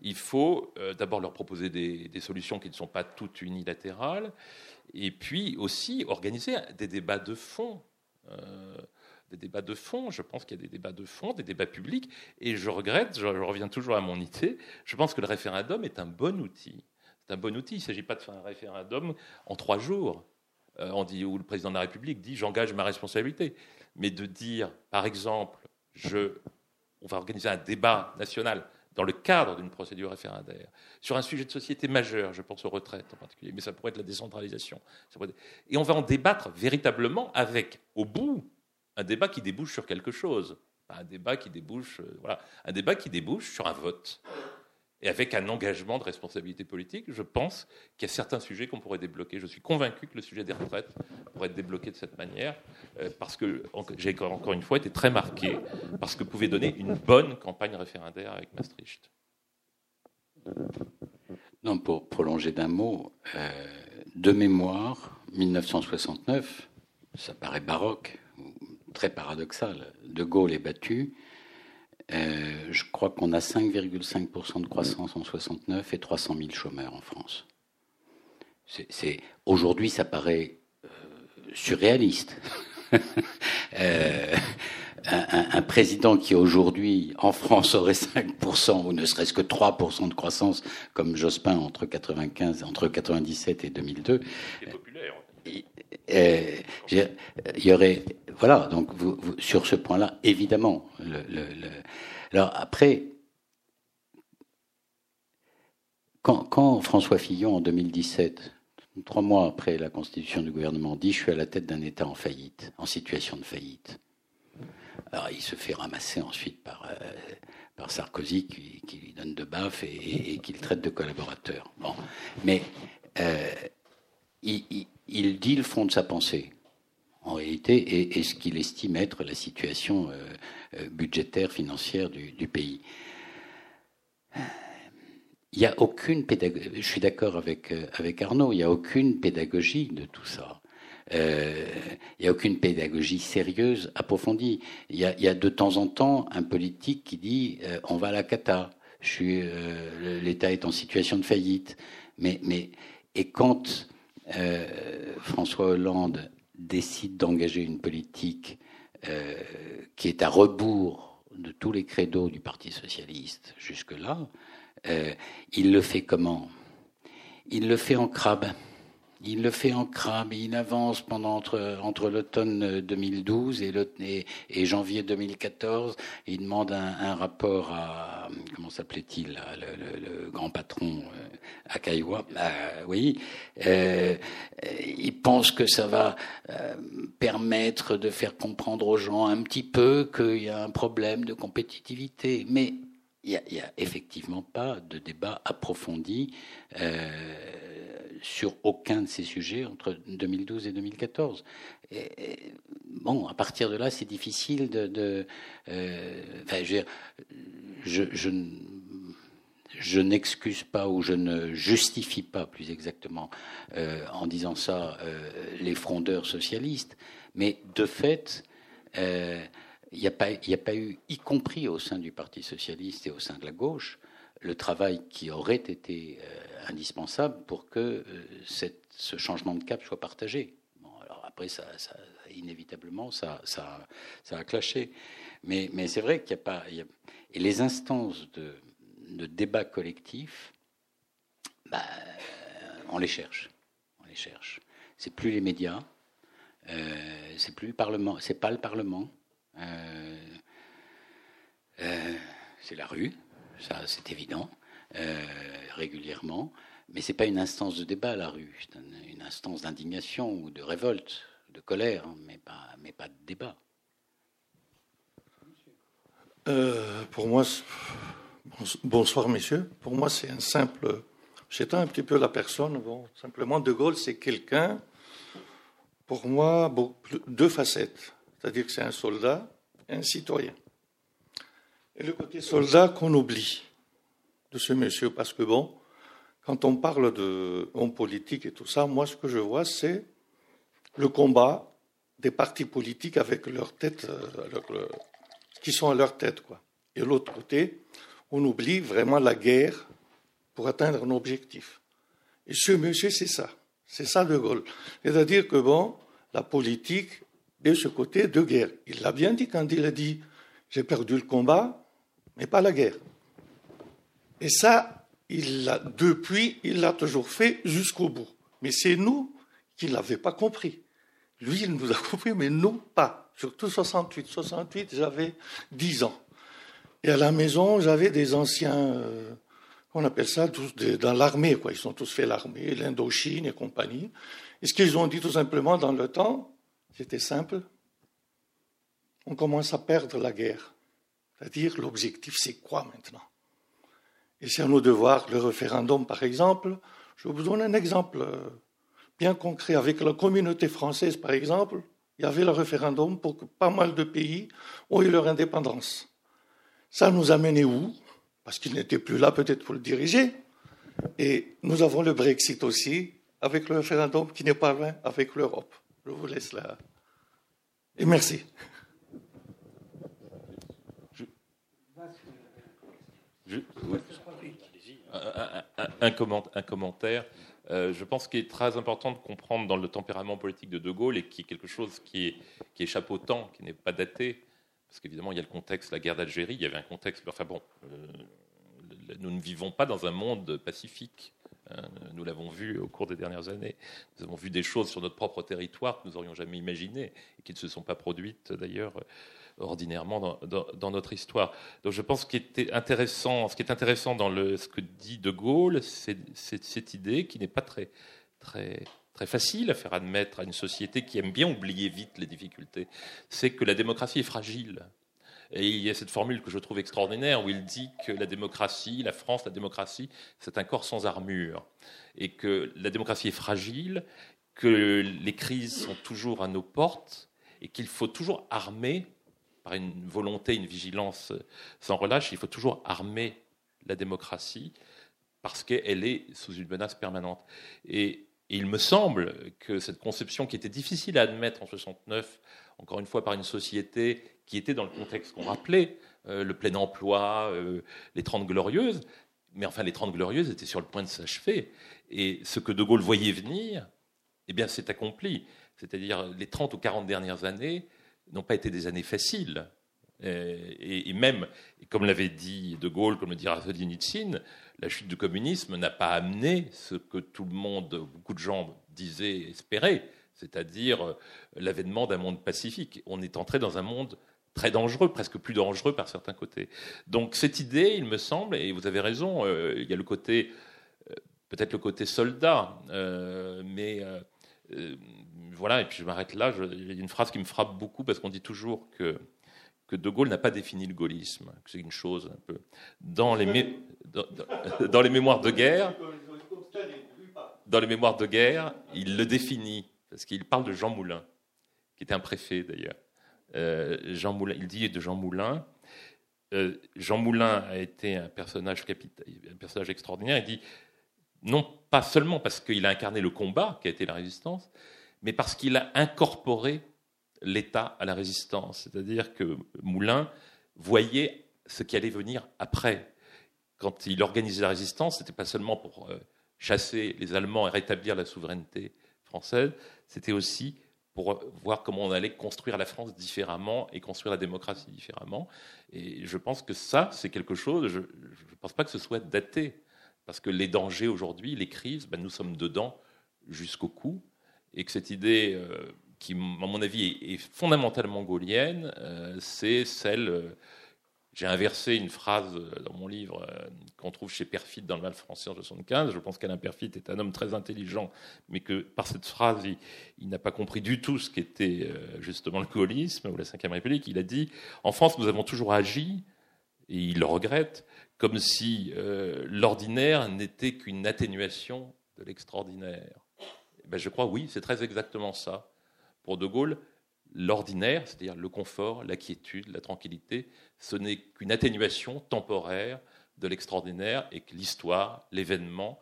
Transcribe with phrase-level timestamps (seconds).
[0.00, 4.32] il faut euh, d'abord leur proposer des, solutions qui ne sont pas toutes unilatérales,
[4.94, 7.80] et puis aussi organiser des débats de fond.
[8.30, 8.76] Euh,
[9.30, 11.66] des débats de fond, je pense qu'il y a des débats de fond, des débats
[11.66, 15.84] publics, et je regrette, je, reviens toujours à mon idée, je pense que le référendum
[15.84, 16.84] est un bon outil.
[17.26, 19.14] C'est un bon outil, il ne s'agit pas de faire un référendum
[19.46, 20.24] en trois jours,
[20.80, 23.54] euh, où le président de la République dit j'engage ma responsabilité,
[23.96, 25.58] mais de dire, par exemple,
[26.04, 30.68] on va organiser un débat national dans le cadre d'une procédure référendaire,
[31.00, 33.90] sur un sujet de société majeur, je pense aux retraites en particulier, mais ça pourrait
[33.90, 34.80] être la décentralisation.
[35.68, 38.46] Et on va en débattre véritablement avec, au bout,
[38.96, 40.58] un débat qui débouche sur quelque chose.
[40.90, 44.20] Un débat qui débouche, euh, voilà, un débat qui débouche sur un vote.
[45.02, 47.66] Et avec un engagement de responsabilité politique, je pense
[47.98, 49.40] qu'il y a certains sujets qu'on pourrait débloquer.
[49.40, 50.94] Je suis convaincu que le sujet des retraites
[51.32, 52.54] pourrait être débloqué de cette manière,
[53.00, 53.64] euh, parce que
[53.98, 55.58] j'ai encore une fois été très marqué
[56.00, 59.10] parce que pouvait donner une bonne campagne référendaire avec Maastricht.
[61.64, 63.50] Non, pour prolonger d'un mot, euh,
[64.14, 66.68] de mémoire, 1969,
[67.14, 68.18] ça paraît baroque,
[68.94, 69.92] très paradoxal.
[70.04, 71.14] De Gaulle est battu,
[72.12, 77.00] euh, je crois qu'on a 5,5% de croissance en 69 et 300 000 chômeurs en
[77.00, 77.46] France.
[78.66, 80.88] C'est, aujourd'hui, ça paraît euh,
[81.54, 82.36] surréaliste.
[83.80, 84.36] Euh,
[85.06, 90.62] un, président qui aujourd'hui en France aurait 5% ou ne serait-ce que 3% de croissance,
[90.92, 94.20] comme Jospin entre 95, entre 97 et 2002.
[94.70, 95.14] populaire.
[95.46, 95.64] il
[96.08, 98.04] y aurait
[98.42, 98.90] voilà, donc
[99.38, 100.88] sur ce point-là, évidemment.
[102.32, 103.04] Alors après,
[106.22, 108.52] quand, François Fillon, en 2017,
[109.04, 112.06] trois mois après la constitution du gouvernement, dit Je suis à la tête d'un État
[112.06, 114.00] en faillite, en situation de faillite,
[115.12, 120.38] alors il se fait ramasser ensuite par, euh, Sarkozy qui, lui donne de baffes et,
[120.38, 121.72] qui le traite de collaborateur.
[121.78, 121.94] Bon.
[122.44, 122.62] Mais
[123.18, 123.50] euh,
[124.42, 126.52] il, il dit le fond de sa pensée
[127.24, 130.16] en réalité, est, ce qu'il estime être la situation euh,
[130.78, 132.80] euh, budgétaire, financière du, pays.
[135.52, 138.70] Il n'y a aucune pédagogie, je suis d'accord avec, euh, avec Arnaud, il n'y a
[138.70, 140.60] aucune pédagogie de tout ça.
[141.12, 141.18] il
[142.20, 144.60] n'y a aucune pédagogie sérieuse, approfondie.
[144.90, 148.22] Il y, a, de temps en temps un politique qui dit on va à la
[148.22, 148.70] cata,
[150.22, 151.76] l'État est en situation de faillite.
[152.18, 152.70] Mais, mais
[153.14, 153.88] et quand
[155.20, 158.58] François Hollande décide d'engager une politique
[159.08, 159.34] euh,
[159.96, 164.28] qui est à rebours de tous les credos du Parti socialiste jusque-là,
[164.86, 165.12] euh,
[165.52, 166.48] il le fait comment?
[167.50, 168.46] Il le fait en crabe.
[169.24, 175.02] Il le fait en crabe, il avance pendant entre, entre l'automne 2012 et, et, janvier
[175.02, 175.96] 2014.
[176.26, 181.04] Il demande un, rapport à, comment s'appelait-il, le, grand patron
[181.66, 182.26] à Caillois.
[182.88, 183.20] oui,
[183.66, 184.16] euh,
[184.84, 186.16] il pense que ça va
[186.50, 186.74] euh,
[187.18, 191.32] permettre de faire comprendre aux gens un petit peu qu'il y a un problème de
[191.32, 192.46] compétitivité.
[192.48, 192.74] Mais
[193.24, 196.34] il n'y a, effectivement pas de débat approfondi.
[196.80, 197.08] Euh,
[198.22, 201.44] sur aucun de ces sujets entre 2012 et 2014.
[201.90, 202.54] Et,
[202.86, 205.26] bon, à partir de là, c'est difficile de.
[205.68, 206.78] Euh, enfin, je,
[207.84, 208.30] je, je,
[209.68, 213.30] je n'excuse pas ou je ne justifie pas, plus exactement,
[213.76, 215.30] euh, en disant ça, euh,
[215.60, 216.96] les frondeurs socialistes,
[217.34, 218.44] mais de fait,
[218.94, 223.38] il n'y a pas eu, y compris au sein du Parti socialiste et au sein
[223.38, 223.98] de la gauche,
[224.42, 226.18] le travail qui aurait été
[226.68, 230.54] indispensable pour que euh, ce changement de cap soit partagé.
[231.24, 231.96] Après, ça, ça
[232.34, 233.40] inévitablement, ça,
[234.30, 234.92] a clashé.
[235.44, 236.64] Mais, c'est vrai qu'il n'y a pas.
[237.32, 240.52] Et les instances de, débat collectif,
[241.70, 241.82] bah,
[242.90, 243.50] on les cherche.
[244.00, 244.60] On les cherche.
[244.98, 245.80] C'est plus les médias,
[246.68, 249.10] euh, c'est plus le Parlement, c'est pas le Parlement,
[249.58, 250.16] euh,
[251.80, 252.14] euh,
[252.60, 253.12] c'est la rue,
[253.62, 254.50] ça c'est évident.
[254.96, 255.24] Euh,
[255.74, 256.52] régulièrement,
[256.92, 258.78] mais ce n'est pas une instance de débat à la rue, c'est
[259.10, 263.56] une instance d'indignation ou de révolte, de colère, mais pas, mais pas de débat.
[266.48, 267.44] Euh, pour moi,
[268.84, 269.70] bonsoir messieurs.
[269.80, 271.02] Pour moi, c'est un simple.
[271.48, 272.82] J'étends un petit peu la personne.
[273.14, 274.78] Simplement, De Gaulle, c'est quelqu'un.
[276.06, 276.74] Pour moi,
[277.28, 278.12] deux facettes.
[278.40, 279.48] C'est-à-dire que c'est un soldat
[279.88, 280.52] un citoyen.
[281.96, 283.62] Et le côté soldat qu'on oublie
[284.50, 285.74] de ce monsieur, parce que bon,
[286.44, 290.04] quand on parle de hommes politiques et tout ça, moi ce que je vois, c'est
[290.96, 291.72] le combat
[292.18, 294.86] des partis politiques avec leur tête, euh,
[295.62, 296.60] qui sont à leur tête, quoi.
[296.94, 297.84] Et l'autre côté,
[298.30, 299.88] on oublie vraiment la guerre
[300.54, 301.80] pour atteindre un objectif.
[302.46, 303.50] Et ce monsieur, c'est ça.
[303.86, 304.64] C'est ça De Gaulle.
[305.04, 305.96] C'est-à-dire que, bon,
[306.32, 307.10] la politique
[307.64, 308.70] est ce côté de guerre.
[308.86, 310.20] Il l'a bien dit quand il a dit
[310.70, 311.81] j'ai perdu le combat,
[312.36, 312.96] mais pas la guerre.
[314.40, 318.28] Et ça, il l'a, depuis, il l'a toujours fait jusqu'au bout.
[318.60, 319.34] Mais c'est nous
[319.76, 320.82] qui ne l'avons pas compris.
[321.40, 323.30] Lui, il nous a compris, mais nous, pas.
[323.36, 324.26] Surtout 68.
[324.26, 325.34] 68, j'avais
[325.72, 326.18] 10 ans.
[327.02, 329.34] Et à la maison, j'avais des anciens, euh,
[329.94, 331.72] on appelle ça tous dans l'armée, quoi.
[331.72, 334.10] Ils ont tous fait l'armée, l'Indochine et compagnie.
[334.60, 336.56] Et ce qu'ils ont dit tout simplement dans le temps,
[336.96, 337.62] c'était simple.
[339.26, 340.71] On commence à perdre la guerre.
[341.42, 343.22] C'est-à-dire, l'objectif, c'est quoi maintenant?
[344.40, 346.78] Et c'est à nous de voir le référendum, par exemple.
[347.16, 348.48] Je vous donne un exemple euh,
[349.18, 349.74] bien concret.
[349.74, 351.82] Avec la communauté française, par exemple,
[352.18, 354.46] il y avait le référendum pour que pas mal de pays
[354.88, 356.08] ont eu leur indépendance.
[356.90, 357.92] Ça nous a mené où?
[358.44, 360.32] Parce qu'il n'était plus là peut-être pour le diriger.
[361.18, 365.74] Et nous avons le Brexit aussi, avec le référendum qui n'est pas loin avec l'Europe.
[366.06, 366.78] Je vous laisse là.
[367.98, 368.44] Et merci.
[376.00, 377.24] Un, commentaire.
[377.70, 380.90] Euh, je pense qu'il est très important de comprendre dans le tempérament politique de De
[380.90, 382.36] Gaulle et qui est quelque chose qui est,
[382.74, 384.44] qui échappe au temps, qui n'est pas daté,
[384.88, 387.24] parce qu'évidemment il y a le contexte, la guerre d'Algérie, il y avait un contexte.
[387.28, 388.06] Enfin bon, euh,
[389.20, 391.32] nous ne vivons pas dans un monde pacifique.
[391.70, 393.76] Hein, nous l'avons vu au cours des dernières années.
[394.18, 397.42] Nous avons vu des choses sur notre propre territoire que nous n'aurions jamais imaginées et
[397.42, 398.94] qui ne se sont pas produites d'ailleurs
[399.58, 401.52] ordinairement dans, notre histoire.
[401.84, 405.82] Donc je pense était intéressant, ce qui est intéressant dans ce que dit De Gaulle,
[405.82, 407.90] c'est cette idée qui n'est pas très
[409.26, 412.88] facile à faire admettre à une société qui aime bien oublier vite les difficultés,
[413.28, 414.86] c'est que la démocratie est fragile.
[415.54, 418.24] Et il y a cette formule que je trouve extraordinaire où il dit que la
[418.24, 420.08] démocratie, la France, la démocratie,
[420.38, 421.66] c'est un corps sans armure.
[422.16, 424.02] Et que la démocratie est fragile,
[424.54, 427.28] que les crises sont toujours à nos portes
[427.60, 429.06] et qu'il faut toujours armer
[429.62, 431.32] par une volonté, une vigilance
[431.80, 433.40] sans relâche, il faut toujours armer
[433.86, 434.72] la démocratie
[435.42, 437.40] parce qu'elle est sous une menace permanente.
[437.86, 442.38] Et, il me semble que cette conception qui était difficile à admettre en 69,
[442.76, 445.96] encore une fois par une société qui était dans le contexte qu'on rappelait,
[446.28, 447.80] euh, le plein emploi, euh,
[448.14, 449.00] les Trente Glorieuses,
[449.54, 451.72] mais enfin les Trente Glorieuses étaient sur le point de s'achever.
[452.10, 453.88] Et ce que De Gaulle voyait venir,
[454.48, 455.46] eh bien c'est accompli.
[455.76, 457.88] C'est-à-dire les 30 ou 40 dernières années,
[458.32, 459.66] n'ont pas été des années faciles.
[460.24, 461.48] Et, même,
[461.90, 464.40] comme l'avait dit De Gaulle, comme le dira Solzhenitsyn,
[464.78, 468.80] la chute du communisme n'a pas amené ce que tout le monde, beaucoup de gens
[468.90, 471.18] disaient, espéraient, c'est-à-dire euh,
[471.56, 473.02] l'avènement d'un monde pacifique.
[473.06, 474.16] On est entré dans un monde
[474.54, 476.68] très dangereux, presque plus dangereux par certains côtés.
[477.06, 480.02] Donc cette idée, il me semble, et vous avez raison, euh, il y a le
[480.02, 480.52] côté,
[481.10, 481.14] euh,
[481.48, 482.78] peut-être le côté soldat,
[483.64, 484.02] mais
[484.70, 484.96] euh,
[485.62, 486.52] voilà, et puis je m'arrête là.
[486.72, 489.16] il y a une phrase qui me frappe beaucoup parce qu'on dit toujours que,
[489.86, 492.58] que De Gaulle n'a pas défini le gaullisme, c'est une chose un peu.
[493.00, 493.76] Dans les,
[494.90, 495.94] dans, les mémoires de guerre,
[497.68, 501.24] dans les mémoires de guerre, il le définit parce qu'il parle de Jean Moulin,
[501.94, 502.96] qui était un préfet d'ailleurs.
[503.54, 505.64] Euh, Jean Moulin, il dit de Jean Moulin.
[506.54, 510.38] Euh, Jean Moulin a été un personnage, un personnage extraordinaire.
[510.38, 510.60] Il dit
[511.40, 514.68] non pas seulement parce qu'il a incarné le combat qui a été la résistance,
[515.22, 516.82] mais parce qu'il a incorporé
[517.42, 518.82] l'État à la résistance.
[518.82, 520.30] C'est-à-dire que Moulin
[520.76, 523.14] voyait ce qui allait venir après.
[523.78, 526.18] Quand il organisait la résistance, ce n'était pas seulement pour euh,
[526.58, 528.94] chasser les Allemands et rétablir la souveraineté
[529.24, 529.72] française,
[530.06, 530.76] c'était aussi
[531.14, 535.48] pour voir comment on allait construire la France différemment et construire la démocratie différemment.
[535.92, 539.20] Et je pense que ça, c'est quelque chose, je ne pense pas que ce soit
[539.20, 539.82] daté.
[540.24, 542.96] Parce que les dangers aujourd'hui, les crises, ben, nous sommes dedans
[543.48, 544.22] jusqu'au cou.
[544.74, 550.28] Et que cette idée, euh, qui, à mon avis, est, fondamentalement gaulienne, euh, c'est celle.
[550.28, 550.56] Euh,
[551.34, 552.54] j'ai inversé une phrase
[552.84, 553.46] dans mon livre
[553.96, 556.12] qu'on trouve chez Perfit dans le Mal français en 75.
[556.12, 558.12] Je pense qu'Alain Perfit est un homme très intelligent,
[558.50, 559.66] mais que par cette phrase,
[560.18, 561.88] il, n'a pas compris du tout ce qu'était
[562.20, 564.06] justement le gaullisme ou la Ve République.
[564.08, 564.50] Il a dit
[564.84, 566.22] En France, nous avons toujours agi,
[566.90, 567.86] et il le regrette,
[568.18, 568.92] comme si
[569.46, 573.21] l'ordinaire n'était qu'une atténuation de l'extraordinaire.
[573.84, 575.70] Ben, je crois, oui, c'est très exactement ça.
[576.22, 576.78] Pour De Gaulle,
[577.34, 580.48] l'ordinaire, c'est-à-dire le confort, la quiétude, la tranquillité,
[580.78, 583.00] ce n'est qu'une atténuation temporaire
[583.38, 585.98] de l'extraordinaire et que l'histoire, l'événement,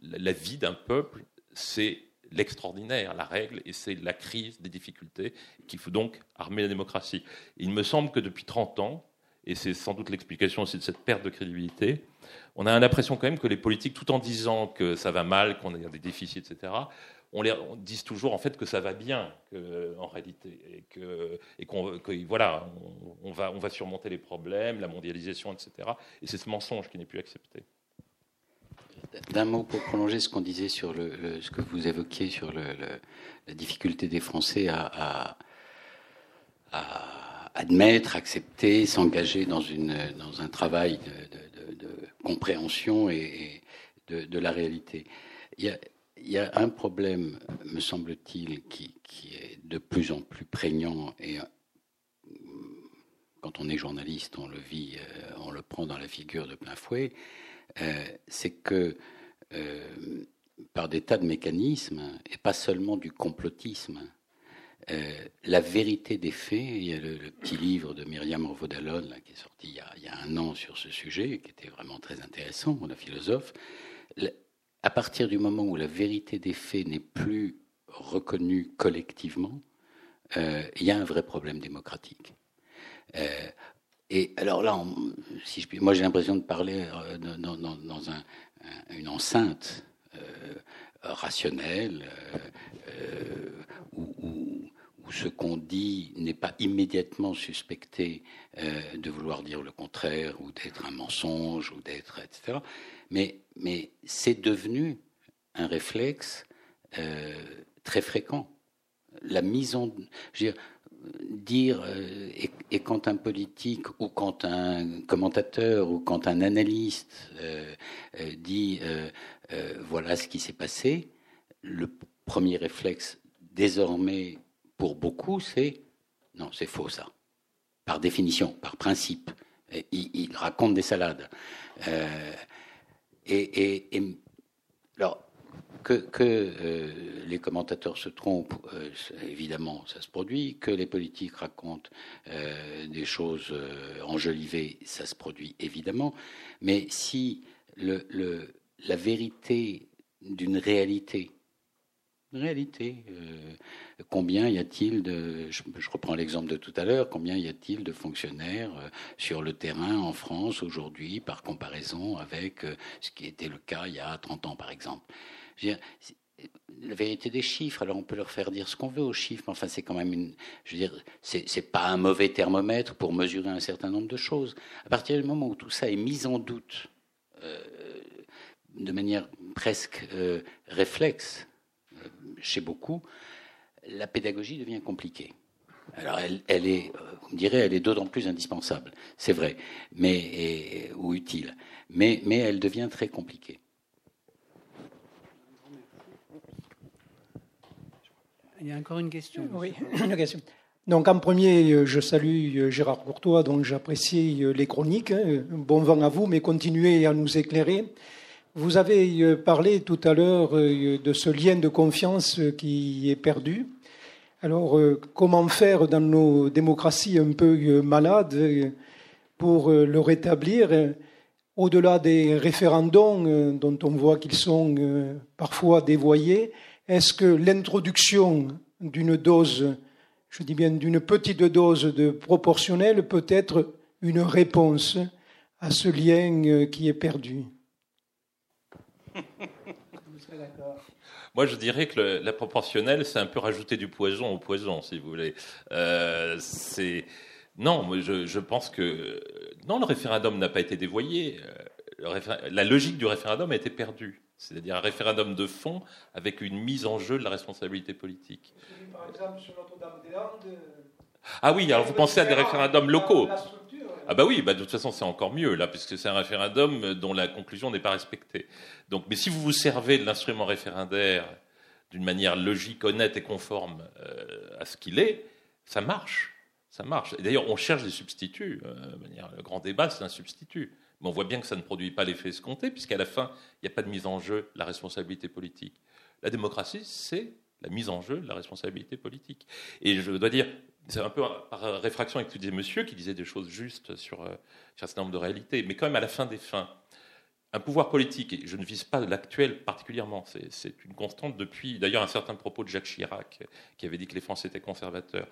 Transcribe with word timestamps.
la 0.00 0.32
vie 0.32 0.58
d'un 0.58 0.74
peuple, 0.74 1.24
c'est 1.52 2.02
l'extraordinaire, 2.30 3.14
la 3.14 3.24
règle, 3.24 3.62
et 3.64 3.72
c'est 3.72 3.94
la 3.94 4.12
crise 4.12 4.60
des 4.60 4.68
difficultés 4.68 5.34
qu'il 5.66 5.78
faut 5.78 5.90
donc 5.90 6.20
armer 6.36 6.62
la 6.62 6.68
démocratie. 6.68 7.24
Il 7.56 7.70
me 7.70 7.82
semble 7.82 8.10
que 8.10 8.20
depuis 8.20 8.44
30 8.44 8.78
ans, 8.80 9.04
et 9.44 9.54
c'est 9.54 9.72
sans 9.74 9.94
doute 9.94 10.10
l'explication 10.10 10.62
aussi 10.62 10.76
de 10.76 10.82
cette 10.82 10.98
perte 10.98 11.24
de 11.24 11.30
crédibilité, 11.30 12.04
on 12.54 12.66
a 12.66 12.78
l'impression 12.78 13.16
quand 13.16 13.26
même 13.26 13.38
que 13.38 13.46
les 13.46 13.56
politiques, 13.56 13.94
tout 13.94 14.10
en 14.10 14.18
disant 14.18 14.66
que 14.66 14.94
ça 14.94 15.10
va 15.10 15.24
mal, 15.24 15.58
qu'on 15.58 15.74
a 15.74 15.78
des 15.78 15.98
déficits, 15.98 16.38
etc., 16.38 16.72
on, 17.32 17.42
les, 17.42 17.52
disent 17.78 18.04
toujours 18.04 18.32
en 18.32 18.38
fait 18.38 18.56
que 18.56 18.66
ça 18.66 18.80
va 18.80 18.92
bien 18.94 19.34
en 19.98 20.06
réalité 20.06 20.58
et 20.72 20.84
que, 20.90 21.38
et 21.58 21.66
qu'on 21.66 22.00
voilà 22.26 22.70
on, 23.22 23.32
va 23.32 23.52
on 23.52 23.68
surmonter 23.68 24.08
les 24.08 24.18
problèmes 24.18 24.80
la 24.80 24.88
mondialisation 24.88 25.52
etc 25.52 25.90
et 26.22 26.26
c'est 26.26 26.38
ce 26.38 26.48
mensonge 26.48 26.88
qui 26.88 26.98
n'est 26.98 27.04
plus 27.04 27.18
accepté 27.18 27.64
d'un 29.30 29.44
mot 29.44 29.62
pour 29.62 29.82
prolonger 29.84 30.20
ce 30.20 30.28
qu'on 30.28 30.40
disait 30.40 30.68
sur 30.68 30.92
le, 30.92 31.40
ce 31.40 31.50
que 31.50 31.60
vous 31.60 31.86
évoquiez 31.86 32.30
sur 32.30 32.52
la 32.52 33.54
difficulté 33.54 34.08
des 34.08 34.20
Français 34.20 34.68
à, 34.68 35.36
admettre, 37.54 38.14
accepter, 38.14 38.86
s'engager 38.86 39.46
dans, 39.46 39.60
dans 39.60 40.42
un 40.42 40.48
travail 40.48 40.98
de, 40.98 41.88
compréhension 42.22 43.08
et, 43.08 43.62
de, 44.08 44.38
la 44.38 44.50
réalité. 44.50 45.06
Il 45.56 45.64
y, 45.64 45.70
a, 45.70 45.78
il 46.22 46.30
y, 46.30 46.38
a, 46.38 46.50
un 46.54 46.68
problème, 46.68 47.38
me 47.64 47.80
semble-t-il, 47.80 48.62
qui, 48.64 48.94
est 49.34 49.60
de 49.64 49.78
plus 49.78 50.12
en 50.12 50.20
plus 50.20 50.44
prégnant 50.44 51.14
et 51.18 51.38
quand 53.40 53.60
on 53.60 53.68
est 53.68 53.78
journaliste, 53.78 54.38
on 54.38 54.48
le 54.48 54.58
vit, 54.58 54.96
euh, 54.96 55.30
on 55.38 55.50
le 55.50 55.62
prend 55.62 55.86
dans 55.86 55.96
la 55.96 56.08
figure 56.08 56.46
de 56.46 56.56
plein 56.56 56.74
fouet, 56.74 57.12
euh, 57.80 58.04
c'est 58.26 58.50
que 58.50 58.96
euh, 59.54 60.24
par 60.74 60.88
des 60.88 61.00
tas 61.02 61.18
de 61.18 61.26
mécanismes, 61.26 62.18
et 62.30 62.36
pas 62.36 62.52
seulement 62.52 62.96
du 62.96 63.12
complotisme, 63.12 64.00
euh, 64.90 65.12
la 65.44 65.60
vérité 65.60 66.16
des 66.18 66.30
faits, 66.30 66.58
il 66.58 66.84
y 66.84 66.94
a 66.94 66.98
le, 66.98 67.30
petit 67.30 67.56
livre 67.56 67.94
de 67.94 68.04
Myriam 68.04 68.46
Orvodalon 68.46 69.02
qui 69.24 69.32
est 69.32 69.36
sorti 69.36 69.68
il 69.68 70.02
y, 70.02 70.08
a, 70.08 70.18
un 70.22 70.36
an 70.36 70.54
sur 70.54 70.78
ce 70.78 70.90
sujet, 70.90 71.38
qui 71.38 71.50
était 71.50 71.68
vraiment 71.68 71.98
très 72.00 72.20
intéressant, 72.22 72.78
la 72.88 72.94
philosophe. 72.94 73.52
À 74.82 74.90
partir 74.90 75.28
du 75.28 75.38
moment 75.38 75.64
où 75.64 75.76
la 75.76 75.86
vérité 75.86 76.38
des 76.38 76.52
faits 76.52 76.86
n'est 76.86 77.00
plus 77.00 77.56
reconnue 77.88 78.70
collectivement, 78.76 79.60
euh, 80.36 80.62
il 80.76 80.86
y 80.86 80.90
a 80.90 80.96
un 80.96 81.04
vrai 81.04 81.22
problème 81.22 81.58
démocratique. 81.58 82.34
Euh, 83.16 83.48
et 84.10 84.34
alors 84.36 84.62
là, 84.62 84.78
si 85.44 85.62
je, 85.62 85.80
moi 85.80 85.94
j'ai 85.94 86.02
l'impression 86.02 86.36
de 86.36 86.42
parler 86.42 86.86
euh, 86.94 87.18
dans, 87.18 87.56
dans, 87.56 87.76
dans 87.76 88.10
un, 88.10 88.22
une 88.90 89.08
enceinte 89.08 89.84
rationnelle 91.02 92.04
où, 93.92 94.14
où, 94.22 95.12
ce 95.12 95.28
qu'on 95.28 95.56
dit 95.56 96.12
n'est 96.16 96.34
pas 96.34 96.54
immédiatement 96.58 97.32
suspecté 97.32 98.22
de 98.56 99.10
vouloir 99.10 99.42
dire 99.42 99.62
le 99.62 99.70
contraire 99.70 100.38
ou 100.42 100.52
d'être 100.52 100.84
un 100.84 100.90
mensonge 100.90 101.72
ou 101.72 101.80
d'être 101.80 102.18
etc. 102.18 102.58
Mais, 103.10 103.40
c'est 104.04 104.40
devenu 104.40 104.98
un 105.54 105.66
réflexe 105.66 106.44
très 107.82 108.00
fréquent. 108.00 108.48
La 109.22 109.42
mise 109.42 109.74
en, 109.74 109.92
je 110.32 110.46
veux 110.46 110.52
dire, 110.52 110.62
dire, 111.30 111.82
euh, 111.84 112.30
et, 112.70 112.80
quand 112.80 113.08
un 113.08 113.16
politique 113.16 113.86
ou 113.98 114.08
quand 114.08 114.44
un 114.44 115.00
commentateur 115.02 115.90
ou 115.90 116.00
quand 116.00 116.26
un 116.26 116.40
analyste 116.40 117.30
euh, 117.40 117.74
euh, 118.20 118.32
dit 118.36 118.80
voilà 119.80 120.16
ce 120.16 120.28
qui 120.28 120.38
s'est 120.38 120.52
passé, 120.52 121.08
le 121.62 121.90
premier 122.24 122.56
réflexe 122.56 123.18
désormais 123.40 124.38
pour 124.76 124.94
beaucoup, 124.94 125.40
c'est 125.40 125.82
non, 126.34 126.50
c'est 126.52 126.66
faux 126.66 126.88
ça. 126.88 127.06
Par 127.84 127.98
définition, 127.98 128.52
par 128.52 128.76
principe. 128.76 129.30
il, 129.90 130.30
raconte 130.36 130.74
des 130.74 130.82
salades. 130.82 131.28
Et, 133.28 134.18
alors, 134.98 135.28
que, 135.82 136.08
euh, 136.22 136.92
les 137.26 137.38
commentateurs 137.38 137.96
se 137.96 138.08
trompent, 138.08 138.54
euh, 138.74 138.90
évidemment, 139.22 139.84
ça 139.86 140.00
se 140.00 140.08
produit. 140.08 140.58
Que 140.60 140.70
les 140.70 140.86
politiques 140.86 141.36
racontent 141.36 141.90
euh, 142.28 142.86
des 142.86 143.04
choses 143.04 143.54
enjolivées, 144.04 144.78
ça 144.84 145.06
se 145.06 145.14
produit, 145.14 145.54
évidemment. 145.60 146.14
Mais 146.60 146.86
si 146.90 147.44
la 147.76 148.96
vérité 148.96 149.88
d'une 150.20 150.58
réalité, 150.58 151.30
réalité, 152.32 153.04
combien 154.10 154.48
y 154.48 154.58
a-t-il 154.58 155.02
de, 155.02 155.50
je, 155.50 155.62
reprends 155.90 156.14
l'exemple 156.14 156.48
de 156.48 156.56
tout 156.56 156.74
à 156.76 156.84
l'heure, 156.84 157.08
combien 157.08 157.36
y 157.36 157.48
a-t-il 157.48 157.84
de 157.84 157.92
fonctionnaires 157.92 158.70
sur 159.16 159.42
le 159.42 159.52
terrain 159.52 159.96
en 159.96 160.12
France 160.12 160.62
aujourd'hui 160.62 161.20
par 161.20 161.42
comparaison 161.42 162.16
avec 162.18 162.66
ce 163.00 163.10
qui 163.10 163.26
était 163.26 163.48
le 163.48 163.58
cas 163.58 163.86
il 163.86 163.94
y 163.94 164.00
a 164.00 164.16
30 164.18 164.46
ans, 164.46 164.56
par 164.56 164.70
exemple? 164.70 165.12
La 166.80 166.94
vérité 166.94 167.30
des 167.30 167.42
chiffres, 167.42 167.82
alors 167.82 167.96
on 167.96 168.04
peut 168.04 168.14
leur 168.14 168.30
faire 168.30 168.52
dire 168.52 168.68
ce 168.68 168.76
qu'on 168.76 168.86
veut 168.86 169.02
aux 169.02 169.12
chiffres, 169.12 169.42
mais 169.48 169.52
enfin 169.52 169.66
c'est 169.66 169.82
quand 169.82 169.94
même 169.94 170.12
une, 170.12 170.34
je 170.64 170.72
veux 170.72 170.78
dire, 170.78 171.04
c'est 171.22 171.72
pas 171.72 171.88
un 171.88 171.96
mauvais 171.96 172.28
thermomètre 172.28 172.94
pour 172.94 173.12
mesurer 173.12 173.48
un 173.48 173.58
certain 173.58 173.90
nombre 173.90 174.06
de 174.06 174.16
choses. 174.16 174.54
À 174.86 174.88
partir 174.88 175.20
du 175.20 175.26
moment 175.26 175.48
où 175.48 175.56
tout 175.56 175.70
ça 175.70 175.90
est 175.90 175.96
mis 175.96 176.26
en 176.26 176.38
doute 176.38 176.88
euh, 177.42 177.58
de 178.76 178.92
manière 178.92 179.28
presque 179.56 180.06
euh, 180.12 180.42
réflexe 180.68 181.46
euh, 181.46 181.47
chez 182.40 182.60
beaucoup, 182.60 183.02
la 183.86 184.06
pédagogie 184.06 184.58
devient 184.58 184.80
compliquée. 184.80 185.32
Alors 185.94 186.18
elle, 186.18 186.42
elle 186.48 186.66
est, 186.66 186.92
on 187.32 187.36
dirait, 187.36 187.58
elle 187.58 187.72
est 187.72 187.80
d'autant 187.80 188.06
plus 188.06 188.28
indispensable, 188.28 188.92
c'est 189.16 189.32
vrai, 189.32 189.56
mais 189.92 190.90
ou 190.96 191.14
utile, 191.14 191.56
mais 191.88 192.20
mais 192.24 192.38
elle 192.38 192.60
devient 192.60 192.88
très 192.90 193.08
compliquée. 193.08 193.58
Il 198.60 198.66
y 198.66 198.72
a 198.72 198.76
encore 198.76 198.98
une 198.98 199.10
question. 199.10 199.48
Oui, 199.52 199.72
une 200.04 200.16
question. 200.16 200.40
Donc 200.88 201.06
en 201.06 201.18
premier, 201.18 201.70
euh, 201.70 201.84
je 201.86 202.00
salue 202.00 202.56
euh, 202.56 202.70
Gérard 202.70 203.04
Courtois, 203.04 203.42
dont 203.42 203.62
j'apprécie 203.62 204.42
euh, 204.42 204.52
les 204.52 204.66
chroniques. 204.66 205.12
Hein. 205.12 205.44
Bon 205.50 205.80
vent 205.80 206.00
à 206.00 206.08
vous, 206.08 206.26
mais 206.26 206.40
continuez 206.40 207.06
à 207.06 207.12
nous 207.12 207.36
éclairer. 207.38 207.84
Vous 208.60 208.76
avez 208.76 209.36
parlé 209.36 209.82
tout 209.82 210.00
à 210.02 210.14
l'heure 210.14 210.50
de 210.50 211.12
ce 211.12 211.30
lien 211.30 211.54
de 211.54 211.68
confiance 211.68 212.40
qui 212.58 213.08
est 213.08 213.14
perdu. 213.14 213.68
Alors 214.42 214.76
comment 215.14 215.46
faire 215.46 215.86
dans 215.86 216.00
nos 216.00 216.50
démocraties 216.50 217.20
un 217.20 217.30
peu 217.34 217.80
malades 217.82 218.72
pour 219.36 219.70
le 219.70 220.00
rétablir 220.00 220.70
au-delà 221.54 222.00
des 222.00 222.36
référendums 222.36 223.56
dont 223.60 223.78
on 223.84 223.90
voit 223.90 224.18
qu'ils 224.18 224.34
sont 224.34 224.74
parfois 225.36 225.80
dévoyés? 225.80 226.50
Est-ce 226.88 227.12
que 227.14 227.26
l'introduction 227.26 228.48
d'une 228.80 229.16
dose, 229.16 229.76
je 230.30 230.42
dis 230.42 230.54
bien 230.54 230.72
d'une 230.72 230.98
petite 230.98 231.44
dose 231.44 231.94
de 231.94 232.10
proportionnel, 232.10 233.06
peut 233.06 233.26
être 233.28 233.72
une 234.02 234.18
réponse 234.18 234.98
à 235.60 235.70
ce 235.70 235.88
lien 235.88 236.42
euh, 236.44 236.66
qui 236.66 236.88
est 236.88 236.92
perdu? 236.92 237.44
Moi, 241.34 241.46
je 241.46 241.56
dirais 241.56 241.86
que 241.86 242.20
la 242.22 242.32
proportionnelle, 242.32 243.04
c'est 243.04 243.18
un 243.18 243.26
peu 243.26 243.38
rajouter 243.38 243.76
du 243.76 243.88
poison 243.88 244.32
au 244.32 244.38
poison, 244.38 244.82
si 244.82 244.98
vous 244.98 245.08
voulez. 245.08 245.34
Euh, 245.72 246.36
c'est 246.40 247.04
non, 247.56 247.88
je, 248.00 248.26
je, 248.26 248.40
pense 248.40 248.70
que 248.70 249.20
non, 249.66 249.78
le 249.78 249.84
référendum 249.84 250.38
n'a 250.38 250.48
pas 250.48 250.60
été 250.60 250.76
dévoyé. 250.76 251.40
Euh, 252.00 252.20
la 252.50 252.64
logique 252.64 252.98
du 252.98 253.06
référendum 253.06 253.50
a 253.52 253.56
été 253.56 253.70
perdue 253.70 254.22
c'est-à-dire 254.38 254.76
un 254.76 254.80
référendum 254.80 255.34
de 255.34 255.46
fond 255.46 255.82
avec 256.14 256.40
une 256.40 256.58
mise 256.58 256.86
en 256.86 256.98
jeu 256.98 257.18
de 257.18 257.24
la 257.24 257.30
responsabilité 257.30 257.92
politique. 257.92 258.54
Par 258.92 259.08
exemple, 259.08 259.40
sur 259.40 259.54
Notre-Dame-des-Landes. 259.56 260.56
Ah 261.42 261.52
oui, 261.52 261.70
alors 261.72 261.84
vous 261.84 261.92
pensez 261.92 262.20
à 262.20 262.24
des 262.24 262.34
référendums 262.34 262.88
locaux 262.88 263.28
ah 264.08 264.14
bah 264.14 264.24
oui, 264.24 264.40
bah 264.40 264.54
de 264.54 264.60
toute 264.60 264.70
façon 264.70 264.90
c'est 264.90 265.04
encore 265.04 265.34
mieux 265.34 265.54
là, 265.54 265.68
puisque 265.68 265.98
c'est 265.98 266.08
un 266.08 266.14
référendum 266.14 266.94
dont 266.94 267.12
la 267.12 267.28
conclusion 267.28 267.70
n'est 267.70 267.78
pas 267.78 267.90
respectée. 267.90 268.48
Donc, 268.88 269.04
mais 269.10 269.16
si 269.16 269.28
vous 269.28 269.40
vous 269.40 269.52
servez 269.52 269.98
de 269.98 270.04
l'instrument 270.04 270.46
référendaire 270.46 271.28
d'une 271.90 272.04
manière 272.04 272.34
logique, 272.34 272.84
honnête 272.84 273.18
et 273.18 273.22
conforme 273.22 273.86
euh, 274.00 274.56
à 274.58 274.64
ce 274.64 274.78
qu'il 274.78 274.98
est, 274.98 275.26
ça 275.66 275.82
marche, 275.82 276.34
ça 276.70 276.84
marche. 276.84 277.14
D'ailleurs, 277.18 277.50
on 277.50 277.56
cherche 277.56 277.82
des 277.82 277.90
substituts. 277.90 278.62
Euh, 278.64 278.96
le 279.36 279.42
grand 279.42 279.60
débat, 279.60 279.90
c'est 279.90 280.04
un 280.04 280.08
substitut. 280.08 280.72
Mais 281.00 281.08
on 281.08 281.12
voit 281.12 281.24
bien 281.24 281.40
que 281.40 281.46
ça 281.46 281.56
ne 281.56 281.62
produit 281.62 281.90
pas 281.90 282.04
l'effet 282.04 282.30
escompté, 282.30 282.70
puisqu'à 282.70 282.96
la 282.96 283.04
fin, 283.04 283.30
il 283.62 283.68
n'y 283.68 283.72
a 283.72 283.74
pas 283.74 283.82
de 283.82 283.90
mise 283.90 284.06
en 284.06 284.20
jeu 284.20 284.50
de 284.54 284.58
la 284.58 284.64
responsabilité 284.64 285.28
politique. 285.28 285.80
La 286.22 286.30
démocratie, 286.30 286.80
c'est 286.82 287.34
la 287.60 287.68
mise 287.68 287.88
en 287.88 288.00
jeu 288.00 288.20
de 288.20 288.26
la 288.26 288.34
responsabilité 288.34 288.96
politique. 288.96 289.46
Et 289.82 290.00
je 290.00 290.12
dois 290.12 290.30
dire, 290.30 290.46
c'est 290.88 291.00
un 291.00 291.10
peu 291.10 291.22
par 291.50 291.82
réfraction 291.82 292.18
avec 292.18 292.30
ce 292.30 292.34
que 292.34 292.38
disait 292.40 292.52
monsieur, 292.52 292.84
qui 292.84 292.94
disait 292.94 293.14
des 293.14 293.24
choses 293.24 293.48
justes 293.48 293.96
sur, 293.96 294.22
euh, 294.22 294.34
sur 294.76 294.84
un 294.84 294.86
certain 294.86 295.02
nombre 295.02 295.12
de 295.12 295.18
réalités, 295.18 295.62
mais 295.62 295.76
quand 295.76 295.86
même, 295.86 295.96
à 295.96 296.00
la 296.00 296.08
fin 296.08 296.26
des 296.26 296.38
fins, 296.38 296.68
un 297.52 297.60
pouvoir 297.60 297.88
politique, 297.88 298.32
et 298.32 298.46
je 298.46 298.56
ne 298.56 298.64
vise 298.64 298.84
pas 298.84 299.00
l'actuel 299.00 299.64
particulièrement, 299.64 300.24
c'est 300.50 300.84
une 300.84 300.94
constante 300.94 301.36
depuis 301.36 301.78
d'ailleurs 301.78 302.02
un 302.02 302.08
certain 302.08 302.34
propos 302.34 302.62
de 302.62 302.68
Jacques 302.68 302.84
Chirac, 302.84 303.46
qui 303.78 303.86
avait 303.86 303.96
dit 303.96 304.06
que 304.06 304.14
les 304.14 304.20
Français 304.20 304.48
étaient 304.48 304.60
conservateurs. 304.60 305.28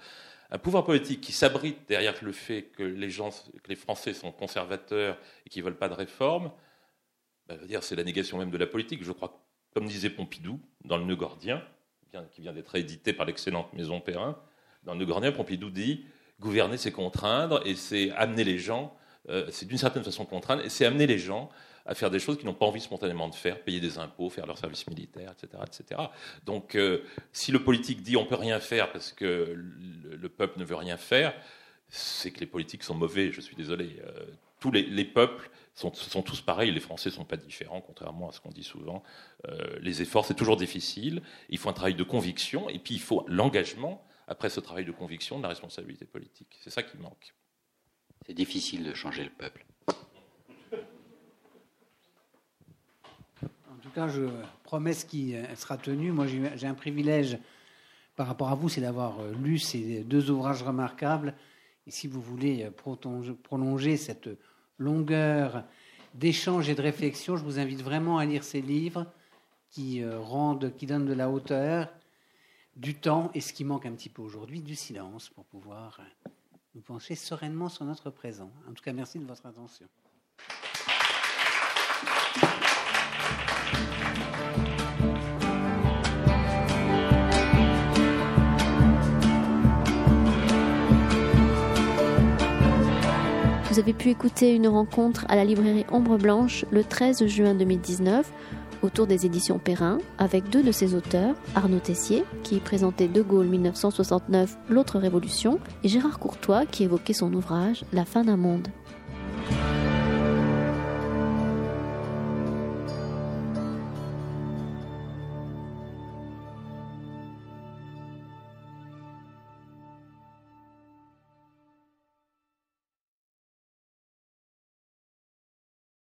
Un 0.50 0.58
pouvoir 0.58 0.84
politique 0.84 1.20
qui 1.20 1.32
s'abrite 1.32 1.88
derrière 1.88 2.14
le 2.22 2.32
fait 2.32 2.62
que 2.62 2.82
les, 2.82 3.10
gens, 3.10 3.30
que 3.30 3.68
les 3.68 3.76
Français 3.76 4.14
sont 4.14 4.32
conservateurs 4.32 5.18
et 5.44 5.50
qui 5.50 5.58
ne 5.58 5.64
veulent 5.64 5.76
pas 5.76 5.88
de 5.88 5.94
réforme, 5.94 6.52
bah, 7.48 7.56
c'est 7.80 7.96
la 7.96 8.04
négation 8.04 8.38
même 8.38 8.50
de 8.50 8.58
la 8.58 8.66
politique. 8.66 9.02
Je 9.02 9.12
crois, 9.12 9.42
comme 9.74 9.86
disait 9.86 10.10
Pompidou 10.10 10.60
dans 10.84 10.96
le 10.96 11.04
Nœud 11.04 11.16
Gordien, 11.16 11.62
qui 12.32 12.40
vient 12.40 12.52
d'être 12.52 12.74
édité 12.76 13.12
par 13.12 13.26
l'excellente 13.26 13.72
Maison 13.74 14.00
Perrin, 14.00 14.40
dans 14.86 14.94
le 14.94 15.04
Gordien, 15.04 15.32
Pompidou 15.32 15.68
dit 15.68 16.06
gouverner, 16.40 16.76
c'est 16.76 16.92
contraindre 16.92 17.60
et 17.66 17.74
c'est 17.74 18.10
amener 18.12 18.44
les 18.44 18.58
gens, 18.58 18.96
euh, 19.28 19.46
c'est 19.50 19.66
d'une 19.66 19.78
certaine 19.78 20.04
façon 20.04 20.24
contraindre 20.24 20.64
et 20.64 20.68
c'est 20.68 20.86
amener 20.86 21.06
les 21.06 21.18
gens 21.18 21.50
à 21.84 21.94
faire 21.94 22.10
des 22.10 22.18
choses 22.18 22.36
qu'ils 22.36 22.46
n'ont 22.46 22.54
pas 22.54 22.66
envie 22.66 22.80
spontanément 22.80 23.28
de 23.28 23.34
faire, 23.34 23.62
payer 23.62 23.80
des 23.80 23.98
impôts, 23.98 24.28
faire 24.28 24.46
leur 24.46 24.58
service 24.58 24.86
militaire, 24.88 25.32
etc. 25.32 25.62
etc. 25.66 26.00
Donc 26.44 26.74
euh, 26.74 27.02
si 27.32 27.52
le 27.52 27.62
politique 27.62 28.02
dit 28.02 28.16
on 28.16 28.24
peut 28.24 28.34
rien 28.36 28.58
faire 28.60 28.90
parce 28.90 29.12
que 29.12 29.54
le, 29.54 30.28
peuple 30.28 30.58
ne 30.58 30.64
veut 30.64 30.74
rien 30.74 30.96
faire, 30.96 31.32
c'est 31.88 32.32
que 32.32 32.40
les 32.40 32.46
politiques 32.46 32.82
sont 32.82 32.94
mauvais, 32.94 33.30
je 33.32 33.40
suis 33.40 33.56
désolé. 33.56 34.00
Euh, 34.04 34.26
tous 34.58 34.72
les, 34.72 35.04
peuples 35.04 35.50
sont, 35.74 35.90
tous 35.90 36.40
pareils, 36.40 36.72
les 36.72 36.80
Français 36.80 37.10
ne 37.10 37.14
sont 37.14 37.24
pas 37.24 37.36
différents, 37.36 37.80
contrairement 37.80 38.30
à 38.30 38.32
ce 38.32 38.40
qu'on 38.40 38.50
dit 38.50 38.64
souvent. 38.64 39.02
Les 39.80 40.00
efforts, 40.00 40.24
c'est 40.24 40.34
toujours 40.34 40.56
difficile, 40.56 41.22
il 41.50 41.58
faut 41.58 41.68
un 41.68 41.74
travail 41.74 41.94
de 41.94 42.02
conviction, 42.02 42.68
et 42.70 42.78
puis 42.78 42.94
il 42.94 43.00
faut 43.00 43.24
l'engagement, 43.28 44.02
après 44.26 44.50
ce 44.50 44.60
travail 44.60 44.84
de 44.84 44.92
conviction, 44.92 45.38
de 45.38 45.42
la 45.42 45.48
responsabilité 45.50 46.04
politique. 46.04 46.58
C'est 46.62 46.70
ça 46.70 46.82
qui 46.82 46.96
manque. 46.98 47.34
C'est 48.26 48.34
difficile 48.34 48.84
de 48.84 48.94
changer 48.94 49.24
le 49.24 49.30
peuple. 49.30 49.64
je 54.08 54.28
promesse 54.62 55.04
qui 55.04 55.34
sera 55.54 55.78
tenue. 55.78 56.12
Moi, 56.12 56.26
j'ai 56.26 56.66
un 56.66 56.74
privilège 56.74 57.38
par 58.16 58.26
rapport 58.26 58.48
à 58.48 58.54
vous, 58.54 58.70
c'est 58.70 58.80
d'avoir 58.80 59.20
euh, 59.20 59.32
lu 59.42 59.58
ces 59.58 60.02
deux 60.02 60.30
ouvrages 60.30 60.62
remarquables. 60.62 61.34
Et 61.86 61.90
si 61.90 62.06
vous 62.08 62.22
voulez 62.22 62.64
euh, 62.64 63.34
prolonger 63.42 63.98
cette 63.98 64.30
longueur 64.78 65.64
d'échange 66.14 66.70
et 66.70 66.74
de 66.74 66.80
réflexion, 66.80 67.36
je 67.36 67.44
vous 67.44 67.58
invite 67.58 67.82
vraiment 67.82 68.16
à 68.16 68.24
lire 68.24 68.42
ces 68.42 68.62
livres 68.62 69.06
qui 69.70 70.02
euh, 70.02 70.18
rendent, 70.18 70.74
qui 70.76 70.86
donnent 70.86 71.04
de 71.04 71.12
la 71.12 71.28
hauteur, 71.28 71.90
du 72.76 72.94
temps 72.94 73.30
et 73.34 73.40
ce 73.40 73.52
qui 73.52 73.64
manque 73.64 73.86
un 73.86 73.92
petit 73.92 74.10
peu 74.10 74.22
aujourd'hui, 74.22 74.60
du 74.60 74.76
silence 74.76 75.30
pour 75.30 75.44
pouvoir 75.46 76.00
nous 76.74 76.82
pencher 76.82 77.14
sereinement 77.14 77.68
sur 77.68 77.84
notre 77.86 78.10
présent. 78.10 78.50
En 78.68 78.74
tout 78.74 78.84
cas, 78.84 78.92
merci 78.92 79.18
de 79.18 79.24
votre 79.24 79.46
attention. 79.46 79.86
Vous 93.70 93.80
avez 93.80 93.92
pu 93.92 94.08
écouter 94.08 94.54
une 94.54 94.68
rencontre 94.68 95.26
à 95.28 95.36
la 95.36 95.44
librairie 95.44 95.84
Ombre 95.92 96.16
Blanche 96.16 96.64
le 96.70 96.82
13 96.82 97.26
juin 97.26 97.54
2019 97.54 98.32
autour 98.82 99.06
des 99.06 99.26
éditions 99.26 99.58
Perrin 99.58 99.98
avec 100.18 100.48
deux 100.50 100.62
de 100.62 100.72
ses 100.72 100.94
auteurs, 100.94 101.34
Arnaud 101.54 101.78
Tessier, 101.78 102.24
qui 102.42 102.58
présentait 102.58 103.08
De 103.08 103.22
Gaulle 103.22 103.46
1969, 103.46 104.56
L'autre 104.68 104.98
révolution, 104.98 105.58
et 105.84 105.88
Gérard 105.88 106.18
Courtois, 106.18 106.66
qui 106.66 106.84
évoquait 106.84 107.12
son 107.12 107.32
ouvrage 107.32 107.84
La 107.92 108.04
fin 108.04 108.24
d'un 108.24 108.36
monde. 108.36 108.68